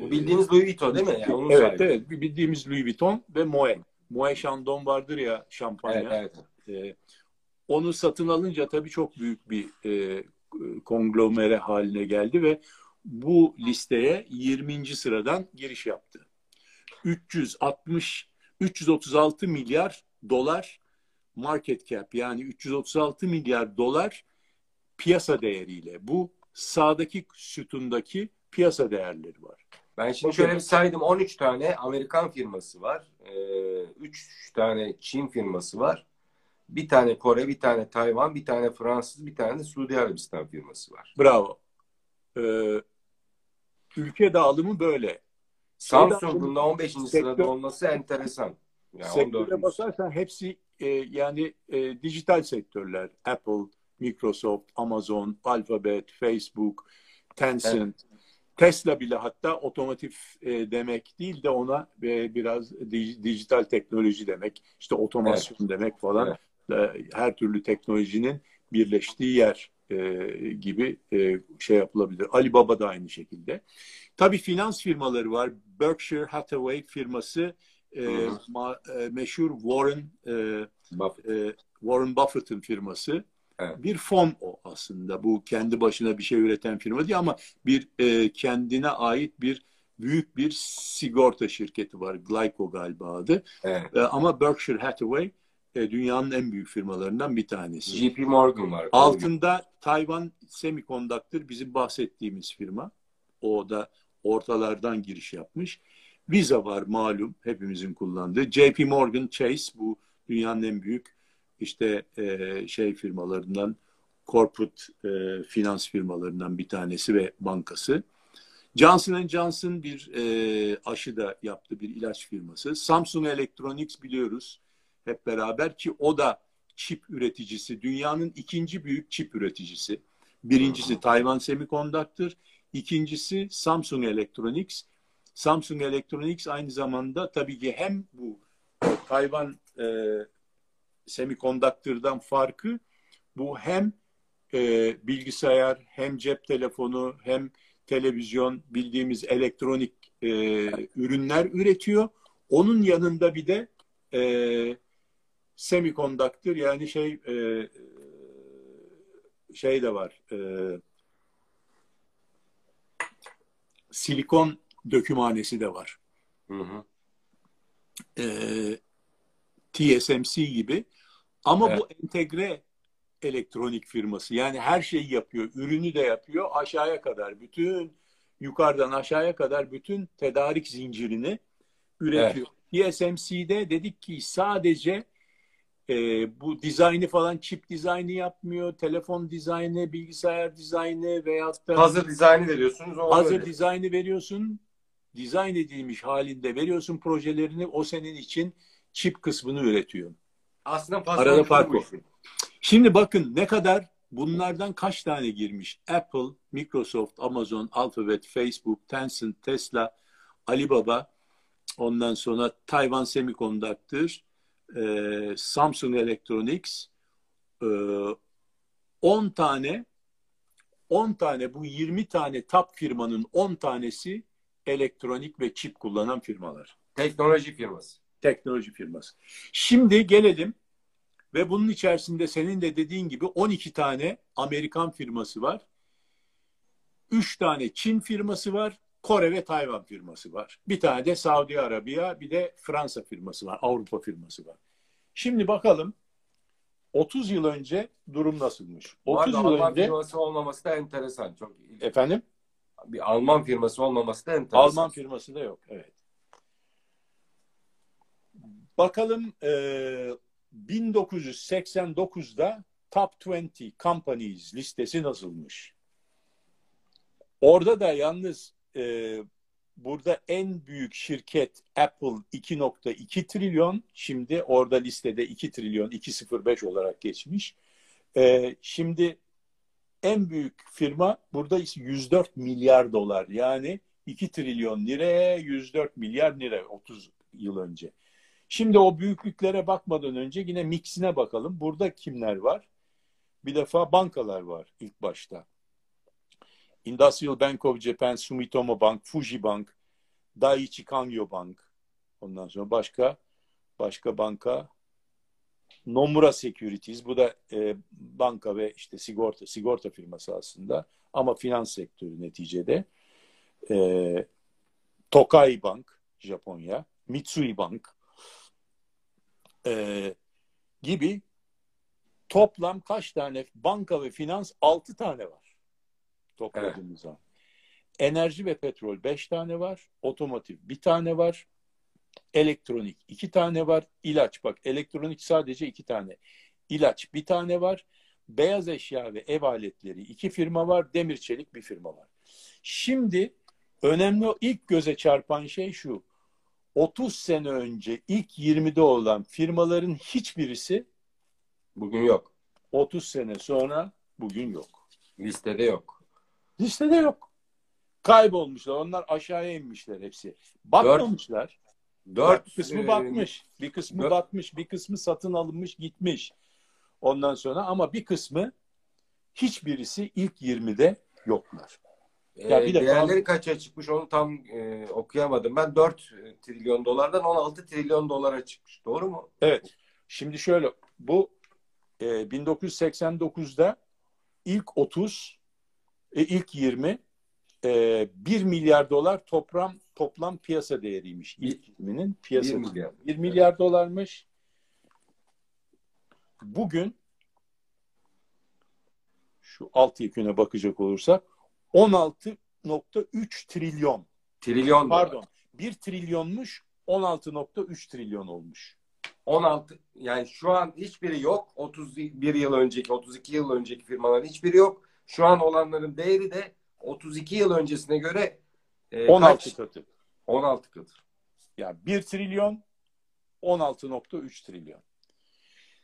Bu 0.01 0.11
bildiğiniz 0.11 0.53
Louis 0.53 0.65
Vuitton 0.65 0.95
değil 0.95 1.07
mi? 1.07 1.17
Yani 1.21 1.35
onun 1.35 1.51
evet 1.51 1.61
sahibi. 1.79 1.83
evet 1.85 2.11
bildiğimiz 2.11 2.69
Louis 2.69 2.85
Vuitton 2.85 3.25
ve 3.35 3.45
Moet. 3.45 3.77
Moet 4.11 4.37
Chandon 4.37 4.87
vardır 4.87 5.19
ya 5.19 5.47
şampanya. 5.51 6.01
Evet, 6.01 6.35
evet. 6.69 6.87
E, 6.87 6.97
onu 7.69 7.93
satın 7.93 8.29
alınca 8.29 8.69
tabii 8.69 8.91
çok 8.91 9.17
büyük 9.19 9.51
bir 9.51 9.69
e, 9.85 10.25
konglomere 10.85 11.57
haline 11.57 12.05
geldi 12.05 12.43
ve 12.43 12.61
bu 13.05 13.57
listeye 13.59 14.27
20. 14.31 14.87
sıradan 14.87 15.49
giriş 15.55 15.87
yaptı. 15.87 16.27
360 17.05 18.29
336 18.61 19.49
milyar 19.49 20.05
dolar 20.29 20.81
market 21.37 21.87
cap 21.87 22.15
yani 22.15 22.43
336 22.43 23.27
milyar 23.27 23.77
dolar 23.77 24.25
piyasa 24.97 25.41
değeriyle. 25.41 26.09
Bu 26.09 26.33
sağdaki 26.55 27.27
sütundaki 27.35 28.29
piyasa 28.51 28.91
değerleri 28.91 29.43
var. 29.43 29.67
Ben 29.99 30.13
şimdi 30.13 30.35
şöyle 30.35 30.55
bir 30.55 30.61
saydım. 30.61 31.03
13 31.03 31.37
tane 31.37 31.77
Amerikan 31.77 32.31
firması 32.31 32.83
var. 32.83 33.13
3 34.01 34.53
tane 34.55 34.97
Çin 35.01 35.29
firması 35.29 35.79
var. 35.79 36.07
Bir 36.69 36.89
tane 36.89 37.19
Kore, 37.19 37.49
bir 37.49 37.61
tane 37.61 37.91
Tayvan, 37.91 38.35
bir 38.35 38.45
tane 38.45 38.71
Fransız, 38.71 39.27
bir 39.27 39.35
tane 39.35 39.59
de 39.59 39.65
Suudi 39.65 39.99
Arabistan 39.99 40.47
firması 40.47 40.95
var. 40.95 41.15
Bravo. 41.19 41.61
Ee, 42.37 42.81
ülke 43.97 44.33
dağılımı 44.33 44.79
böyle. 44.79 45.21
Samsung'un 45.79 46.57
da 46.57 46.67
15. 46.67 46.93
Sektör- 46.93 47.07
sırada 47.07 47.47
olması 47.51 47.87
enteresan. 47.87 48.55
Yani 48.99 49.13
Sektöre 49.13 49.55
14. 49.55 49.63
bakarsan 49.63 50.11
hepsi 50.11 50.57
e, 50.81 50.89
yani 50.89 51.55
e, 51.69 52.03
dijital 52.03 52.43
sektörler. 52.43 53.11
Apple, 53.25 53.63
Microsoft, 54.01 54.71
Amazon, 54.77 55.39
Alphabet, 55.45 56.13
Facebook, 56.13 56.87
Tencent, 57.37 58.03
Tesla 58.57 59.01
bile 59.01 59.17
hatta 59.17 59.57
otomotiv 59.57 60.11
e, 60.43 60.71
demek 60.71 61.19
değil 61.19 61.43
de 61.43 61.51
ona 61.51 61.89
e, 62.03 62.35
biraz 62.35 62.73
di- 62.73 63.23
dijital 63.23 63.63
teknoloji 63.63 64.27
demek, 64.27 64.63
işte 64.81 64.95
otomasyon 64.95 65.69
demek 65.69 65.99
falan. 66.01 66.37
E, 66.73 66.77
her 67.15 67.37
türlü 67.37 67.63
teknolojinin 67.63 68.41
birleştiği 68.73 69.37
yer 69.37 69.71
e, 69.91 69.97
gibi 70.61 71.01
e, 71.13 71.41
şey 71.59 71.77
yapılabilir. 71.77 72.27
Alibaba 72.33 72.79
da 72.79 72.89
aynı 72.89 73.09
şekilde. 73.09 73.61
Tabii 74.17 74.39
finans 74.39 74.83
firmaları 74.83 75.33
var. 75.33 75.51
Berkshire 75.81 76.25
Hathaway 76.25 76.85
firması 76.87 77.55
e, 77.93 78.03
Hı 78.03 78.09
hı. 78.09 78.39
ma- 78.49 79.05
e, 79.05 79.09
meşhur 79.09 79.51
Warren 79.59 80.11
e, 80.27 80.67
Buffett. 80.93 81.27
e, 81.31 81.57
Warren 81.81 82.17
Buffett'ın 82.17 82.61
firması. 82.61 83.25
Evet. 83.59 83.83
Bir 83.83 83.97
fon 83.97 84.33
o 84.41 84.61
aslında. 84.65 85.23
Bu 85.25 85.45
kendi 85.45 85.81
başına 85.81 86.19
bir 86.19 86.23
şey 86.23 86.39
üreten 86.41 86.79
firma 86.79 86.99
değil 87.01 87.19
ama 87.19 87.37
bir 87.67 87.89
e, 87.99 88.33
kendine 88.33 88.89
ait 88.89 89.41
bir 89.41 89.63
büyük 89.99 90.37
bir 90.37 90.51
sigorta 90.59 91.49
şirketi 91.49 92.01
var. 92.01 92.15
Glyco 92.15 92.71
galiba 92.71 93.15
adı. 93.17 93.45
Evet. 93.65 93.97
E, 93.97 94.01
ama 94.01 94.41
Berkshire 94.41 94.79
Hathaway 94.79 95.31
e, 95.75 95.91
dünyanın 95.91 96.31
en 96.31 96.53
büyük 96.53 96.69
firmalarından 96.69 97.37
bir 97.37 97.47
tanesi. 97.47 97.97
JP 97.97 98.19
Morgan 98.19 98.73
var. 98.73 98.89
Altında 98.93 99.65
Tayvan 99.81 100.33
Semiconductor 100.49 101.49
bizim 101.49 101.75
bahsettiğimiz 101.75 102.55
firma. 102.55 102.91
O 103.41 103.69
da 103.69 103.91
ortalardan 104.23 105.03
giriş 105.03 105.33
yapmış. 105.33 105.81
Visa 106.29 106.65
var 106.65 106.83
malum 106.83 107.35
hepimizin 107.41 107.95
kullandığı. 107.95 108.51
JP 108.51 108.79
Morgan 108.79 109.27
Chase 109.27 109.79
bu 109.79 109.99
dünyanın 110.29 110.63
en 110.63 110.83
büyük 110.83 111.15
işte 111.61 112.03
e, 112.17 112.69
şey 112.69 112.95
firmalarından 112.95 113.77
corporate 114.27 114.83
e, 115.05 115.43
finans 115.43 115.89
firmalarından 115.89 116.59
bir 116.59 116.69
tanesi 116.69 117.15
ve 117.15 117.33
bankası. 117.41 118.03
Johnson 118.77 119.29
Johnson 119.29 119.83
bir 119.83 120.11
e, 120.15 120.79
aşı 120.85 121.17
da 121.17 121.39
yaptı 121.43 121.81
bir 121.81 121.89
ilaç 121.89 122.29
firması. 122.29 122.75
Samsung 122.75 123.27
Electronics 123.27 124.03
biliyoruz 124.03 124.61
hep 125.05 125.27
beraber 125.27 125.77
ki 125.79 125.95
o 125.99 126.19
da 126.19 126.41
çip 126.77 127.11
üreticisi. 127.11 127.83
Dünyanın 127.83 128.33
ikinci 128.37 128.85
büyük 128.85 129.11
çip 129.11 129.35
üreticisi. 129.35 130.01
Birincisi 130.45 131.01
Tayvan 131.01 131.39
Semiconductor, 131.39 132.33
ikincisi 132.73 133.49
Samsung 133.51 134.05
Electronics. 134.05 134.83
Samsung 135.35 135.83
Electronics 135.83 136.49
aynı 136.49 136.71
zamanda 136.71 137.33
tabii 137.33 137.59
ki 137.59 137.73
hem 137.77 138.05
bu 138.13 138.41
Tayvan 139.09 139.59
e, 139.79 139.85
Semiconductor'dan 141.07 142.19
farkı 142.19 142.79
bu 143.37 143.59
hem 143.59 143.93
e, 144.55 144.97
bilgisayar 145.07 145.79
hem 145.87 146.19
cep 146.19 146.45
telefonu 146.45 147.17
hem 147.23 147.51
televizyon 147.87 148.63
bildiğimiz 148.71 149.25
elektronik 149.25 149.93
e, 150.23 150.29
ürünler 150.97 151.49
üretiyor. 151.53 152.09
Onun 152.49 152.83
yanında 152.83 153.35
bir 153.35 153.47
de 153.47 153.69
e, 154.15 154.77
semiconductor 155.57 156.57
yani 156.57 156.89
şey 156.89 157.13
e, 157.13 157.69
şey 159.55 159.83
de 159.83 159.95
var 159.95 160.23
e, 160.33 160.39
silikon 163.91 164.59
dökümhanesi 164.91 165.61
de 165.61 165.75
var. 165.75 165.99
Hı 166.49 166.61
hı. 166.61 166.85
E, 168.19 168.25
TSMC 169.73 170.45
gibi 170.45 170.85
ama 171.45 171.69
Evet. 171.69 171.79
bu 171.81 171.89
entegre 172.03 172.63
elektronik 173.23 173.87
firması 173.87 174.35
yani 174.35 174.61
her 174.61 174.83
şeyi 174.83 175.15
yapıyor. 175.15 175.51
Ürünü 175.55 175.95
de 175.95 176.01
yapıyor 176.01 176.49
aşağıya 176.53 177.01
kadar 177.01 177.41
bütün 177.41 177.97
yukarıdan 178.41 178.93
aşağıya 178.93 179.37
kadar 179.37 179.73
bütün 179.73 180.09
tedarik 180.17 180.69
zincirini 180.69 181.39
üretiyor. 182.01 182.47
TSMC'de 182.73 183.71
dedik 183.71 184.03
ki 184.03 184.21
sadece 184.21 185.05
e, 185.91 185.95
bu 186.41 186.63
dizaynı 186.63 187.07
falan 187.07 187.39
çip 187.39 187.69
dizaynı 187.69 188.13
yapmıyor. 188.13 188.73
Telefon 188.73 189.31
dizaynı, 189.31 189.93
bilgisayar 189.93 190.57
dizaynı 190.57 191.25
veyahut 191.25 191.69
da 191.69 191.79
Hazır 191.79 192.09
dizaynı 192.09 192.49
veriyorsunuz. 192.49 192.99
O 192.99 193.11
hazır 193.11 193.33
böyle. 193.33 193.47
dizaynı 193.47 193.93
veriyorsun. 193.93 194.61
Dizayn 195.17 195.55
edilmiş 195.55 196.05
halinde 196.05 196.55
veriyorsun 196.55 196.99
projelerini 196.99 197.67
o 197.67 197.85
senin 197.85 198.15
için 198.15 198.55
çip 198.93 199.23
kısmını 199.23 199.61
üretiyor. 199.61 200.15
Aslında 200.65 201.03
Arada 201.07 201.45
fark 201.45 201.75
o. 201.75 201.83
Şimdi 202.61 202.95
bakın 202.95 203.33
ne 203.37 203.47
kadar 203.47 203.89
bunlardan 204.13 204.73
kaç 204.73 205.03
tane 205.03 205.29
girmiş? 205.29 205.81
Apple, 205.89 206.35
Microsoft, 206.53 207.13
Amazon, 207.19 207.69
Alphabet, 207.73 208.27
Facebook, 208.27 208.89
Tencent, 208.89 209.43
Tesla, 209.43 209.97
Alibaba, 210.47 211.13
ondan 211.79 212.15
sonra 212.15 212.53
Tayvan 212.67 213.05
Semiconductor, 213.05 214.24
e, 214.77 215.35
Samsung 215.37 215.97
Electronics, 215.97 216.87
e, 217.63 217.67
10 219.03 219.31
tane 219.31 219.85
10 220.89 221.13
tane 221.13 221.55
bu 221.55 221.65
20 221.65 222.07
tane 222.07 222.47
top 222.47 222.71
firmanın 222.75 223.25
10 223.33 223.55
tanesi 223.55 224.23
elektronik 224.67 225.41
ve 225.41 225.55
çip 225.55 225.81
kullanan 225.81 226.21
firmalar 226.21 226.79
Teknoloji 226.95 227.55
firması. 227.55 227.99
teknoloji 228.21 228.73
firması. 228.73 229.15
Şimdi 229.53 230.07
gelelim 230.07 230.55
ve 231.35 231.51
bunun 231.51 231.69
içerisinde 231.69 232.27
senin 232.27 232.61
de 232.61 232.77
dediğin 232.77 233.09
gibi 233.09 233.27
12 233.27 233.73
tane 233.73 234.19
Amerikan 234.37 234.91
firması 234.91 235.43
var. 235.43 235.67
3 237.11 237.37
tane 237.37 237.75
Çin 237.75 238.01
firması 238.01 238.53
var. 238.53 238.79
Kore 239.05 239.33
ve 239.33 239.45
Tayvan 239.45 239.83
firması 239.83 240.33
var. 240.33 240.59
Bir 240.69 240.81
tane 240.81 241.05
de 241.05 241.17
Saudi 241.17 241.61
Arabiya, 241.61 242.21
bir 242.21 242.31
de 242.31 242.55
Fransa 242.57 243.03
firması 243.03 243.47
var. 243.47 243.59
Avrupa 243.63 244.01
firması 244.01 244.47
var. 244.47 244.57
Şimdi 245.15 245.49
bakalım 245.49 245.95
30 246.93 247.31
yıl 247.31 247.45
önce 247.45 247.89
durum 248.13 248.39
nasılmış? 248.39 248.97
Bu 249.07 249.17
30 249.17 249.35
arada 249.35 249.49
yıl 249.49 249.55
Alman 249.55 249.71
önce 249.73 249.83
firması 249.83 250.21
olmaması 250.21 250.65
da 250.65 250.77
enteresan. 250.77 251.35
Çok 251.35 251.53
efendim 251.81 252.23
bir 252.87 253.11
Alman 253.13 253.45
firması 253.45 253.83
olmaması 253.83 254.27
da 254.27 254.33
enteresan. 254.33 254.59
Alman 254.59 254.91
firması 254.91 255.35
da 255.35 255.41
yok. 255.41 255.61
Evet. 255.69 255.93
Bakalım 258.79 259.33
e, 259.43 259.49
1989'da 260.67 262.65
Top 262.91 263.11
20 263.27 263.51
Companies 263.79 264.55
listesi 264.55 265.03
nasılmış? 265.03 265.75
Orada 267.41 267.81
da 267.81 267.93
yalnız 267.93 268.55
e, 268.77 269.17
burada 269.77 270.21
en 270.29 270.67
büyük 270.67 270.95
şirket 270.95 271.63
Apple 271.77 272.09
2.2 272.33 273.27
trilyon. 273.27 273.83
Şimdi 273.95 274.43
orada 274.43 274.77
listede 274.77 275.27
2 275.27 275.51
trilyon 275.51 275.91
205 275.91 276.65
olarak 276.65 277.01
geçmiş. 277.01 277.55
E, 278.17 278.55
şimdi 278.63 279.19
en 280.03 280.31
büyük 280.31 280.55
firma 280.73 281.19
burada 281.33 281.59
104 281.77 282.37
milyar 282.37 282.93
dolar. 282.93 283.29
Yani 283.29 283.81
2 284.07 284.29
trilyon 284.31 284.87
lira 284.87 285.35
104 285.37 285.97
milyar 285.97 286.41
lira 286.41 286.65
30 286.65 287.11
yıl 287.33 287.59
önce. 287.59 287.91
Şimdi 288.49 288.79
o 288.79 288.99
büyüklüklere 288.99 289.67
bakmadan 289.67 290.17
önce 290.17 290.41
yine 290.41 290.65
mixine 290.65 291.17
bakalım. 291.17 291.61
Burada 291.61 291.95
kimler 291.95 292.37
var? 292.37 292.69
Bir 293.45 293.55
defa 293.55 293.93
bankalar 293.93 294.41
var 294.41 294.67
ilk 294.81 295.03
başta. 295.03 295.47
Industrial 296.85 297.41
Bank 297.41 297.65
of 297.65 297.81
Japan, 297.81 298.15
Sumitomo 298.15 298.81
Bank, 298.81 299.05
Fuji 299.05 299.43
Bank, 299.43 299.77
Daiichi 300.41 300.85
Kangyo 300.85 301.31
Bank. 301.31 301.71
Ondan 302.21 302.49
sonra 302.49 302.71
başka 302.71 303.17
başka 303.79 304.19
banka 304.19 304.69
Nomura 305.87 306.33
Securities. 306.33 307.05
Bu 307.05 307.17
da 307.17 307.35
e, 307.53 307.77
banka 307.93 308.57
ve 308.57 308.73
işte 308.73 308.99
sigorta 308.99 309.47
sigorta 309.47 309.91
firması 309.91 310.37
aslında 310.37 310.87
ama 311.13 311.35
finans 311.35 311.75
sektörü 311.75 312.23
neticede. 312.23 312.85
E, 313.71 314.29
Tokai 315.11 315.63
Bank 315.63 316.01
Japonya, 316.19 316.85
Mitsui 317.09 317.57
Bank 317.57 317.89
e, 319.67 320.15
gibi 320.83 321.23
toplam 322.29 322.81
kaç 322.81 323.13
tane 323.13 323.47
banka 323.55 324.03
ve 324.03 324.11
finans? 324.11 324.53
Altı 324.61 324.97
tane 324.97 325.31
var. 325.31 325.54
Topladığımız 326.37 327.05
evet. 327.05 327.17
Enerji 327.99 328.47
ve 328.47 328.59
petrol 328.59 329.03
beş 329.05 329.29
tane 329.29 329.61
var. 329.61 329.89
Otomotiv 330.03 330.57
bir 330.63 330.81
tane 330.81 331.17
var. 331.17 331.47
Elektronik 332.35 332.97
iki 333.09 333.31
tane 333.31 333.67
var. 333.67 333.87
İlaç 334.03 334.45
bak 334.45 334.59
elektronik 334.65 335.23
sadece 335.23 335.67
iki 335.67 335.83
tane. 335.83 336.17
İlaç 336.69 337.15
bir 337.15 337.27
tane 337.27 337.61
var. 337.61 337.85
Beyaz 338.29 338.69
eşya 338.69 339.15
ve 339.15 339.25
ev 339.27 339.43
aletleri 339.43 340.03
iki 340.03 340.31
firma 340.31 340.69
var. 340.69 340.95
Demir 340.95 341.17
çelik 341.17 341.55
bir 341.55 341.63
firma 341.63 341.97
var. 341.97 342.09
Şimdi 342.63 343.35
önemli 343.83 344.27
ilk 344.41 344.69
göze 344.69 344.97
çarpan 344.97 345.47
şey 345.47 345.73
şu. 345.73 346.05
30 346.75 347.17
sene 347.17 347.49
önce 347.49 348.01
ilk 348.09 348.39
20'de 348.39 348.81
olan 348.81 349.23
firmaların 349.23 349.95
hiçbirisi 349.95 350.87
bugün 351.77 352.03
yok. 352.03 352.33
30 352.73 353.09
sene 353.09 353.35
sonra 353.35 353.93
bugün 354.19 354.51
yok. 354.51 354.89
Listede 355.19 355.63
yok. 355.63 355.94
Listede 356.61 356.97
yok. 356.97 357.31
Kaybolmuşlar. 358.03 358.75
Onlar 358.75 359.05
aşağıya 359.09 359.53
inmişler 359.53 360.01
hepsi. 360.01 360.37
Batmamışlar. 360.65 361.61
Dört, 362.17 362.47
bir 362.47 362.55
kısmı 362.55 362.81
e, 362.81 362.87
batmış. 362.87 363.47
Bir 363.61 363.73
kısmı 363.73 364.03
dört. 364.03 364.11
batmış. 364.11 364.57
Bir 364.57 364.65
kısmı 364.65 364.99
satın 364.99 365.33
alınmış 365.33 365.75
gitmiş. 365.75 366.33
Ondan 367.01 367.35
sonra 367.35 367.63
ama 367.63 367.93
bir 367.93 368.05
kısmı 368.05 368.53
hiçbirisi 369.35 370.11
ilk 370.15 370.43
20'de 370.43 370.97
yoklar. 371.27 371.81
Ya 372.37 372.65
bir 372.65 372.75
de 372.75 372.81
değerleri 372.81 373.25
tam... 373.25 373.35
kaça 373.35 373.59
çıkmış 373.59 373.89
onu 373.89 374.09
tam 374.09 374.47
e, 374.53 374.87
okuyamadım. 374.91 375.57
Ben 375.57 375.77
4 375.77 376.11
trilyon 376.43 376.85
dolardan 376.85 377.25
16 377.25 377.67
trilyon 377.67 378.09
dolara 378.09 378.45
çıkmış. 378.45 378.85
Doğru 378.85 379.11
mu? 379.11 379.31
Evet. 379.41 379.75
Şimdi 380.09 380.39
şöyle 380.39 380.73
bu 380.99 381.31
e, 382.01 382.07
1989'da 382.07 383.77
ilk 384.45 384.79
30 384.79 385.39
e, 386.15 386.23
ilk 386.23 386.55
20 386.55 386.99
e, 387.65 388.09
1 388.15 388.45
milyar 388.45 388.91
dolar 388.91 389.25
toplam 389.25 389.75
toplam 389.95 390.39
piyasa 390.39 390.83
değeriymiş. 390.83 391.39
İlk 391.39 391.69
20'nin 391.69 392.17
piyasa 392.23 392.53
1 392.53 392.55
milyar. 392.55 392.91
1 393.07 393.17
milyar 393.17 393.49
evet. 393.49 393.59
dolarmış. 393.59 394.27
Bugün 396.43 396.97
şu 399.41 399.71
alt 399.73 400.01
yeküne 400.01 400.37
bakacak 400.37 400.81
olursak 400.81 401.25
16.3 401.75 403.47
trilyon. 403.47 404.07
Trilyon 404.41 404.89
Pardon. 404.89 405.13
Dolar. 405.13 405.29
1 405.55 405.73
trilyonmuş 405.73 406.65
16.3 406.89 407.91
trilyon 407.91 408.27
olmuş. 408.27 408.77
16 409.27 409.79
yani 409.95 410.29
şu 410.29 410.51
an 410.51 410.73
hiçbiri 410.77 411.21
yok. 411.21 411.49
31 411.57 412.35
yıl 412.35 412.53
önceki, 412.53 412.93
32 412.93 413.35
yıl 413.35 413.51
önceki 413.51 413.85
firmaların 413.85 414.29
hiçbiri 414.29 414.57
yok. 414.57 414.83
Şu 415.07 415.27
an 415.27 415.41
olanların 415.41 415.97
değeri 415.97 416.31
de 416.31 416.55
32 416.81 417.37
yıl 417.37 417.51
öncesine 417.51 417.99
göre 417.99 418.39
e, 418.93 419.09
16 419.09 419.45
kaç? 419.45 419.57
katı. 419.57 419.85
16 420.27 420.71
katı. 420.71 420.93
Yani 421.59 421.77
1 421.87 422.03
trilyon 422.03 422.63
16.3 423.43 424.47
trilyon. 424.47 424.81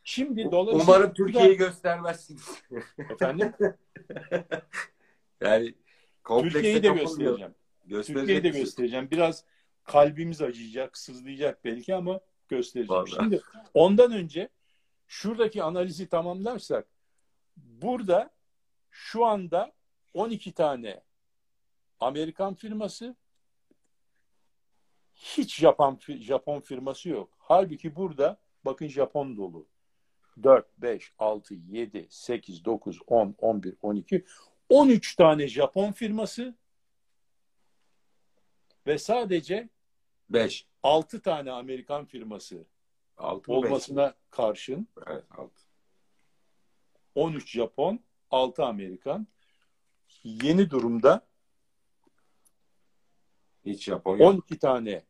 Şimdi 0.04 0.50
dolayısıyla 0.50 0.94
umarım 0.94 1.12
Türkiye'yi 1.12 1.56
göstermezsiniz. 1.56 2.62
Efendim? 2.98 3.52
yani 5.40 5.74
Türkiye'yi 6.28 6.82
de 6.82 6.88
göstereceğim. 6.88 7.54
Türkiye'yi 7.88 8.42
de 8.42 8.48
göstereceğim. 8.48 9.08
Biraz 9.10 9.44
kalbimiz 9.84 10.42
acıyacak, 10.42 10.98
sızlayacak 10.98 11.64
belki 11.64 11.94
ama 11.94 12.20
göstereceğim. 12.48 13.02
Vallahi. 13.02 13.10
Şimdi 13.10 13.40
ondan 13.74 14.12
önce 14.12 14.48
şuradaki 15.06 15.62
analizi 15.62 16.08
tamamlarsak 16.08 16.86
burada 17.56 18.30
şu 18.90 19.24
anda 19.24 19.72
12 20.14 20.52
tane 20.52 21.02
Amerikan 22.00 22.54
firması 22.54 23.16
hiç 25.14 25.56
Japon 25.56 25.98
Japon 26.08 26.60
firması 26.60 27.08
yok. 27.08 27.30
Halbuki 27.38 27.96
burada 27.96 28.40
bakın 28.64 28.88
Japon 28.88 29.36
dolu. 29.36 29.66
4, 30.42 30.66
5, 30.78 31.12
6, 31.18 31.54
7, 31.54 32.06
8, 32.10 32.64
9, 32.64 32.98
10, 33.06 33.34
11, 33.38 33.76
12, 33.82 34.24
13 34.68 35.16
tane 35.16 35.48
Japon 35.48 35.92
firması 35.92 36.54
ve 38.86 38.98
sadece 38.98 39.68
5. 40.30 40.66
6 40.82 41.22
tane 41.22 41.50
Amerikan 41.52 42.04
firması 42.04 42.64
6 43.16 43.52
olmasına 43.52 44.06
beş. 44.06 44.14
karşın 44.30 44.88
evet, 45.06 45.24
6. 45.30 45.50
13 47.14 47.50
Japon, 47.50 48.00
6 48.30 48.64
Amerikan. 48.64 49.26
Yeni 50.24 50.70
durumda 50.70 51.26
hiç 53.64 53.84
Japon 53.84 54.16
yok. 54.18 54.34
12 54.34 54.58
tane 54.58 55.04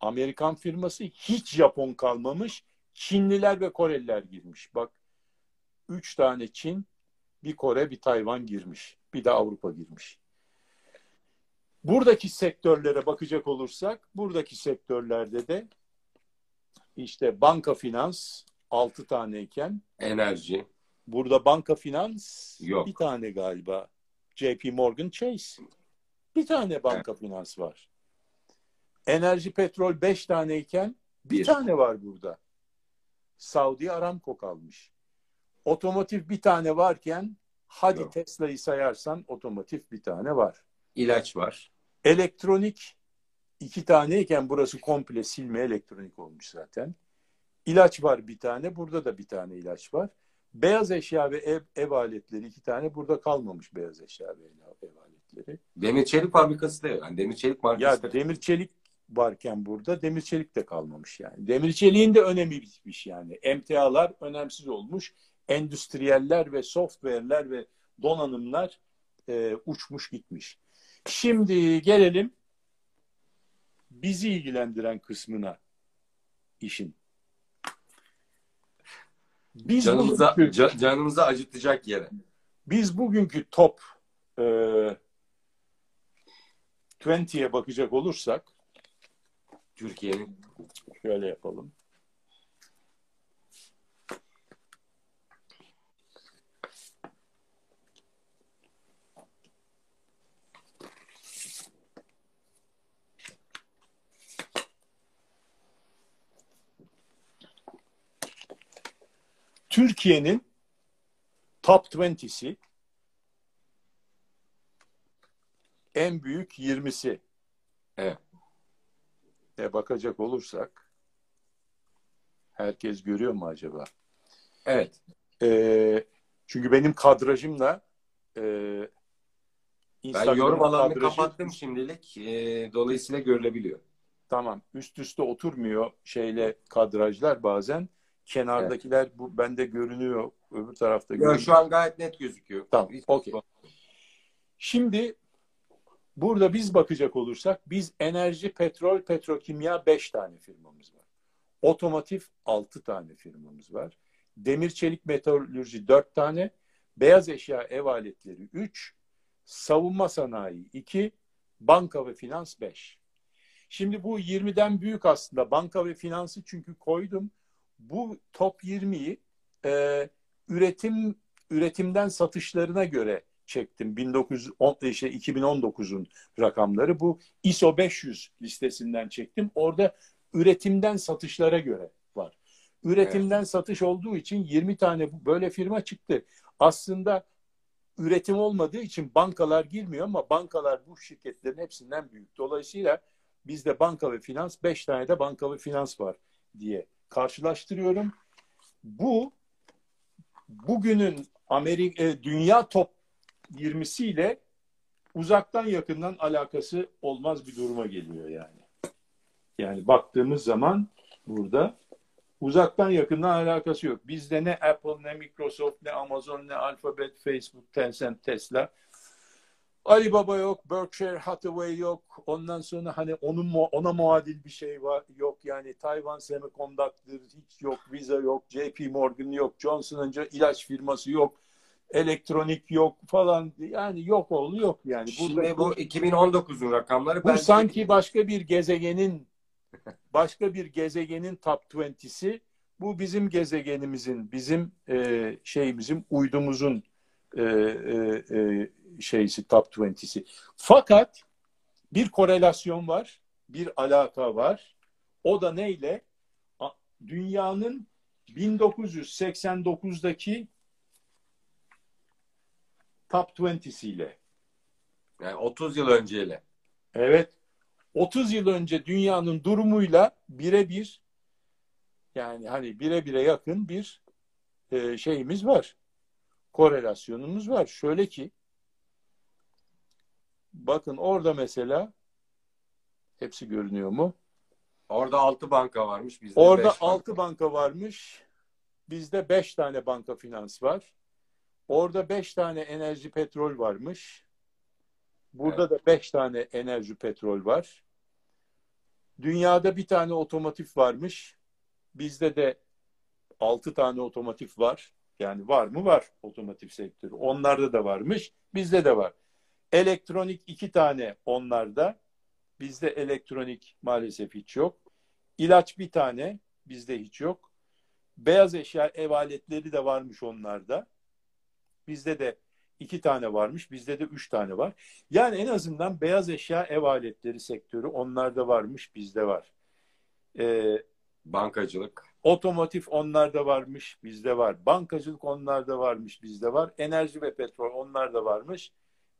Amerikan 0.00 0.54
firması, 0.54 1.04
hiç 1.04 1.54
Japon 1.54 1.94
kalmamış. 1.94 2.64
Çinliler 2.94 3.60
ve 3.60 3.72
Koreliler 3.72 4.22
girmiş. 4.22 4.74
Bak 4.74 4.90
3 5.88 6.14
tane 6.14 6.48
Çin, 6.48 6.86
bir 7.42 7.56
Kore, 7.56 7.90
bir 7.90 8.00
Tayvan 8.00 8.46
girmiş. 8.46 8.98
Bir 9.14 9.24
de 9.24 9.30
Avrupa 9.30 9.72
girmiş. 9.72 10.18
Buradaki 11.84 12.28
sektörlere 12.28 13.06
bakacak 13.06 13.46
olursak, 13.46 14.08
buradaki 14.14 14.56
sektörlerde 14.56 15.48
de 15.48 15.68
işte 16.96 17.40
banka 17.40 17.74
finans 17.74 18.42
6 18.70 19.06
taneyken 19.06 19.82
enerji. 19.98 20.66
Burada 21.12 21.44
banka 21.44 21.74
finans 21.74 22.56
Yok. 22.60 22.86
bir 22.86 22.94
tane 22.94 23.30
galiba. 23.30 23.88
JP 24.36 24.64
Morgan 24.72 25.10
Chase. 25.10 25.62
Bir 26.36 26.46
tane 26.46 26.82
banka 26.82 27.12
evet. 27.12 27.20
finans 27.20 27.58
var. 27.58 27.88
Enerji 29.06 29.52
petrol 29.52 30.00
5 30.00 30.26
taneyken 30.26 30.96
bir, 31.24 31.38
bir 31.38 31.44
tane 31.44 31.76
var 31.78 32.02
burada. 32.02 32.38
Saudi 33.36 33.92
Aramco 33.92 34.36
kalmış. 34.36 34.92
Otomotiv 35.64 36.28
bir 36.28 36.40
tane 36.40 36.76
varken 36.76 37.36
hadi 37.66 38.00
Yok. 38.00 38.12
Tesla'yı 38.12 38.58
sayarsan 38.58 39.24
otomotiv 39.28 39.80
bir 39.90 40.02
tane 40.02 40.36
var. 40.36 40.64
İlaç 40.94 41.36
var. 41.36 41.72
Elektronik 42.04 42.96
iki 43.60 43.84
taneyken 43.84 44.48
burası 44.48 44.80
komple 44.80 45.24
silme 45.24 45.60
elektronik 45.60 46.18
olmuş 46.18 46.50
zaten. 46.50 46.94
İlaç 47.66 48.02
var 48.02 48.26
bir 48.26 48.38
tane. 48.38 48.76
Burada 48.76 49.04
da 49.04 49.18
bir 49.18 49.26
tane 49.26 49.54
ilaç 49.54 49.94
var. 49.94 50.10
Beyaz 50.62 50.90
eşya 50.90 51.30
ve 51.30 51.38
ev, 51.38 51.60
ev 51.76 51.90
aletleri 51.90 52.46
iki 52.46 52.62
tane. 52.62 52.94
Burada 52.94 53.20
kalmamış 53.20 53.74
beyaz 53.74 54.00
eşya 54.00 54.28
ve 54.28 54.44
ev, 54.44 54.88
ev 54.88 54.96
aletleri. 54.96 55.58
Demir 55.76 56.04
çelik 56.04 56.32
fabrikası 56.32 56.82
da 56.82 56.88
yani 56.88 57.18
demir 57.18 57.36
çelik 57.36 57.62
markası. 57.62 58.06
Ya 58.06 58.12
demir 58.12 58.36
çelik 58.36 58.70
varken 59.10 59.66
burada 59.66 60.02
demir 60.02 60.20
çelik 60.20 60.56
de 60.56 60.66
kalmamış 60.66 61.20
yani. 61.20 61.46
Demir 61.46 61.72
çeliğin 61.72 62.14
de 62.14 62.20
önemi 62.22 62.62
bitmiş 62.62 63.06
yani. 63.06 63.38
MTA'lar 63.56 64.12
önemsiz 64.20 64.68
olmuş. 64.68 65.14
endüstriyeller 65.48 66.52
ve 66.52 66.62
software'ler 66.62 67.50
ve 67.50 67.66
donanımlar 68.02 68.80
e, 69.28 69.56
uçmuş 69.66 70.10
gitmiş. 70.10 70.58
Şimdi 71.06 71.82
gelelim 71.82 72.32
bizi 73.90 74.30
ilgilendiren 74.30 74.98
kısmına 74.98 75.58
işin. 76.60 76.97
Biz 79.64 79.84
canımıza, 79.84 80.32
bugünkü, 80.32 80.52
can, 80.52 80.78
canımıza 80.78 81.24
acıtacak 81.24 81.88
yere. 81.88 82.10
Biz 82.66 82.98
bugünkü 82.98 83.44
top 83.50 83.80
e, 84.38 84.42
20'ye 87.00 87.52
bakacak 87.52 87.92
olursak 87.92 88.44
Türkiye'nin 89.74 90.40
şöyle 91.02 91.26
yapalım. 91.26 91.72
Türkiye'nin 109.70 110.44
top 111.62 111.86
20'si 111.86 112.56
en 115.94 116.22
büyük 116.22 116.58
20'si. 116.58 117.20
Evet. 117.96 118.18
E 119.58 119.72
bakacak 119.72 120.20
olursak 120.20 120.90
herkes 122.52 123.02
görüyor 123.02 123.32
mu 123.32 123.46
acaba? 123.46 123.84
Evet. 124.66 125.00
E, 125.42 126.04
çünkü 126.46 126.72
benim 126.72 126.92
kadrajımla 126.92 127.80
e, 128.36 128.42
ben 130.04 130.34
yorum 130.34 130.62
alanını 130.62 130.94
kadrajı, 130.94 131.16
kapattım 131.16 131.52
şimdilik. 131.52 132.18
E, 132.18 132.72
dolayısıyla 132.72 133.20
görülebiliyor. 133.20 133.80
Tamam. 134.28 134.62
Üst 134.74 134.98
üste 134.98 135.22
oturmuyor 135.22 135.90
şeyle 136.04 136.56
kadrajlar 136.68 137.42
bazen. 137.42 137.88
Kenardakiler 138.28 139.02
evet. 139.02 139.18
bu 139.18 139.38
bende 139.38 139.64
görünüyor. 139.64 140.30
Öbür 140.50 140.74
tarafta 140.74 141.14
görünüyor. 141.14 141.38
Şu 141.38 141.54
an 141.54 141.70
gayet 141.70 141.98
net 141.98 142.18
gözüküyor. 142.18 142.66
Tamam. 142.70 142.90
Okey. 143.06 143.34
Şimdi 144.58 145.14
burada 146.16 146.52
biz 146.52 146.74
bakacak 146.74 147.16
olursak 147.16 147.70
biz 147.70 147.92
enerji, 148.00 148.52
petrol, 148.52 149.02
petrokimya 149.02 149.86
5 149.86 150.10
tane 150.10 150.38
firmamız 150.38 150.94
var. 150.94 151.04
Otomotiv 151.62 152.20
6 152.44 152.82
tane 152.82 153.14
firmamız 153.14 153.74
var. 153.74 153.98
Demir, 154.36 154.70
çelik, 154.70 155.06
metalürji 155.06 155.88
4 155.88 156.14
tane. 156.14 156.50
Beyaz 156.96 157.28
eşya, 157.28 157.62
ev 157.62 157.84
aletleri 157.84 158.48
3. 158.52 158.94
Savunma 159.44 160.08
sanayi 160.08 160.70
2. 160.72 161.12
Banka 161.60 162.06
ve 162.06 162.14
finans 162.14 162.60
5. 162.60 162.98
Şimdi 163.68 164.02
bu 164.02 164.20
20'den 164.20 164.80
büyük 164.80 165.06
aslında 165.06 165.50
banka 165.50 165.86
ve 165.86 165.94
finansı 165.94 166.42
çünkü 166.44 166.74
koydum 166.74 167.30
bu 167.78 168.18
top 168.32 168.64
20'yi 168.64 169.20
e, 169.64 170.08
üretim 170.48 171.14
üretimden 171.50 172.08
satışlarına 172.08 172.84
göre 172.84 173.24
çektim. 173.46 173.96
1910 173.96 174.76
işte 174.82 175.10
2019'un 175.12 176.06
rakamları 176.40 177.00
bu 177.00 177.18
ISO 177.42 177.76
500 177.76 178.30
listesinden 178.42 179.08
çektim. 179.08 179.50
Orada 179.54 179.96
üretimden 180.32 180.96
satışlara 180.96 181.58
göre 181.58 181.90
var. 182.16 182.38
Üretimden 182.82 183.38
evet. 183.38 183.48
satış 183.48 183.82
olduğu 183.82 184.16
için 184.16 184.44
20 184.44 184.76
tane 184.76 185.24
böyle 185.24 185.50
firma 185.50 185.84
çıktı. 185.84 186.24
Aslında 186.58 187.26
üretim 187.98 188.36
olmadığı 188.36 188.80
için 188.80 189.14
bankalar 189.14 189.64
girmiyor 189.64 190.04
ama 190.04 190.30
bankalar 190.30 190.86
bu 190.86 190.96
şirketlerin 190.96 191.58
hepsinden 191.58 192.12
büyük. 192.12 192.36
Dolayısıyla 192.36 193.00
bizde 193.44 193.80
banka 193.80 194.12
ve 194.12 194.20
finans 194.20 194.62
5 194.62 194.84
tane 194.84 195.08
de 195.08 195.18
banka 195.18 195.52
ve 195.52 195.58
finans 195.58 196.00
var 196.00 196.16
diye 196.58 196.86
karşılaştırıyorum. 197.08 198.12
Bu 198.84 199.32
bugünün 200.48 201.26
Amerika 201.48 202.04
e, 202.04 202.22
dünya 202.22 202.68
top 202.68 202.90
20'siyle 203.54 204.38
uzaktan 205.14 205.66
yakından 205.66 206.16
alakası 206.18 206.88
olmaz 207.02 207.46
bir 207.46 207.56
duruma 207.56 207.86
geliyor 207.86 208.28
yani. 208.28 208.58
Yani 209.58 209.86
baktığımız 209.86 210.44
zaman 210.44 210.88
burada 211.26 211.76
uzaktan 212.40 212.90
yakından 212.90 213.44
alakası 213.44 213.86
yok. 213.86 214.08
Bizde 214.08 214.44
ne 214.44 214.54
Apple, 214.54 215.02
ne 215.02 215.14
Microsoft, 215.14 215.82
ne 215.82 215.92
Amazon, 215.92 216.48
ne 216.48 216.54
Alphabet, 216.54 217.18
Facebook, 217.24 217.72
Tencent, 217.72 218.22
Tesla 218.22 218.72
Alibaba 219.88 220.36
yok, 220.36 220.70
Berkshire 220.70 221.18
Hathaway 221.18 221.78
yok. 221.78 222.02
Ondan 222.26 222.60
sonra 222.60 222.96
hani 222.96 223.14
onun 223.14 223.54
ona 223.54 223.92
muadil 223.92 224.44
bir 224.44 224.50
şey 224.50 224.82
var 224.82 225.04
yok. 225.16 225.44
Yani 225.44 225.74
Taiwan 225.74 226.18
Semiconductor 226.18 227.12
hiç 227.12 227.62
yok, 227.62 227.78
Visa 227.92 228.14
yok, 228.14 228.44
JP 228.48 228.90
Morgan 228.90 229.32
yok, 229.32 229.54
Johnson 229.58 230.12
ilaç 230.32 230.66
firması 230.66 231.10
yok, 231.10 231.40
elektronik 231.90 232.70
yok 232.70 232.96
falan. 233.06 233.52
Yani 233.58 234.08
yok 234.08 234.32
oğlu 234.32 234.60
yok 234.60 234.80
yani. 234.84 235.10
Şimdi 235.10 235.36
Burada, 235.36 235.58
bu 235.58 235.72
2019'un 235.72 236.72
rakamları. 236.72 237.24
Bu 237.24 237.38
sanki 237.38 237.88
başka 237.88 238.28
bir 238.28 238.40
gezegenin 238.40 239.28
başka 240.14 240.54
bir 240.54 240.66
gezegenin 240.66 241.36
top 241.36 241.62
20'si. 241.74 242.40
Bu 242.80 242.98
bizim 242.98 243.28
gezegenimizin, 243.28 244.32
bizim 244.32 244.72
e, 244.88 245.36
şeyimizin, 245.44 246.06
uydumuzun 246.10 246.82
e, 247.36 247.42
e, 247.42 248.24
e, 248.30 248.70
şeysi 249.00 249.48
top 249.48 249.76
20'si. 249.76 250.24
Fakat 250.56 251.22
bir 251.92 252.08
korelasyon 252.08 252.88
var, 252.88 253.20
bir 253.48 253.82
alaka 253.82 254.34
var. 254.34 254.76
O 255.24 255.42
da 255.42 255.52
neyle? 255.52 256.04
Dünyanın 257.06 257.86
1989'daki 258.28 260.48
top 263.08 263.38
20'siyle. 263.38 264.16
Yani 265.20 265.36
30 265.36 265.76
yıl 265.76 265.88
önceyle. 265.88 266.42
Evet. 266.94 267.30
30 267.94 268.32
yıl 268.32 268.46
önce 268.46 268.86
dünyanın 268.86 269.44
durumuyla 269.44 270.16
birebir 270.28 271.02
yani 272.14 272.48
hani 272.48 272.80
bire 272.80 273.06
bire 273.06 273.22
yakın 273.22 273.68
bir 273.68 274.02
e, 274.72 274.98
şeyimiz 274.98 275.46
var. 275.46 275.76
Korelasyonumuz 276.52 277.50
var. 277.50 277.66
Şöyle 277.66 278.06
ki 278.06 278.30
Bakın 280.58 280.96
orada 280.96 281.34
mesela 281.34 281.92
hepsi 283.18 283.48
görünüyor 283.48 283.90
mu? 283.90 284.14
Orada 284.88 285.18
altı 285.18 285.50
banka 285.50 285.88
varmış. 285.88 286.22
Bizde 286.22 286.40
orada 286.40 286.74
altı 286.80 287.16
banka. 287.16 287.16
banka 287.16 287.52
varmış. 287.52 288.22
Bizde 288.90 289.28
beş 289.28 289.54
tane 289.54 289.86
banka 289.86 290.14
finans 290.14 290.62
var. 290.62 290.92
Orada 291.68 292.08
beş 292.08 292.34
tane 292.34 292.60
enerji 292.60 293.10
petrol 293.10 293.58
varmış. 293.58 294.24
Burada 295.32 295.62
evet. 295.62 295.70
da 295.70 295.86
beş 295.86 296.10
tane 296.10 296.38
enerji 296.38 296.94
petrol 296.94 297.44
var. 297.44 297.84
Dünyada 299.22 299.76
bir 299.76 299.86
tane 299.86 300.14
otomotiv 300.14 300.66
varmış. 300.76 301.38
Bizde 301.94 302.36
de 302.36 302.58
altı 303.40 303.74
tane 303.74 304.00
otomotiv 304.00 304.48
var. 304.58 304.94
Yani 305.18 305.48
var 305.48 305.66
mı? 305.66 305.84
Var 305.84 306.04
otomotiv 306.22 306.68
sektörü. 306.68 307.14
Onlarda 307.14 307.72
da 307.72 307.84
varmış. 307.84 308.32
Bizde 308.54 308.84
de 308.84 308.96
var. 308.96 309.12
Elektronik 309.72 310.42
iki 310.46 310.70
tane 310.70 311.16
onlarda. 311.26 312.00
Bizde 312.60 312.88
elektronik 312.88 313.76
maalesef 313.82 314.34
hiç 314.34 314.56
yok. 314.56 314.78
İlaç 315.38 315.78
bir 315.78 315.90
tane. 315.90 316.38
Bizde 316.66 316.98
hiç 316.98 317.20
yok. 317.20 317.52
Beyaz 318.16 318.54
eşya 318.54 318.90
ev 318.94 319.10
aletleri 319.10 319.72
de 319.72 319.84
varmış 319.84 320.22
onlarda. 320.22 320.86
Bizde 321.88 322.18
de 322.18 322.38
iki 322.80 323.00
tane 323.00 323.32
varmış. 323.32 323.70
Bizde 323.70 324.00
de 324.00 324.04
üç 324.04 324.28
tane 324.28 324.56
var. 324.56 324.72
Yani 325.10 325.36
en 325.36 325.46
azından 325.46 326.00
beyaz 326.00 326.28
eşya 326.28 326.64
ev 326.64 326.82
aletleri 326.82 327.40
sektörü 327.40 327.86
onlarda 327.86 328.48
varmış. 328.48 328.94
Bizde 328.94 329.26
var. 329.26 329.52
Ee, 330.38 330.82
Bankacılık. 331.24 332.04
Otomotiv 332.22 332.82
onlarda 332.86 333.46
varmış. 333.46 333.98
Bizde 334.02 334.36
var. 334.36 334.66
Bankacılık 334.66 335.24
onlarda 335.24 335.78
varmış. 335.78 336.22
Bizde 336.22 336.52
var. 336.52 336.70
Enerji 336.78 337.22
ve 337.22 337.34
petrol 337.34 337.70
onlarda 337.74 338.24
varmış. 338.24 338.72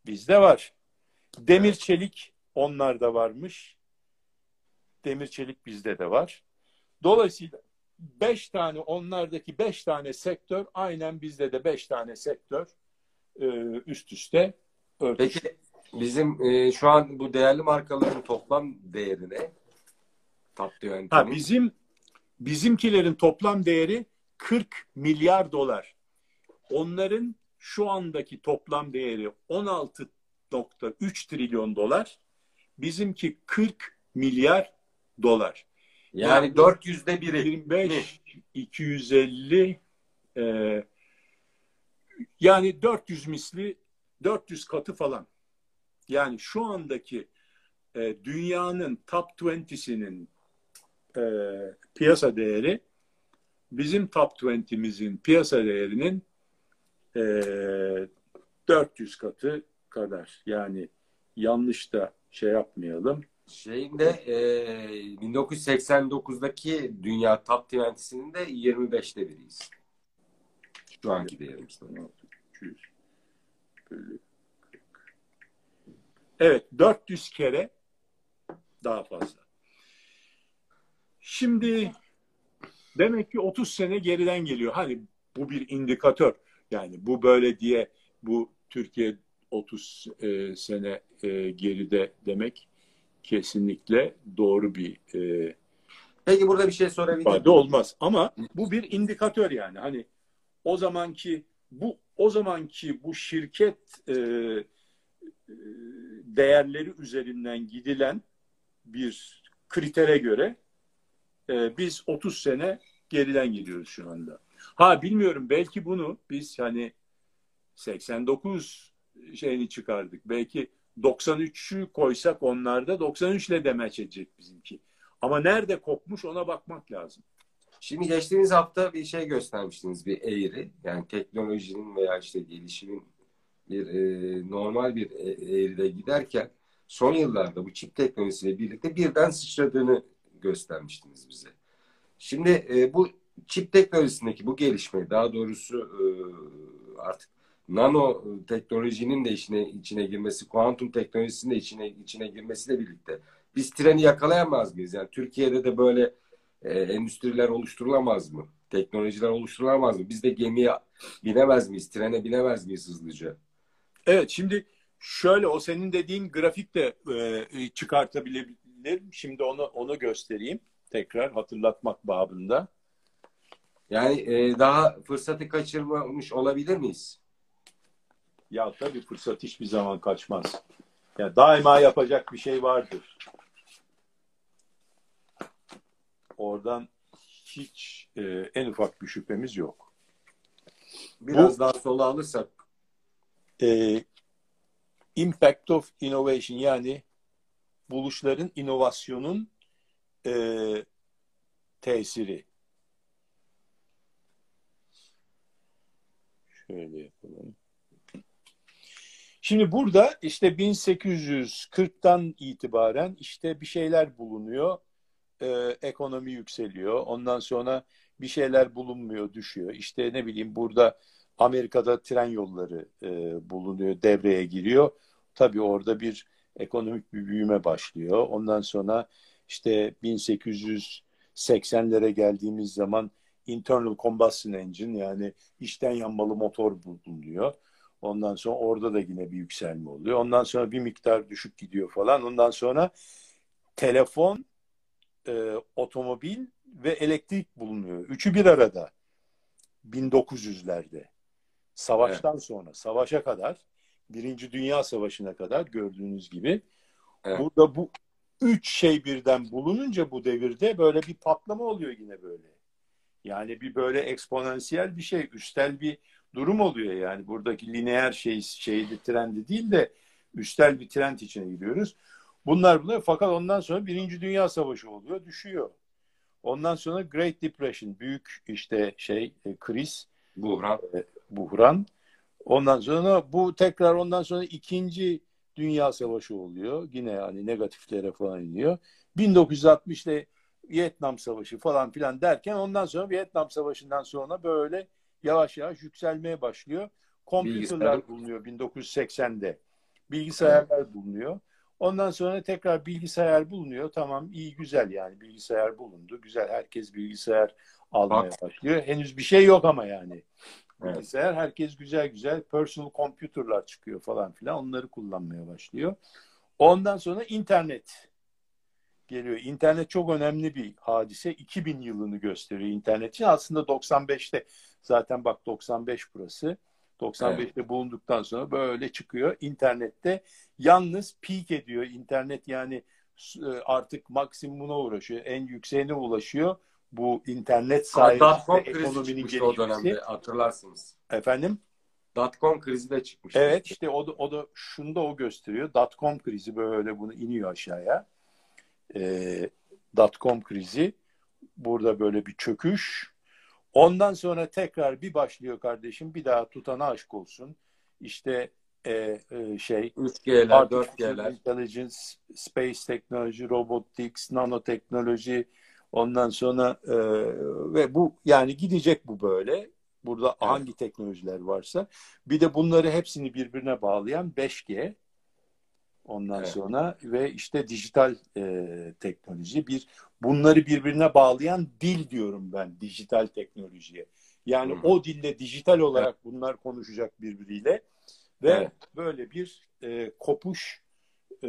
Bizde 0.09 0.41
var. 0.41 0.73
Demir 1.39 1.75
çelik 1.75 2.33
onlarda 2.55 3.15
varmış. 3.15 3.77
Demir 5.05 5.27
çelik 5.27 5.67
bizde 5.67 5.99
de 5.99 6.11
var. 6.11 6.43
Dolayısıyla 7.03 7.61
beş 7.99 8.49
tane 8.49 8.81
onlardaki 8.81 9.59
beş 9.59 9.85
tane 9.85 10.13
sektör 10.13 10.67
aynen 10.75 11.21
bizde 11.21 11.53
de 11.53 11.65
beş 11.65 11.87
tane 11.87 12.17
sektör 12.17 12.67
e, 13.41 13.47
üst 13.87 14.13
üste 14.13 14.55
örtüş. 15.01 15.35
Peki 15.35 15.57
bizim 15.93 16.43
e, 16.43 16.73
şu 16.73 16.89
an 16.89 17.19
bu 17.19 17.33
değerli 17.33 17.63
markaların 17.63 18.23
toplam 18.23 18.75
değeri 18.83 19.31
ne? 19.31 19.51
Tatlı 20.55 21.09
ha, 21.11 21.31
bizim 21.31 21.73
bizimkilerin 22.41 23.15
toplam 23.15 23.65
değeri 23.65 24.07
40 24.39 24.87
milyar 24.95 25.53
dolar. 25.53 25.95
onların 26.71 27.38
şu 27.59 27.91
andaki 27.91 28.41
toplam 28.41 28.93
değeri 28.93 29.33
16.3 29.49 31.29
trilyon 31.29 31.77
dolar. 31.77 32.19
Bizimki 32.79 33.39
40 33.47 33.99
milyar 34.15 34.73
dolar. 35.23 35.67
Yani, 36.13 36.47
Yani 36.47 36.57
400'de 36.57 37.21
biri. 37.21 37.49
25, 37.49 38.21
250 38.55 39.81
e, 40.37 40.85
yani 42.41 42.83
400 42.83 43.27
misli 43.27 43.79
400 44.25 44.65
katı 44.65 44.95
falan. 44.95 45.27
Yani 46.09 46.39
şu 46.39 46.65
andaki 46.65 47.29
e, 47.95 48.17
dünyanın 48.25 49.03
top 49.07 49.31
20'sinin 49.41 50.29
e, 51.17 51.23
piyasa 51.95 52.37
değeri 52.37 52.81
bizim 53.73 54.07
top 54.07 54.33
20'mizin 54.43 55.19
piyasa 55.19 55.65
değerinin 55.65 56.28
e, 57.17 57.21
400 58.69 59.17
katı 59.17 59.65
kadar. 59.91 60.43
Yani 60.47 60.89
yanlış 61.37 61.93
da 61.93 62.13
şey 62.31 62.51
yapmayalım. 62.51 63.25
Şeyinde 63.47 64.05
e, 64.05 64.35
1989'daki 65.15 66.93
dünya 67.03 67.45
top 67.45 67.73
20'sinin 67.73 68.35
de 68.35 68.45
25'te 68.45 69.29
biriyiz. 69.29 69.71
Şu 71.03 71.13
anki 71.13 71.39
değerimizde. 71.39 71.85
300 72.51 72.79
bölü 73.91 74.19
40. 74.19 74.21
Evet 76.41 76.67
400 76.79 77.31
kere 77.31 77.71
daha 78.85 79.05
fazla. 79.05 79.41
Şimdi 81.21 81.93
demek 82.99 83.33
ki 83.33 83.41
30 83.41 83.75
sene 83.75 83.99
geriden 83.99 84.45
geliyor. 84.45 84.73
Hani 84.73 85.01
bu 85.37 85.51
bir 85.51 85.69
indikatör. 85.69 86.35
Yani 86.71 87.07
bu 87.07 87.23
böyle 87.23 87.59
diye 87.59 87.91
bu 88.23 88.53
Türkiye 88.71 89.16
30 89.51 90.07
e, 90.21 90.57
sene 90.57 91.01
e, 91.23 91.51
geride 91.51 92.12
demek 92.27 92.69
kesinlikle 93.23 94.14
doğru 94.37 94.75
bir 94.75 94.97
e, 95.14 95.55
Peki 96.25 96.49
burada 96.49 96.66
bir 96.66 96.73
şey 96.73 96.91
sorabilir 96.91 97.27
miyim? 97.27 97.43
olmaz. 97.47 97.97
Ama 98.01 98.35
bu 98.55 98.71
bir 98.71 98.93
indikatör 98.93 99.51
yani. 99.51 99.79
Hani 99.79 100.05
o 100.64 100.77
zamanki 100.77 101.45
bu 101.73 101.99
o 102.16 102.31
zamanki 102.31 103.03
bu 103.03 103.14
şirket 103.14 103.79
e, 104.09 104.12
e, 104.12 104.64
değerleri 106.25 106.95
üzerinden 106.99 107.66
gidilen 107.66 108.23
bir 108.85 109.43
kritere 109.69 110.19
göre 110.19 110.57
e, 111.51 111.77
biz 111.79 112.03
30 112.07 112.39
sene 112.39 112.79
geriden 113.09 113.53
gidiyoruz 113.53 113.89
şu 113.89 114.11
anda. 114.11 114.39
Ha 114.79 115.03
bilmiyorum 115.03 115.51
belki 115.51 115.85
bunu 115.85 116.18
biz 116.31 116.59
hani 116.59 116.93
89 117.74 118.93
şeyini 119.35 119.68
çıkardık. 119.68 120.29
Belki 120.29 120.70
93'ü 121.03 121.93
koysak 121.93 122.43
onlarda 122.43 123.01
93 123.01 123.49
ile 123.49 123.64
demeç 123.64 123.99
edecek 123.99 124.39
bizimki. 124.39 124.81
Ama 125.20 125.41
nerede 125.41 125.81
kopmuş 125.81 126.24
ona 126.24 126.47
bakmak 126.47 126.93
lazım. 126.93 127.22
Şimdi 127.81 128.09
geçtiğimiz 128.09 128.53
hafta 128.53 128.93
bir 128.93 129.05
şey 129.05 129.26
göstermiştiniz 129.26 130.07
bir 130.07 130.22
eğri. 130.22 130.70
Yani 130.85 131.09
teknolojinin 131.09 131.97
veya 131.97 132.18
işte 132.18 132.41
gelişimin 132.41 133.03
bir 133.68 133.87
e, 133.87 134.51
normal 134.51 134.97
bir 134.97 135.11
e- 135.11 135.61
eğride 135.61 135.89
giderken 135.89 136.51
son 136.89 137.14
yıllarda 137.14 137.64
bu 137.64 137.72
çip 137.72 137.95
teknolojisiyle 137.95 138.59
birlikte 138.59 138.97
birden 138.97 139.31
sıçradığını 139.31 140.05
göstermiştiniz 140.41 141.29
bize. 141.29 141.49
Şimdi 142.18 142.66
e, 142.70 142.95
bu 142.95 143.09
çip 143.47 143.72
teknolojisindeki 143.72 144.47
bu 144.47 144.57
gelişme 144.57 145.11
daha 145.11 145.32
doğrusu 145.32 145.78
e, 145.78 146.03
artık 147.01 147.30
nano 147.68 148.24
teknolojinin 148.47 149.24
de 149.24 149.32
içine 149.32 149.68
içine 149.68 150.07
girmesi, 150.07 150.49
kuantum 150.49 150.91
teknolojisinin 150.91 151.55
de 151.55 151.57
içine 151.57 151.89
içine 151.89 152.26
girmesiyle 152.26 152.78
birlikte 152.78 153.20
biz 153.57 153.70
treni 153.70 154.03
yakalayamaz 154.03 154.74
mıyız? 154.74 154.95
Yani 154.95 155.09
Türkiye'de 155.12 155.64
de 155.64 155.76
böyle 155.76 156.14
e, 156.62 156.80
endüstriler 156.80 157.49
oluşturulamaz 157.49 158.32
mı? 158.32 158.47
Teknolojiler 158.70 159.28
oluşturulamaz 159.28 159.99
mı? 159.99 160.09
Biz 160.09 160.22
de 160.22 160.30
gemiye 160.30 160.70
binemez 161.24 161.68
miyiz? 161.68 161.91
Trene 161.91 162.24
binemez 162.24 162.66
miyiz 162.66 162.89
hızlıca? 162.89 163.36
Evet 164.07 164.30
şimdi 164.30 164.66
şöyle 164.99 165.47
o 165.47 165.61
senin 165.61 165.93
dediğin 165.93 166.30
grafik 166.30 166.74
de 166.74 166.95
e, 167.53 167.68
çıkartabilirim. 167.68 168.57
Şimdi 169.12 169.43
onu 169.43 169.62
onu 169.62 169.99
göstereyim. 169.99 170.61
Tekrar 170.91 171.32
hatırlatmak 171.32 172.07
babında. 172.07 172.68
Yani 173.91 174.20
e, 174.20 174.59
daha 174.59 174.97
fırsatı 175.05 175.49
kaçırmamış 175.49 176.32
olabilir 176.32 176.76
miyiz? 176.76 177.18
Ya 178.51 178.72
tabii 178.80 179.01
fırsat 179.01 179.43
hiçbir 179.43 179.66
zaman 179.66 180.01
kaçmaz. 180.01 180.62
Ya 181.18 181.36
daima 181.36 181.80
yapacak 181.80 182.32
bir 182.32 182.39
şey 182.39 182.62
vardır. 182.62 183.18
Oradan 186.36 186.89
hiç 187.45 188.09
e, 188.16 188.22
en 188.55 188.66
ufak 188.66 189.03
bir 189.03 189.07
şüphemiz 189.07 189.57
yok. 189.57 189.93
Biraz 191.20 191.59
daha 191.59 191.72
sola 191.72 192.05
alırsak 192.05 192.49
E, 193.62 194.05
impact 195.16 195.70
of 195.70 195.91
innovation 196.01 196.59
yani 196.59 197.03
buluşların 197.91 198.51
inovasyonun 198.57 199.49
e, 200.26 200.32
tesiri. 201.80 202.45
Şöyle 206.71 207.03
yapalım. 207.03 207.57
Şimdi 209.41 209.73
burada 209.73 210.11
işte 210.23 210.49
1840'tan 210.49 212.35
itibaren 212.39 213.16
işte 213.21 213.61
bir 213.61 213.66
şeyler 213.66 214.19
bulunuyor. 214.19 214.79
Ee, 215.43 215.77
ekonomi 215.83 216.33
yükseliyor. 216.33 216.95
Ondan 217.07 217.41
sonra 217.41 217.85
bir 218.21 218.27
şeyler 218.27 218.75
bulunmuyor, 218.75 219.33
düşüyor. 219.33 219.75
İşte 219.75 220.12
ne 220.12 220.27
bileyim 220.27 220.57
burada 220.57 220.99
Amerika'da 221.39 222.03
tren 222.03 222.27
yolları 222.27 222.89
e, 223.03 223.09
bulunuyor, 223.51 224.03
devreye 224.03 224.45
giriyor. 224.45 224.91
Tabii 225.35 225.61
orada 225.61 226.01
bir 226.01 226.27
ekonomik 226.57 227.12
bir 227.12 227.27
büyüme 227.27 227.64
başlıyor. 227.64 228.27
Ondan 228.31 228.61
sonra 228.61 229.09
işte 229.49 229.95
1880'lere 230.03 232.11
geldiğimiz 232.11 232.75
zaman 232.75 233.11
internal 233.49 233.97
combustion 233.97 234.53
engine 234.53 234.99
yani 234.99 235.33
içten 235.61 235.91
yanmalı 235.91 236.37
motor 236.37 236.73
bulunuyor. 236.85 237.55
Ondan 238.03 238.35
sonra 238.35 238.57
orada 238.57 238.95
da 238.95 239.01
yine 239.01 239.31
bir 239.31 239.37
yükselme 239.37 239.91
oluyor. 239.91 240.19
Ondan 240.19 240.45
sonra 240.45 240.73
bir 240.73 240.79
miktar 240.79 241.31
düşük 241.31 241.59
gidiyor 241.59 241.91
falan. 241.91 242.23
Ondan 242.23 242.51
sonra 242.51 242.91
telefon, 243.77 244.45
e, 245.29 245.55
otomobil 245.77 246.47
ve 246.67 246.91
elektrik 246.91 247.57
bulunuyor. 247.57 248.09
Üçü 248.09 248.35
bir 248.35 248.47
arada. 248.47 248.91
1900'lerde. 249.91 251.05
Savaştan 251.75 252.37
sonra, 252.37 252.75
savaşa 252.75 253.25
kadar, 253.25 253.67
Birinci 254.11 254.53
Dünya 254.53 254.85
Savaşı'na 254.85 255.37
kadar 255.37 255.67
gördüğünüz 255.67 256.31
gibi 256.31 256.63
Evet. 257.25 257.39
burada 257.39 257.77
bu 257.77 257.91
üç 258.41 258.71
şey 258.71 259.05
birden 259.05 259.51
bulununca 259.51 260.11
bu 260.11 260.25
devirde 260.25 260.79
böyle 260.79 261.03
bir 261.03 261.15
patlama 261.15 261.65
oluyor 261.65 261.99
yine 261.99 262.23
böyle. 262.23 262.58
Yani 263.29 263.61
bir 263.61 263.74
böyle 263.74 264.01
eksponansiyel 264.01 264.97
bir 264.97 265.03
şey, 265.03 265.29
üstel 265.33 265.81
bir 265.81 265.99
durum 266.35 266.61
oluyor 266.61 266.95
yani. 266.95 267.26
Buradaki 267.26 267.72
lineer 267.72 268.12
şey 268.12 268.43
şeydi 268.43 269.03
trendi 269.03 269.49
değil 269.49 269.70
de 269.70 269.93
üstel 270.35 270.81
bir 270.81 270.89
trend 270.89 271.20
içine 271.20 271.49
giriyoruz. 271.55 271.97
Bunlar 272.47 272.83
bunlar 272.83 273.01
fakat 273.01 273.29
ondan 273.29 273.61
sonra 273.61 273.87
Birinci 273.87 274.20
Dünya 274.20 274.49
Savaşı 274.49 274.91
oluyor, 274.91 275.24
düşüyor. 275.24 275.70
Ondan 276.43 276.74
sonra 276.74 277.03
Great 277.03 277.43
Depression, 277.43 277.99
büyük 278.01 278.43
işte 278.49 278.95
şey 278.97 279.35
e, 279.45 279.57
kriz, 279.57 280.09
buhran. 280.37 280.81
buhran. 281.31 281.87
Ondan 282.45 282.81
sonra 282.81 283.33
bu 283.33 283.55
tekrar 283.55 283.95
ondan 283.95 284.22
sonra 284.22 284.45
ikinci 284.45 285.20
Dünya 285.57 285.93
Savaşı 285.93 286.35
oluyor. 286.37 286.89
Yine 286.93 287.11
yani 287.11 287.47
negatiflere 287.47 288.12
falan 288.12 288.45
iniyor. 288.45 288.79
1960'te 289.16 290.26
Vietnam 290.71 291.19
Savaşı 291.19 291.59
falan 291.59 291.91
filan 291.91 292.21
derken 292.21 292.55
ondan 292.55 292.85
sonra 292.85 293.11
Vietnam 293.11 293.51
Savaşı'ndan 293.51 294.03
sonra 294.03 294.43
böyle 294.43 294.89
yavaş 295.23 295.59
yavaş 295.59 295.83
yükselmeye 295.83 296.41
başlıyor. 296.41 296.89
Kompüterler 297.27 298.09
bulunuyor 298.09 298.45
1980'de. 298.45 299.59
Bilgisayarlar 300.11 300.95
bulunuyor. 300.95 301.41
Ondan 301.81 302.11
sonra 302.11 302.43
tekrar 302.43 302.87
bilgisayar 302.87 303.51
bulunuyor. 303.51 303.89
Tamam 303.93 304.29
iyi 304.33 304.57
güzel 304.57 304.91
yani 304.91 305.21
bilgisayar 305.21 305.79
bulundu. 305.79 306.21
Güzel 306.21 306.49
herkes 306.49 306.95
bilgisayar 306.95 307.55
almaya 307.93 308.31
Bak. 308.31 308.43
başlıyor. 308.43 308.83
Henüz 308.83 309.16
bir 309.16 309.23
şey 309.23 309.45
yok 309.45 309.64
ama 309.64 309.87
yani. 309.87 310.23
Evet. 310.83 310.95
Bilgisayar 310.95 311.35
herkes 311.35 311.77
güzel 311.77 312.07
güzel 312.07 312.43
personal 312.43 312.91
computer'lar 312.95 313.66
çıkıyor 313.66 314.01
falan 314.01 314.33
filan. 314.33 314.59
Onları 314.59 314.89
kullanmaya 314.89 315.47
başlıyor. 315.47 315.95
Ondan 316.59 316.97
sonra 316.97 317.25
internet 317.25 318.09
geliyor. 319.09 319.39
İnternet 319.43 319.91
çok 319.91 320.11
önemli 320.11 320.55
bir 320.55 320.75
hadise. 320.81 321.33
2000 321.33 321.81
yılını 321.81 322.17
gösteriyor 322.17 322.71
internet 322.71 323.15
için. 323.15 323.25
Aslında 323.25 323.61
95'te 323.61 324.45
Zaten 324.83 325.25
bak 325.25 325.47
95 325.47 326.15
burası. 326.15 326.57
95'te 327.01 327.53
evet. 327.57 327.69
bulunduktan 327.69 328.23
sonra 328.23 328.51
böyle 328.51 328.93
çıkıyor. 328.93 329.37
İnternette 329.41 330.23
yalnız 330.59 331.17
peak 331.23 331.51
ediyor. 331.51 331.85
İnternet 331.85 332.49
yani 332.49 332.83
e, 333.37 333.47
artık 333.65 334.11
maksimumuna 334.11 334.79
uğraşıyor. 334.79 335.21
En 335.25 335.47
yükseğine 335.47 335.95
ulaşıyor. 335.95 336.57
Bu 336.93 337.23
internet 337.27 337.89
sayesinde 337.89 338.71
ekonominin 338.71 339.17
gelişmesi. 339.17 339.43
o 339.43 339.57
dönemde 339.57 339.95
hatırlarsınız. 339.95 340.97
Efendim? 341.11 341.59
Dotcom 342.17 342.61
krizi 342.61 342.91
de 342.91 343.03
çıkmış. 343.03 343.37
Evet 343.37 343.67
işte 343.67 343.89
o 343.89 344.07
da, 344.07 344.13
o 344.13 344.31
da 344.31 344.47
şunu 344.55 344.95
da 344.95 345.01
o 345.01 345.17
gösteriyor. 345.17 345.75
Dotcom 345.75 346.19
krizi 346.19 346.57
böyle 346.57 346.99
bunu 346.99 347.15
iniyor 347.15 347.53
aşağıya. 347.53 348.07
Ee, 348.97 349.51
Dotcom 349.97 350.43
krizi 350.43 350.93
burada 351.57 352.01
böyle 352.01 352.26
bir 352.26 352.34
çöküş. 352.39 353.12
Ondan 353.72 354.14
sonra 354.14 354.51
tekrar 354.51 355.03
bir 355.03 355.14
başlıyor 355.14 355.61
kardeşim. 355.61 356.14
Bir 356.14 356.24
daha 356.24 356.49
tutana 356.49 356.86
aşk 356.86 357.14
olsun. 357.14 357.57
İşte 358.01 358.51
e, 358.86 358.93
e, 359.30 359.59
şey 359.59 359.93
3G'ler, 359.97 360.70
4G'ler. 360.70 361.32
Intelligence, 361.32 361.97
Space 362.34 362.78
Technology, 362.86 363.49
Robotics, 363.49 364.32
Nanoteknoloji 364.32 365.49
ondan 365.93 366.30
sonra 366.30 366.80
e, 366.84 366.97
ve 367.74 367.95
bu 367.95 368.16
yani 368.24 368.57
gidecek 368.57 369.07
bu 369.07 369.20
böyle. 369.20 369.70
Burada 370.05 370.26
evet. 370.28 370.51
hangi 370.51 370.72
teknolojiler 370.72 371.41
varsa. 371.41 371.86
Bir 372.26 372.41
de 372.41 372.55
bunları 372.55 372.91
hepsini 372.91 373.34
birbirine 373.34 373.82
bağlayan 373.82 374.32
5G. 374.36 374.95
Ondan 376.09 376.39
evet. 376.39 376.49
sonra 376.49 376.99
ve 377.03 377.33
işte 377.33 377.69
dijital 377.69 378.15
e, 378.37 378.95
teknoloji 379.01 379.67
bir 379.67 379.87
bunları 380.23 380.67
birbirine 380.67 381.15
bağlayan 381.15 381.69
dil 381.81 382.11
diyorum 382.11 382.53
ben 382.53 382.81
dijital 382.81 383.27
teknolojiye. 383.27 384.07
Yani 384.47 384.75
hmm. 384.75 384.85
o 384.85 385.05
dille 385.05 385.39
dijital 385.39 385.79
olarak 385.79 386.15
evet. 386.15 386.25
bunlar 386.25 386.57
konuşacak 386.57 387.23
birbiriyle 387.23 387.83
ve 388.43 388.51
evet. 388.51 388.73
böyle 388.97 389.31
bir 389.31 389.69
e, 389.83 390.13
kopuş 390.19 390.83
e, 391.45 391.49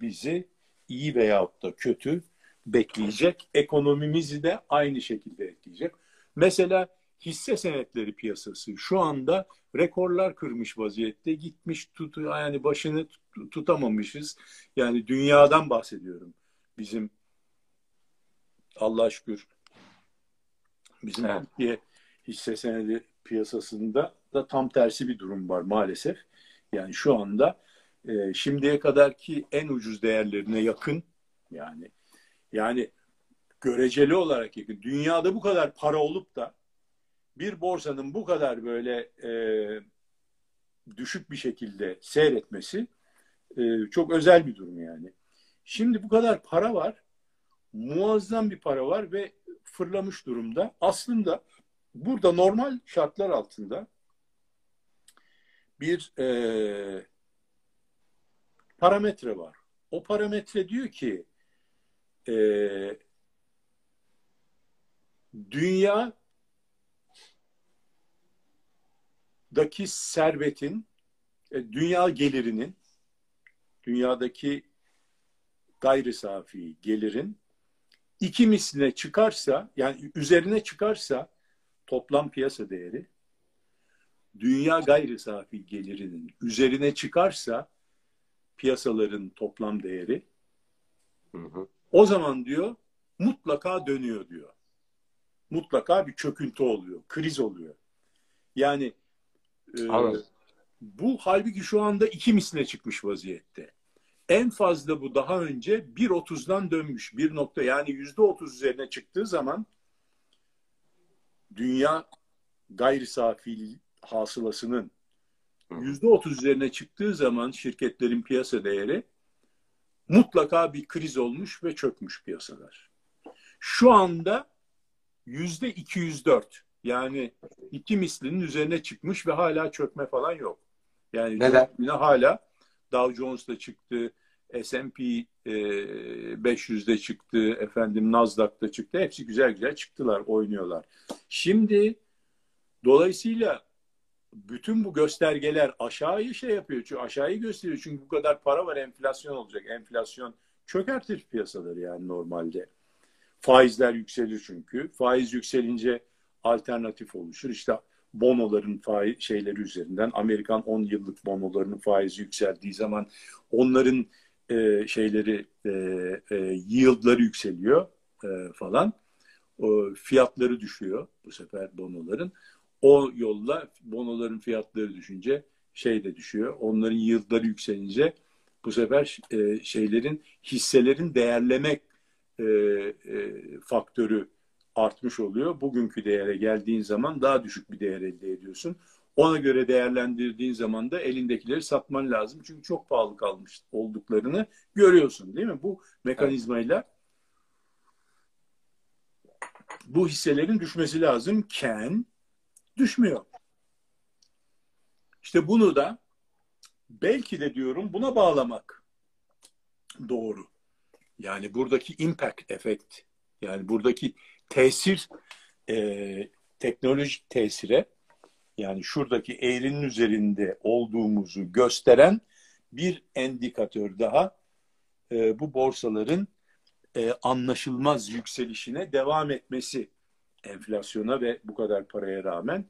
bizi 0.00 0.48
iyi 0.88 1.14
veyahut 1.14 1.62
da 1.62 1.74
kötü 1.74 2.22
bekleyecek. 2.66 3.48
Ekonomimizi 3.54 4.42
de 4.42 4.60
aynı 4.68 5.00
şekilde 5.00 5.44
etkileyecek. 5.44 5.92
Mesela 6.36 6.88
hisse 7.20 7.56
senetleri 7.56 8.14
piyasası 8.14 8.76
şu 8.76 9.00
anda 9.00 9.46
rekorlar 9.76 10.34
kırmış 10.34 10.78
vaziyette. 10.78 11.34
Gitmiş 11.34 11.86
tut 11.86 12.16
yani 12.18 12.64
başını 12.64 13.06
tutamamışız. 13.50 14.36
Yani 14.76 15.06
dünyadan 15.06 15.70
bahsediyorum. 15.70 16.34
Bizim 16.78 17.10
Allah 18.76 19.10
şükür 19.10 19.46
bizim 21.06 21.26
evet. 21.26 21.40
Türkiye 21.40 21.78
hisse 22.28 22.56
senedi 22.56 23.04
piyasasında 23.24 24.14
da 24.34 24.46
tam 24.46 24.68
tersi 24.68 25.08
bir 25.08 25.18
durum 25.18 25.48
var 25.48 25.60
maalesef. 25.60 26.18
Yani 26.72 26.94
şu 26.94 27.18
anda 27.18 27.58
e, 28.08 28.34
şimdiye 28.34 28.80
kadarki 28.80 29.44
en 29.52 29.68
ucuz 29.68 30.02
değerlerine 30.02 30.60
yakın 30.60 31.02
yani 31.50 31.90
yani 32.52 32.90
göreceli 33.60 34.14
olarak 34.14 34.56
yakın. 34.56 34.82
Dünyada 34.82 35.34
bu 35.34 35.40
kadar 35.40 35.74
para 35.74 35.98
olup 35.98 36.36
da 36.36 36.54
bir 37.36 37.60
borsanın 37.60 38.14
bu 38.14 38.24
kadar 38.24 38.64
böyle 38.64 39.10
e, 39.22 39.30
düşük 40.96 41.30
bir 41.30 41.36
şekilde 41.36 41.98
seyretmesi 42.00 42.86
e, 43.56 43.90
çok 43.90 44.12
özel 44.12 44.46
bir 44.46 44.56
durum 44.56 44.80
yani. 44.80 45.12
Şimdi 45.64 46.02
bu 46.02 46.08
kadar 46.08 46.42
para 46.42 46.74
var, 46.74 47.02
muazzam 47.72 48.50
bir 48.50 48.60
para 48.60 48.86
var 48.86 49.12
ve 49.12 49.32
fırlamış 49.64 50.26
durumda. 50.26 50.74
Aslında 50.80 51.42
burada 51.94 52.32
normal 52.32 52.78
şartlar 52.86 53.30
altında 53.30 53.86
bir 55.80 56.12
e, 56.18 57.06
parametre 58.78 59.36
var. 59.36 59.56
O 59.90 60.02
parametre 60.02 60.68
diyor 60.68 60.88
ki 60.88 61.24
e, 62.28 62.34
dünya 65.50 66.12
daki 69.56 69.86
servetin, 69.86 70.86
e, 71.52 71.72
dünya 71.72 72.08
gelirinin, 72.08 72.76
dünyadaki 73.84 74.62
gayri 75.80 76.12
safi 76.12 76.76
gelirin 76.82 77.38
iki 78.20 78.46
misline 78.46 78.94
çıkarsa, 78.94 79.70
yani 79.76 80.10
üzerine 80.14 80.62
çıkarsa 80.62 81.28
toplam 81.86 82.30
piyasa 82.30 82.70
değeri, 82.70 83.06
dünya 84.38 84.80
gayri 84.80 85.18
safi 85.18 85.66
gelirinin 85.66 86.34
üzerine 86.42 86.94
çıkarsa 86.94 87.68
piyasaların 88.56 89.28
toplam 89.28 89.82
değeri, 89.82 90.22
hı 91.32 91.38
hı. 91.38 91.68
o 91.92 92.06
zaman 92.06 92.44
diyor 92.44 92.74
mutlaka 93.18 93.86
dönüyor 93.86 94.28
diyor. 94.28 94.52
Mutlaka 95.50 96.06
bir 96.06 96.14
çöküntü 96.14 96.62
oluyor, 96.62 97.02
kriz 97.08 97.40
oluyor. 97.40 97.74
Yani 98.56 98.92
ee, 99.78 99.88
bu 100.80 101.18
halbuki 101.20 101.60
şu 101.60 101.82
anda 101.82 102.06
iki 102.06 102.32
misline 102.32 102.64
çıkmış 102.64 103.04
vaziyette. 103.04 103.70
En 104.28 104.50
fazla 104.50 105.00
bu 105.00 105.14
daha 105.14 105.40
önce 105.40 105.86
1.30'dan 105.96 106.70
dönmüş. 106.70 107.16
Bir 107.16 107.34
nokta 107.34 107.62
yani 107.62 107.90
yüzde 107.90 108.22
otuz 108.22 108.54
üzerine 108.54 108.90
çıktığı 108.90 109.26
zaman 109.26 109.66
dünya 111.56 112.08
gayri 112.70 113.06
safi 113.06 113.78
hasılasının 114.00 114.90
yüzde 115.70 116.06
otuz 116.06 116.32
üzerine 116.32 116.72
çıktığı 116.72 117.14
zaman 117.14 117.50
şirketlerin 117.50 118.22
piyasa 118.22 118.64
değeri 118.64 119.02
mutlaka 120.08 120.72
bir 120.72 120.88
kriz 120.88 121.16
olmuş 121.18 121.64
ve 121.64 121.74
çökmüş 121.74 122.24
piyasalar. 122.24 122.90
Şu 123.60 123.92
anda 123.92 124.48
yüzde 125.26 125.70
204. 125.70 126.65
Yani 126.86 127.32
iki 127.70 127.96
mislinin 127.96 128.40
üzerine 128.40 128.82
çıkmış 128.82 129.26
ve 129.26 129.32
hala 129.32 129.70
çökme 129.70 130.06
falan 130.06 130.32
yok. 130.32 130.58
Yani 131.12 131.38
Neden? 131.38 131.68
Yine 131.78 131.90
hala 131.90 132.38
Dow 132.92 133.14
Jones'da 133.14 133.58
çıktı, 133.58 134.12
S&P 134.62 135.04
e, 135.04 135.52
500'de 136.34 136.98
çıktı, 136.98 137.48
efendim 137.48 138.12
Nasdaq'ta 138.12 138.70
çıktı. 138.70 138.98
Hepsi 138.98 139.26
güzel 139.26 139.50
güzel 139.50 139.74
çıktılar, 139.74 140.22
oynuyorlar. 140.26 140.84
Şimdi 141.28 141.94
dolayısıyla 142.84 143.62
bütün 144.32 144.84
bu 144.84 144.92
göstergeler 144.92 145.74
aşağıyı 145.78 146.34
şey 146.34 146.50
yapıyor. 146.50 146.82
Çünkü 146.86 147.02
aşağıyı 147.02 147.40
gösteriyor. 147.40 147.80
Çünkü 147.82 148.02
bu 148.02 148.08
kadar 148.08 148.42
para 148.42 148.66
var 148.66 148.76
enflasyon 148.76 149.36
olacak. 149.36 149.62
Enflasyon 149.68 150.34
çökertir 150.66 151.26
piyasaları 151.30 151.80
yani 151.80 152.08
normalde. 152.08 152.66
Faizler 153.40 153.94
yükselir 153.94 154.42
çünkü. 154.46 154.88
Faiz 154.92 155.32
yükselince 155.34 156.02
alternatif 156.46 157.14
oluşur. 157.14 157.50
İşte 157.50 157.72
bonoların 158.14 158.78
faiz 158.78 159.20
şeyleri 159.20 159.60
üzerinden 159.60 160.10
Amerikan 160.14 160.62
10 160.62 160.82
yıllık 160.82 161.26
bonolarının 161.26 161.78
faizi 161.78 162.22
yükseldiği 162.22 162.74
zaman 162.74 163.06
onların 163.50 164.06
e, 164.50 164.86
şeyleri 164.86 165.46
e, 165.66 165.70
e, 166.30 166.36
yieldları 166.66 167.22
yükseliyor 167.22 167.86
e, 168.24 168.28
falan. 168.54 168.92
O, 169.58 169.94
fiyatları 169.94 170.60
düşüyor 170.60 171.06
bu 171.24 171.32
sefer 171.32 171.78
bonoların. 171.78 172.32
O 172.82 173.10
yolla 173.16 173.68
bonoların 173.82 174.38
fiyatları 174.38 174.94
düşünce 174.94 175.44
şey 175.74 176.04
de 176.04 176.16
düşüyor. 176.16 176.56
Onların 176.60 176.96
yieldları 176.96 177.46
yükselince 177.46 178.14
bu 178.64 178.72
sefer 178.72 179.18
e, 179.30 179.60
şeylerin 179.62 180.22
hisselerin 180.44 181.14
değerlemek 181.14 181.82
e, 182.38 182.44
e, 182.44 183.32
faktörü 183.64 184.28
artmış 184.76 185.20
oluyor. 185.20 185.60
Bugünkü 185.60 186.04
değere 186.04 186.36
geldiğin 186.36 186.82
zaman 186.82 187.22
daha 187.22 187.44
düşük 187.44 187.70
bir 187.70 187.80
değer 187.80 188.00
elde 188.00 188.32
ediyorsun. 188.32 188.76
Ona 189.16 189.38
göre 189.38 189.68
değerlendirdiğin 189.68 190.52
zaman 190.52 190.90
da 190.90 191.00
elindekileri 191.00 191.62
satman 191.62 192.10
lazım. 192.10 192.40
Çünkü 192.44 192.62
çok 192.62 192.88
pahalı 192.88 193.16
kalmış 193.16 193.62
olduklarını 193.72 194.46
görüyorsun 194.74 195.36
değil 195.36 195.46
mi? 195.46 195.62
Bu 195.62 195.82
mekanizmayla 196.04 196.84
bu 199.86 200.08
hisselerin 200.08 200.60
düşmesi 200.60 201.00
lazımken 201.00 202.06
düşmüyor. 202.76 203.24
İşte 205.22 205.48
bunu 205.48 205.76
da 205.76 205.98
belki 206.90 207.40
de 207.40 207.54
diyorum 207.54 207.92
buna 207.92 208.16
bağlamak 208.16 208.84
doğru. 210.08 210.46
Yani 211.18 211.54
buradaki 211.54 211.94
impact 211.98 212.50
efekt 212.50 213.00
yani 213.42 213.68
buradaki 213.68 214.14
tesir 214.48 215.08
e, 215.70 216.28
teknolojik 216.58 217.30
tesire 217.30 217.84
yani 218.58 218.84
şuradaki 218.84 219.34
eğrinin 219.34 219.82
üzerinde 219.82 220.58
olduğumuzu 220.62 221.52
gösteren 221.52 222.20
bir 222.72 223.02
endikatör 223.14 223.98
daha 223.98 224.36
e, 225.12 225.38
bu 225.38 225.54
borsaların 225.54 226.28
e, 226.96 227.12
anlaşılmaz 227.22 228.08
yükselişine 228.08 228.92
devam 228.92 229.30
etmesi 229.30 229.90
enflasyona 230.44 231.20
ve 231.20 231.40
bu 231.44 231.54
kadar 231.54 231.88
paraya 231.88 232.24
rağmen 232.24 232.64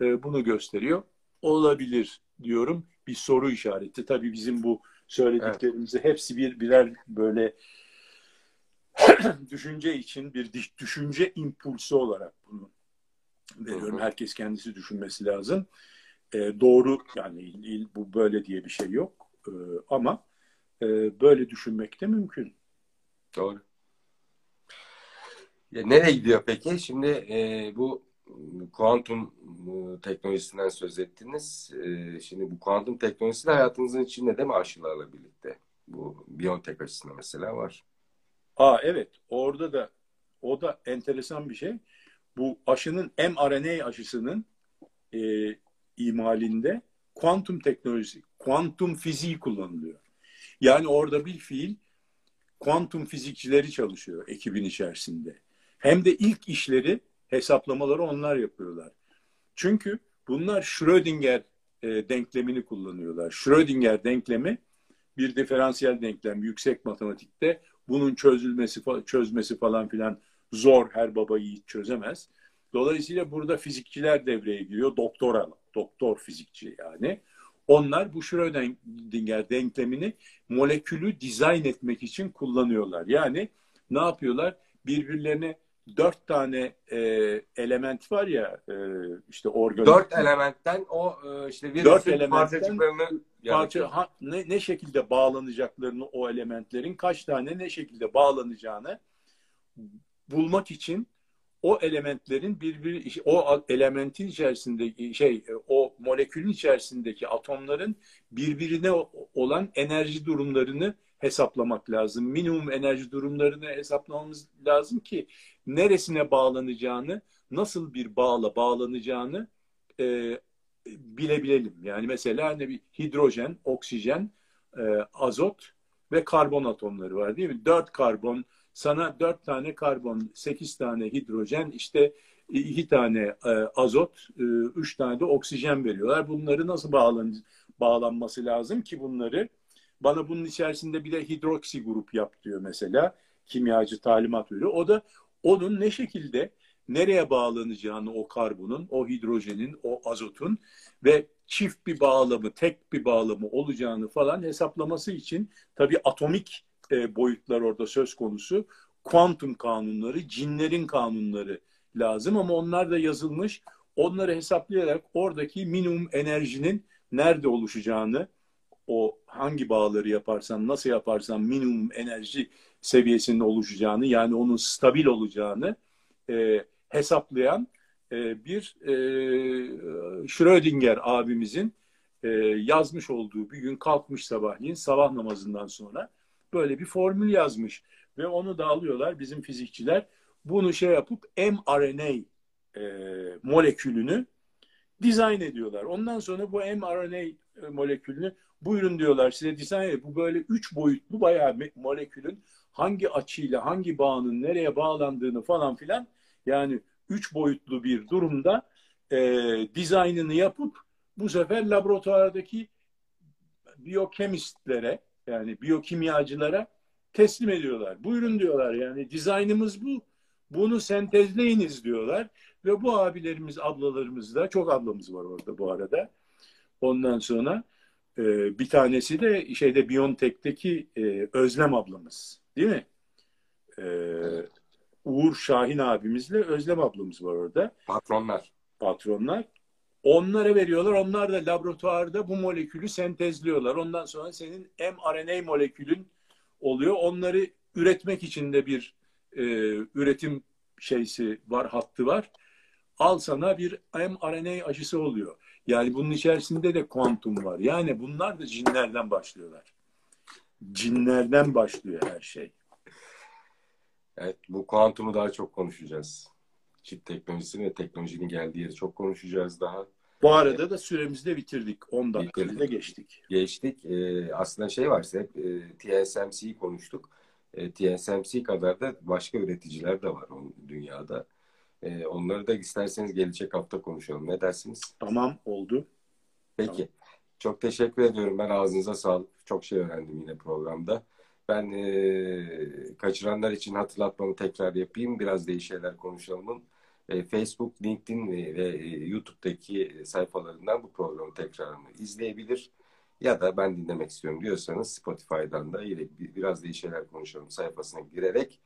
e, 0.00 0.22
bunu 0.22 0.44
gösteriyor. 0.44 1.02
Olabilir 1.42 2.20
diyorum. 2.42 2.86
Bir 3.06 3.14
soru 3.14 3.50
işareti. 3.50 4.06
Tabii 4.06 4.32
bizim 4.32 4.62
bu 4.62 4.82
söylediklerimizi 5.08 5.98
evet. 5.98 6.04
hepsi 6.04 6.36
bir 6.36 6.60
birer 6.60 6.92
böyle 7.08 7.54
düşünce 9.50 9.96
için 9.96 10.34
bir 10.34 10.52
düşünce 10.78 11.32
impulsu 11.34 11.98
olarak 11.98 12.34
bunu 12.46 12.70
veriyorum. 13.56 13.98
Herkes 13.98 14.34
kendisi 14.34 14.74
düşünmesi 14.74 15.24
lazım. 15.24 15.66
E, 16.32 16.60
doğru 16.60 16.98
yani 17.16 17.42
bu 17.94 18.14
böyle 18.14 18.44
diye 18.44 18.64
bir 18.64 18.70
şey 18.70 18.90
yok. 18.90 19.30
E, 19.48 19.52
ama 19.88 20.24
e, 20.82 21.20
böyle 21.20 21.48
düşünmek 21.48 22.00
de 22.00 22.06
mümkün. 22.06 22.54
Doğru. 23.36 23.60
Ya, 25.72 25.86
nereye 25.86 26.12
gidiyor 26.12 26.42
peki? 26.46 26.78
Şimdi 26.78 27.06
e, 27.06 27.72
bu 27.76 28.02
kuantum 28.72 29.34
e, 29.68 30.00
teknolojisinden 30.00 30.68
söz 30.68 30.98
ettiniz. 30.98 31.72
E, 31.84 32.20
şimdi 32.20 32.50
bu 32.50 32.60
kuantum 32.60 32.98
teknolojisi 32.98 33.46
de 33.46 33.52
hayatınızın 33.52 34.04
içinde 34.04 34.36
değil 34.36 34.48
mi 34.48 34.54
aşılarla 34.54 35.12
birlikte? 35.12 35.58
Bu 35.88 36.26
aşısında 36.82 37.14
mesela 37.14 37.56
var. 37.56 37.84
Aa 38.56 38.78
evet. 38.82 39.08
Orada 39.28 39.72
da 39.72 39.90
o 40.42 40.60
da 40.60 40.80
enteresan 40.86 41.50
bir 41.50 41.54
şey. 41.54 41.72
Bu 42.36 42.58
aşının 42.66 43.12
mRNA 43.18 43.84
aşısının 43.84 44.44
e, 45.14 45.48
imalinde 45.96 46.82
kuantum 47.14 47.60
teknolojisi, 47.60 48.22
kuantum 48.38 48.94
fiziği 48.94 49.40
kullanılıyor. 49.40 50.00
Yani 50.60 50.88
orada 50.88 51.26
bir 51.26 51.38
fiil 51.38 51.74
kuantum 52.60 53.04
fizikçileri 53.04 53.70
çalışıyor 53.70 54.28
ekibin 54.28 54.64
içerisinde. 54.64 55.38
Hem 55.78 56.04
de 56.04 56.16
ilk 56.16 56.48
işleri 56.48 57.00
hesaplamaları 57.26 58.02
onlar 58.02 58.36
yapıyorlar. 58.36 58.92
Çünkü 59.54 59.98
bunlar 60.28 60.62
Schrödinger 60.62 61.42
e, 61.82 62.08
denklemini 62.08 62.64
kullanıyorlar. 62.64 63.30
Schrödinger 63.30 64.04
denklemi 64.04 64.58
bir 65.16 65.36
diferansiyel 65.36 66.02
denklem 66.02 66.42
yüksek 66.42 66.84
matematikte 66.84 67.62
bunun 67.88 68.14
çözülmesi 68.14 68.82
çözmesi 69.06 69.58
falan 69.58 69.88
filan 69.88 70.18
zor 70.52 70.90
her 70.92 71.14
baba 71.14 71.38
yiğit 71.38 71.68
çözemez. 71.68 72.28
Dolayısıyla 72.72 73.30
burada 73.30 73.56
fizikçiler 73.56 74.26
devreye 74.26 74.62
giriyor. 74.62 74.96
Doktora, 74.96 75.48
doktor 75.74 76.18
fizikçi 76.18 76.76
yani. 76.78 77.20
Onlar 77.66 78.14
bu 78.14 78.22
Schrödinger 78.22 79.50
denklemini 79.50 80.12
molekülü 80.48 81.20
dizayn 81.20 81.64
etmek 81.64 82.02
için 82.02 82.28
kullanıyorlar. 82.28 83.06
Yani 83.06 83.48
ne 83.90 83.98
yapıyorlar? 83.98 84.56
Birbirlerine 84.86 85.58
dört 85.96 86.26
tane 86.26 86.72
e, 86.92 86.98
element 87.56 88.12
var 88.12 88.26
ya 88.26 88.60
e, 88.68 88.74
işte 89.28 89.48
organik. 89.48 89.86
Dört 89.86 90.12
elementten 90.12 90.86
o 90.90 91.14
e, 91.26 91.48
işte 91.48 91.74
bir 91.74 91.84
dört 91.84 92.08
elementten 92.08 92.30
parçacıklarını 92.30 93.20
parça 93.48 93.96
ha, 93.96 94.08
ne, 94.20 94.48
ne 94.48 94.60
şekilde 94.60 95.10
bağlanacaklarını 95.10 96.04
o 96.04 96.30
elementlerin 96.30 96.94
kaç 96.94 97.24
tane 97.24 97.58
ne 97.58 97.70
şekilde 97.70 98.14
bağlanacağını 98.14 99.00
bulmak 100.28 100.70
için 100.70 101.08
o 101.62 101.78
elementlerin 101.82 102.60
birbiri 102.60 103.22
o 103.24 103.64
elementin 103.68 104.26
içerisindeki 104.26 105.14
şey 105.14 105.44
o 105.68 105.94
molekülün 105.98 106.48
içerisindeki 106.48 107.28
atomların 107.28 107.96
birbirine 108.30 108.90
olan 109.34 109.70
enerji 109.74 110.26
durumlarını 110.26 110.94
hesaplamak 111.18 111.90
lazım. 111.90 112.24
Minimum 112.24 112.72
enerji 112.72 113.10
durumlarını 113.10 113.66
hesaplamamız 113.66 114.48
lazım 114.66 115.00
ki 115.00 115.26
neresine 115.66 116.30
bağlanacağını, 116.30 117.20
nasıl 117.50 117.94
bir 117.94 118.16
bağla 118.16 118.56
bağlanacağını 118.56 119.48
e, 120.00 120.38
bilebilelim. 120.86 121.74
Yani 121.82 122.06
mesela 122.06 122.48
hani 122.48 122.68
bir 122.68 122.80
hidrojen, 122.98 123.56
oksijen, 123.64 124.30
e, 124.78 124.82
azot 125.14 125.72
ve 126.12 126.24
karbon 126.24 126.64
atomları 126.64 127.16
var 127.16 127.36
değil 127.36 127.48
mi? 127.48 127.64
Dört 127.64 127.92
karbon, 127.92 128.44
sana 128.74 129.20
dört 129.20 129.44
tane 129.44 129.74
karbon, 129.74 130.30
sekiz 130.34 130.76
tane 130.76 131.06
hidrojen, 131.06 131.70
işte 131.70 132.12
iki 132.48 132.88
tane 132.88 133.34
e, 133.44 133.50
azot, 133.76 134.28
e, 134.38 134.42
üç 134.76 134.96
tane 134.96 135.20
de 135.20 135.24
oksijen 135.24 135.84
veriyorlar. 135.84 136.28
Bunları 136.28 136.66
nasıl 136.66 136.92
bağlan 136.92 137.34
bağlanması 137.80 138.44
lazım 138.44 138.82
ki 138.82 139.00
bunları 139.00 139.48
bana 140.00 140.28
bunun 140.28 140.44
içerisinde 140.44 141.04
bir 141.04 141.12
de 141.12 141.28
hidroksi 141.28 141.84
grup 141.84 142.14
yap 142.14 142.42
diyor 142.42 142.60
mesela. 142.60 143.16
Kimyacı 143.46 144.00
talimat 144.00 144.52
veriyor. 144.52 144.70
O 144.74 144.88
da 144.88 145.02
onun 145.44 145.80
ne 145.80 145.90
şekilde 145.90 146.50
nereye 146.88 147.30
bağlanacağını 147.30 148.14
o 148.14 148.28
karbonun, 148.28 148.88
o 148.90 149.08
hidrojenin, 149.08 149.80
o 149.82 150.00
azotun 150.04 150.58
ve 151.04 151.26
çift 151.46 151.86
bir 151.86 152.00
bağlamı, 152.00 152.50
tek 152.50 152.92
bir 152.92 153.04
bağlamı 153.04 153.46
olacağını 153.48 154.08
falan 154.08 154.42
hesaplaması 154.42 155.12
için 155.12 155.50
tabii 155.76 155.98
atomik 156.04 156.66
e, 156.90 157.16
boyutlar 157.16 157.60
orada 157.60 157.86
söz 157.86 158.14
konusu. 158.14 158.66
Kuantum 159.04 159.54
kanunları, 159.54 160.28
cinlerin 160.28 160.86
kanunları 160.86 161.60
lazım 161.96 162.36
ama 162.36 162.54
onlar 162.54 162.90
da 162.90 162.98
yazılmış. 162.98 163.62
Onları 163.96 164.34
hesaplayarak 164.34 165.04
oradaki 165.14 165.66
minimum 165.66 166.08
enerjinin 166.12 166.86
nerede 167.12 167.48
oluşacağını, 167.48 168.28
o 168.86 169.18
hangi 169.26 169.68
bağları 169.68 170.08
yaparsan, 170.08 170.68
nasıl 170.68 170.90
yaparsan 170.90 171.40
minimum 171.40 171.88
enerji 171.94 172.50
seviyesinde 172.84 173.44
oluşacağını, 173.44 174.06
yani 174.06 174.34
onun 174.34 174.56
stabil 174.56 175.06
olacağını 175.06 175.76
e, 176.30 176.64
hesaplayan 176.88 177.68
e, 178.12 178.44
bir 178.44 178.76
e, 178.82 178.92
Schrödinger 180.28 180.98
abimizin 181.02 181.72
e, 182.22 182.28
yazmış 182.56 183.10
olduğu 183.10 183.50
bir 183.50 183.58
gün 183.58 183.76
kalkmış 183.76 184.26
sabahleyin 184.26 184.74
sabah 184.74 185.12
namazından 185.12 185.66
sonra 185.66 186.10
böyle 186.52 186.78
bir 186.78 186.84
formül 186.84 187.32
yazmış 187.32 187.82
ve 188.18 188.26
onu 188.26 188.58
da 188.58 188.66
alıyorlar 188.66 189.18
bizim 189.18 189.42
fizikçiler 189.42 190.06
bunu 190.44 190.72
şey 190.72 190.90
yapıp 190.90 191.24
mRNA 191.36 192.24
e, 192.76 192.82
molekülünü 193.42 194.26
dizayn 195.02 195.40
ediyorlar. 195.40 195.84
Ondan 195.84 196.18
sonra 196.18 196.52
bu 196.52 196.58
mRNA 196.58 197.16
e, 197.16 197.36
molekülünü 197.72 198.34
buyurun 198.64 198.98
diyorlar 198.98 199.30
size 199.30 199.58
dizayn. 199.58 200.02
Bu 200.02 200.16
böyle 200.16 200.38
üç 200.38 200.74
boyutlu 200.74 201.20
bayağı 201.20 201.56
molekülün 201.76 202.44
hangi 202.72 203.10
açıyla 203.10 203.66
hangi 203.66 203.98
bağının 203.98 204.42
nereye 204.42 204.76
bağlandığını 204.76 205.42
falan 205.42 205.76
filan 205.76 206.06
yani 206.46 206.80
üç 207.08 207.34
boyutlu 207.34 207.84
bir 207.84 208.08
durumda 208.08 208.62
e, 209.12 209.18
dizaynını 209.74 210.34
yapıp 210.34 210.78
bu 211.16 211.28
sefer 211.28 211.66
laboratuvardaki 211.66 212.68
biyokemistlere 213.78 215.00
yani 215.26 215.60
biyokimyacılara 215.62 216.66
teslim 217.12 217.50
ediyorlar. 217.50 218.04
Buyurun 218.04 218.38
diyorlar 218.38 218.74
yani 218.74 219.10
dizaynımız 219.10 219.84
bu. 219.84 220.02
Bunu 220.50 220.80
sentezleyiniz 220.80 221.84
diyorlar. 221.84 222.28
Ve 222.64 222.82
bu 222.82 222.98
abilerimiz, 222.98 223.58
ablalarımız 223.58 224.34
da, 224.34 224.50
çok 224.50 224.72
ablamız 224.72 225.14
var 225.14 225.24
orada 225.24 225.58
bu 225.58 225.72
arada. 225.72 226.10
Ondan 226.80 227.18
sonra 227.18 227.64
e, 228.18 228.58
bir 228.58 228.68
tanesi 228.68 229.20
de 229.20 229.54
şeyde 229.54 229.88
Biontech'teki 229.88 230.88
e, 230.96 231.28
Özlem 231.32 231.74
ablamız. 231.74 232.40
Değil 232.56 232.68
mi? 232.68 232.86
E, 233.78 233.82
evet. 233.82 234.50
Uğur 235.04 235.34
Şahin 235.34 235.78
abimizle 235.78 236.38
Özlem 236.38 236.80
ablamız 236.80 237.24
var 237.24 237.32
orada. 237.32 237.74
Patronlar. 237.86 238.52
Patronlar. 238.80 239.44
Onlara 240.02 240.54
veriyorlar. 240.54 240.92
Onlar 240.92 241.32
da 241.32 241.52
laboratuvarda 241.52 242.28
bu 242.28 242.36
molekülü 242.36 242.88
sentezliyorlar. 242.88 243.76
Ondan 243.76 244.04
sonra 244.04 244.32
senin 244.32 244.70
mRNA 244.78 245.42
molekülün 245.42 246.08
oluyor. 246.60 246.94
Onları 246.98 247.46
üretmek 247.74 248.22
için 248.22 248.52
de 248.52 248.66
bir 248.66 248.94
e, 249.36 249.42
üretim 249.94 250.42
şeysi 250.80 251.40
var, 251.48 251.68
hattı 251.68 252.06
var. 252.06 252.30
Al 252.98 253.18
sana 253.18 253.58
bir 253.58 253.78
mRNA 253.94 254.64
aşısı 254.64 255.00
oluyor. 255.00 255.36
Yani 255.66 255.94
bunun 255.94 256.10
içerisinde 256.10 256.74
de 256.74 256.86
kuantum 256.86 257.44
var. 257.44 257.58
Yani 257.58 258.00
bunlar 258.00 258.38
da 258.38 258.46
cinlerden 258.46 259.10
başlıyorlar. 259.10 259.74
Cinlerden 260.72 261.54
başlıyor 261.54 262.00
her 262.06 262.20
şey. 262.20 262.52
Evet, 264.18 264.36
bu 264.48 264.66
kuantumu 264.66 265.14
daha 265.14 265.32
çok 265.32 265.52
konuşacağız. 265.52 266.28
Çip 266.82 267.04
teknolojisini 267.04 267.64
ve 267.64 267.72
teknolojinin 267.72 268.28
geldiği 268.28 268.58
yeri 268.58 268.74
çok 268.74 268.96
konuşacağız 268.96 269.60
daha. 269.60 269.86
Bu 270.22 270.34
arada 270.34 270.70
da 270.70 270.78
süremizi 270.78 271.24
de 271.26 271.36
bitirdik. 271.36 271.92
10 271.92 272.14
dakikayı 272.14 272.58
da 272.58 272.64
geçtik. 272.64 273.22
Geçtik. 273.28 273.84
Ee, 273.84 274.34
aslında 274.34 274.68
şey 274.68 274.90
varsa 274.90 275.18
hep 275.18 275.36
e, 275.36 275.76
TSMC'yi 275.78 276.58
konuştuk. 276.58 277.10
E, 277.54 277.70
TSMC 277.70 278.42
kadar 278.42 278.80
da 278.80 278.96
başka 279.00 279.38
üreticiler 279.38 280.02
de 280.02 280.08
var 280.08 280.24
dünyada. 280.68 281.26
E, 281.84 282.06
onları 282.06 282.46
da 282.46 282.54
isterseniz 282.54 283.14
gelecek 283.14 283.54
hafta 283.54 283.82
konuşalım. 283.82 284.28
Ne 284.28 284.40
dersiniz? 284.40 284.80
Tamam 285.00 285.38
oldu. 285.44 285.86
Peki. 286.56 286.72
Tamam. 286.72 286.88
Çok 287.38 287.60
teşekkür 287.60 288.02
ediyorum. 288.02 288.38
Ben 288.38 288.50
ağzınıza 288.50 288.94
sağlık. 288.94 289.46
Çok 289.46 289.64
şey 289.64 289.78
öğrendim 289.78 290.20
yine 290.20 290.36
programda. 290.36 291.02
Ben 291.48 291.72
e, 291.72 292.96
kaçıranlar 292.98 293.50
için 293.52 293.74
hatırlatmamı 293.74 294.36
tekrar 294.36 294.74
yapayım. 294.74 295.18
Biraz 295.18 295.46
değişik 295.46 295.68
şeyler 295.68 295.96
konuşalım. 295.96 296.62
E, 297.08 297.18
ee, 297.18 297.24
Facebook, 297.24 297.82
LinkedIn 297.82 298.32
ve, 298.32 298.54
ve 298.54 298.68
e, 298.68 299.06
YouTube'daki 299.06 299.84
e, 299.84 300.04
sayfalarından 300.04 300.82
bu 300.82 300.92
programı 300.92 301.34
tekrarını 301.34 301.90
izleyebilir. 301.98 302.70
Ya 303.20 303.40
da 303.40 303.56
ben 303.56 303.76
dinlemek 303.76 304.10
istiyorum 304.10 304.40
diyorsanız 304.42 304.94
Spotify'dan 304.94 305.72
da 305.72 305.82
yine 305.82 306.08
biraz 306.18 306.62
değişik 306.64 306.82
şeyler 306.82 307.06
konuşalım 307.10 307.50
sayfasına 307.50 308.00
girerek 308.00 308.60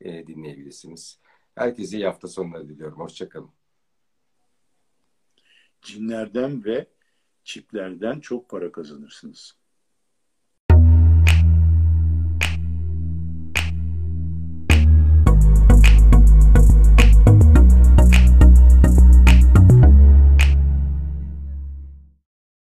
e, 0.00 0.26
dinleyebilirsiniz. 0.26 1.20
Herkese 1.54 1.96
iyi 1.96 2.06
hafta 2.06 2.28
sonları 2.28 2.68
diliyorum. 2.68 2.98
Hoşçakalın. 2.98 3.52
Cinlerden 5.82 6.64
ve 6.64 6.86
çiplerden 7.44 8.20
çok 8.20 8.48
para 8.48 8.72
kazanırsınız. 8.72 9.61